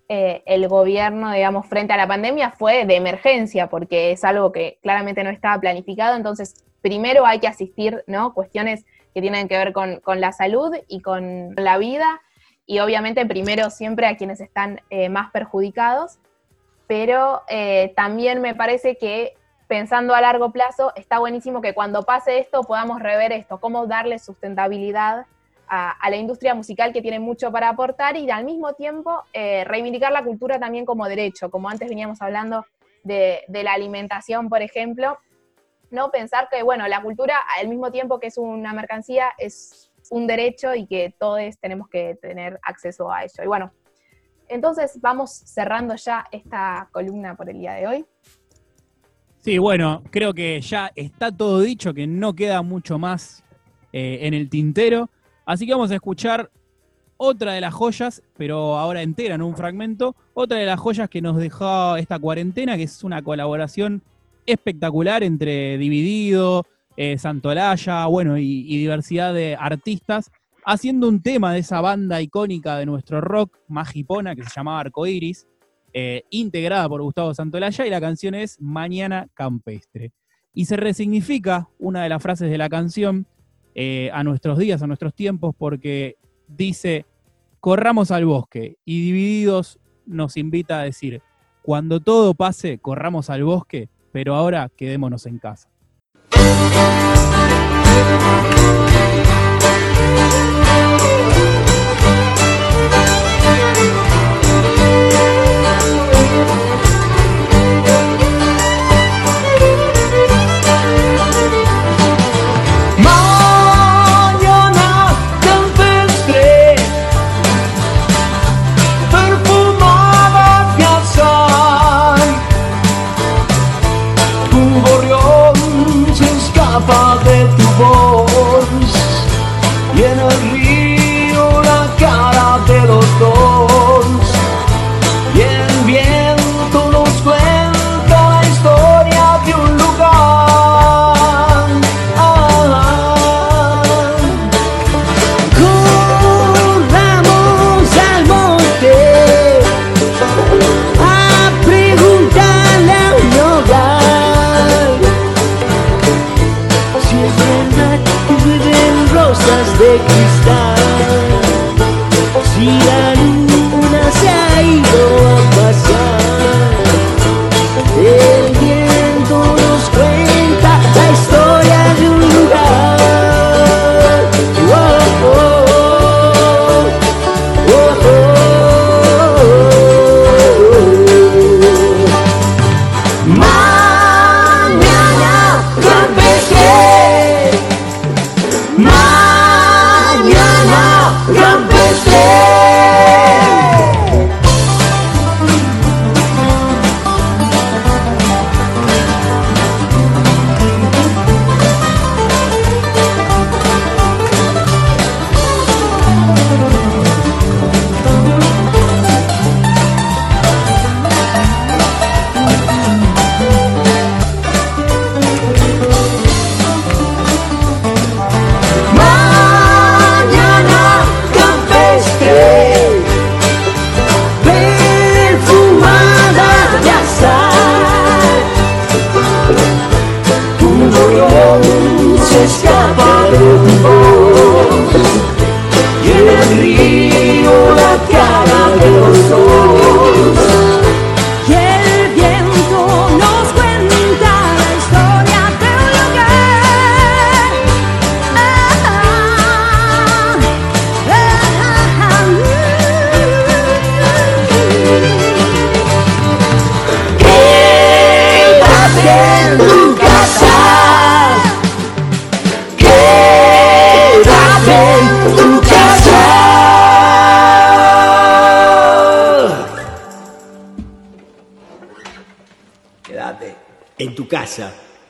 eh, 0.10 0.44
el 0.46 0.68
gobierno, 0.68 1.32
digamos, 1.32 1.66
frente 1.66 1.94
a 1.94 1.98
la 1.98 2.08
pandemia 2.08 2.52
fue 2.52 2.86
de 2.86 2.96
emergencia, 2.96 3.68
porque 3.68 4.12
es 4.12 4.24
algo 4.24 4.52
que 4.52 4.78
claramente 4.84 5.24
no 5.24 5.32
estaba 5.32 5.60
planificado, 5.60 6.16
entonces 6.16 6.64
primero 6.82 7.26
hay 7.26 7.40
que 7.40 7.48
asistir, 7.48 8.04
¿no? 8.06 8.34
Cuestiones 8.34 8.86
que 9.14 9.22
tienen 9.22 9.48
que 9.48 9.58
ver 9.58 9.74
con, 9.74 10.02
la 10.06 10.32
salud 10.32 10.76
y 10.88 11.02
con 11.02 11.56
la 11.56 11.80
vida, 11.80 12.22
y 12.68 12.80
obviamente 12.80 13.26
primero 13.26 13.72
siempre 13.72 14.06
a 14.06 14.18
quienes 14.18 14.40
están 14.40 14.82
eh, 14.92 15.10
más 15.10 15.32
perjudicados, 15.32 16.20
pero 16.86 17.42
eh, 17.50 17.94
también 17.96 18.42
me 18.42 18.54
parece 18.54 18.98
que 18.98 19.34
pensando 19.70 20.16
a 20.16 20.22
largo 20.22 20.52
plazo, 20.52 20.92
está 20.96 21.20
buenísimo 21.20 21.62
que 21.62 21.76
cuando 21.76 22.02
pase 22.02 22.40
esto 22.40 22.64
podamos 22.64 23.00
rever 23.00 23.32
esto, 23.32 23.60
cómo 23.60 23.86
darle 23.86 24.18
sustentabilidad 24.18 25.28
a, 25.68 26.10
la 26.10 26.16
industria 26.16 26.56
musical 26.56 26.92
que 26.92 27.04
tiene 27.04 27.20
mucho 27.20 27.52
para 27.52 27.70
aportar 27.70 28.18
y 28.18 28.28
al 28.32 28.46
mismo 28.46 28.74
tiempo 28.74 29.26
eh, 29.32 29.64
reivindicar 29.66 30.12
la 30.12 30.24
cultura 30.24 30.60
también 30.60 30.86
como 30.86 31.08
derecho, 31.08 31.52
como 31.52 31.70
antes 31.70 31.88
veníamos 31.88 32.20
hablando 32.24 32.66
de, 33.04 33.44
la 33.48 33.74
alimentación, 33.74 34.50
por 34.50 34.64
ejemplo, 34.64 35.20
no 35.92 36.10
pensar 36.10 36.50
que, 36.50 36.64
bueno, 36.64 36.88
la 36.88 37.04
cultura 37.04 37.36
al 37.60 37.68
mismo 37.68 37.92
tiempo 37.92 38.20
que 38.20 38.28
es 38.28 38.40
una 38.40 38.74
mercancía 38.74 39.34
es 39.38 39.92
un 40.10 40.26
derecho 40.26 40.74
y 40.74 40.88
que 40.88 41.14
todos 41.20 41.42
tenemos 41.62 41.88
que 41.90 42.16
tener 42.16 42.60
acceso 42.64 43.12
a 43.12 43.24
ello. 43.24 43.44
Y 43.44 43.48
bueno, 43.48 43.72
entonces 44.48 45.00
vamos 45.00 45.32
cerrando 45.32 45.94
ya 45.94 46.26
esta 46.32 46.90
columna 46.92 47.36
por 47.36 47.52
el 47.52 47.60
día 47.60 47.74
de 47.74 47.86
hoy. 47.86 48.06
Sí, 49.42 49.58
bueno, 49.58 50.04
creo 50.12 50.34
que 50.34 50.60
ya 50.60 50.92
está 50.96 51.32
todo 51.32 51.62
dicho, 51.62 51.94
que 51.94 52.08
no 52.08 52.34
queda 52.36 52.62
mucho 52.62 53.00
más 53.00 53.44
eh, 53.94 54.20
en 54.24 54.34
el 54.34 54.50
tintero. 54.50 55.10
Así 55.46 55.66
que 55.66 55.72
vamos 55.72 55.92
a 55.92 55.96
escuchar 55.96 56.52
otra 57.16 57.54
de 57.54 57.62
las 57.62 57.74
joyas, 57.74 58.22
pero 58.38 58.78
ahora 58.78 59.02
entera, 59.02 59.36
en 59.36 59.42
un 59.42 59.56
fragmento, 59.56 60.16
otra 60.34 60.58
de 60.58 60.66
las 60.66 60.80
joyas 60.80 61.10
que 61.10 61.22
nos 61.22 61.38
dejó 61.38 61.96
esta 61.96 62.20
cuarentena, 62.20 62.76
que 62.76 62.84
es 62.84 63.04
una 63.04 63.22
colaboración 63.22 64.04
espectacular 64.46 65.24
entre 65.24 65.78
Dividido, 65.78 66.66
eh, 66.98 67.18
Santolaya, 67.18 68.06
bueno, 68.08 68.38
y, 68.38 68.78
diversidad 68.78 69.34
de 69.34 69.56
artistas, 69.58 70.32
haciendo 70.66 71.08
un 71.08 71.22
tema 71.22 71.54
de 71.54 71.60
esa 71.60 71.80
banda 71.80 72.22
icónica 72.22 72.78
de 72.78 72.86
nuestro 72.86 73.22
rock, 73.22 73.58
Magipona, 73.70 74.36
que 74.36 74.44
se 74.44 74.50
llamaba 74.54 74.82
Arcoiris, 74.82 75.48
eh, 75.94 76.24
integrada 76.30 76.88
por 76.88 77.02
Gustavo 77.02 77.34
Santolaya, 77.34 77.86
y 77.86 77.90
la 77.90 78.02
canción 78.02 78.36
es 78.36 78.60
Mañana 78.60 79.28
Campestre. 79.34 80.12
Y 80.54 80.66
se 80.66 80.78
resignifica 80.78 81.70
una 81.78 82.04
de 82.04 82.10
las 82.10 82.22
frases 82.22 82.50
de 82.50 82.58
la 82.58 82.70
canción 82.70 83.26
eh, 83.76 84.10
a 84.14 84.24
nuestros 84.24 84.58
días, 84.58 84.82
a 84.82 84.88
nuestros 84.88 85.14
tiempos, 85.14 85.56
porque 85.58 86.18
dice, 86.48 87.06
corramos 87.60 88.12
al 88.12 88.26
bosque, 88.26 88.78
y 88.86 89.02
Divididos 89.02 89.80
nos 90.06 90.38
invita 90.38 90.80
a 90.80 90.84
decir, 90.84 91.22
cuando 91.62 92.00
todo 92.00 92.34
pase, 92.34 92.80
corramos 92.80 93.30
al 93.30 93.44
bosque, 93.44 93.90
pero 94.12 94.36
ahora 94.36 94.70
quedémonos 94.76 95.26
en 95.26 95.38
casa. 95.38 95.70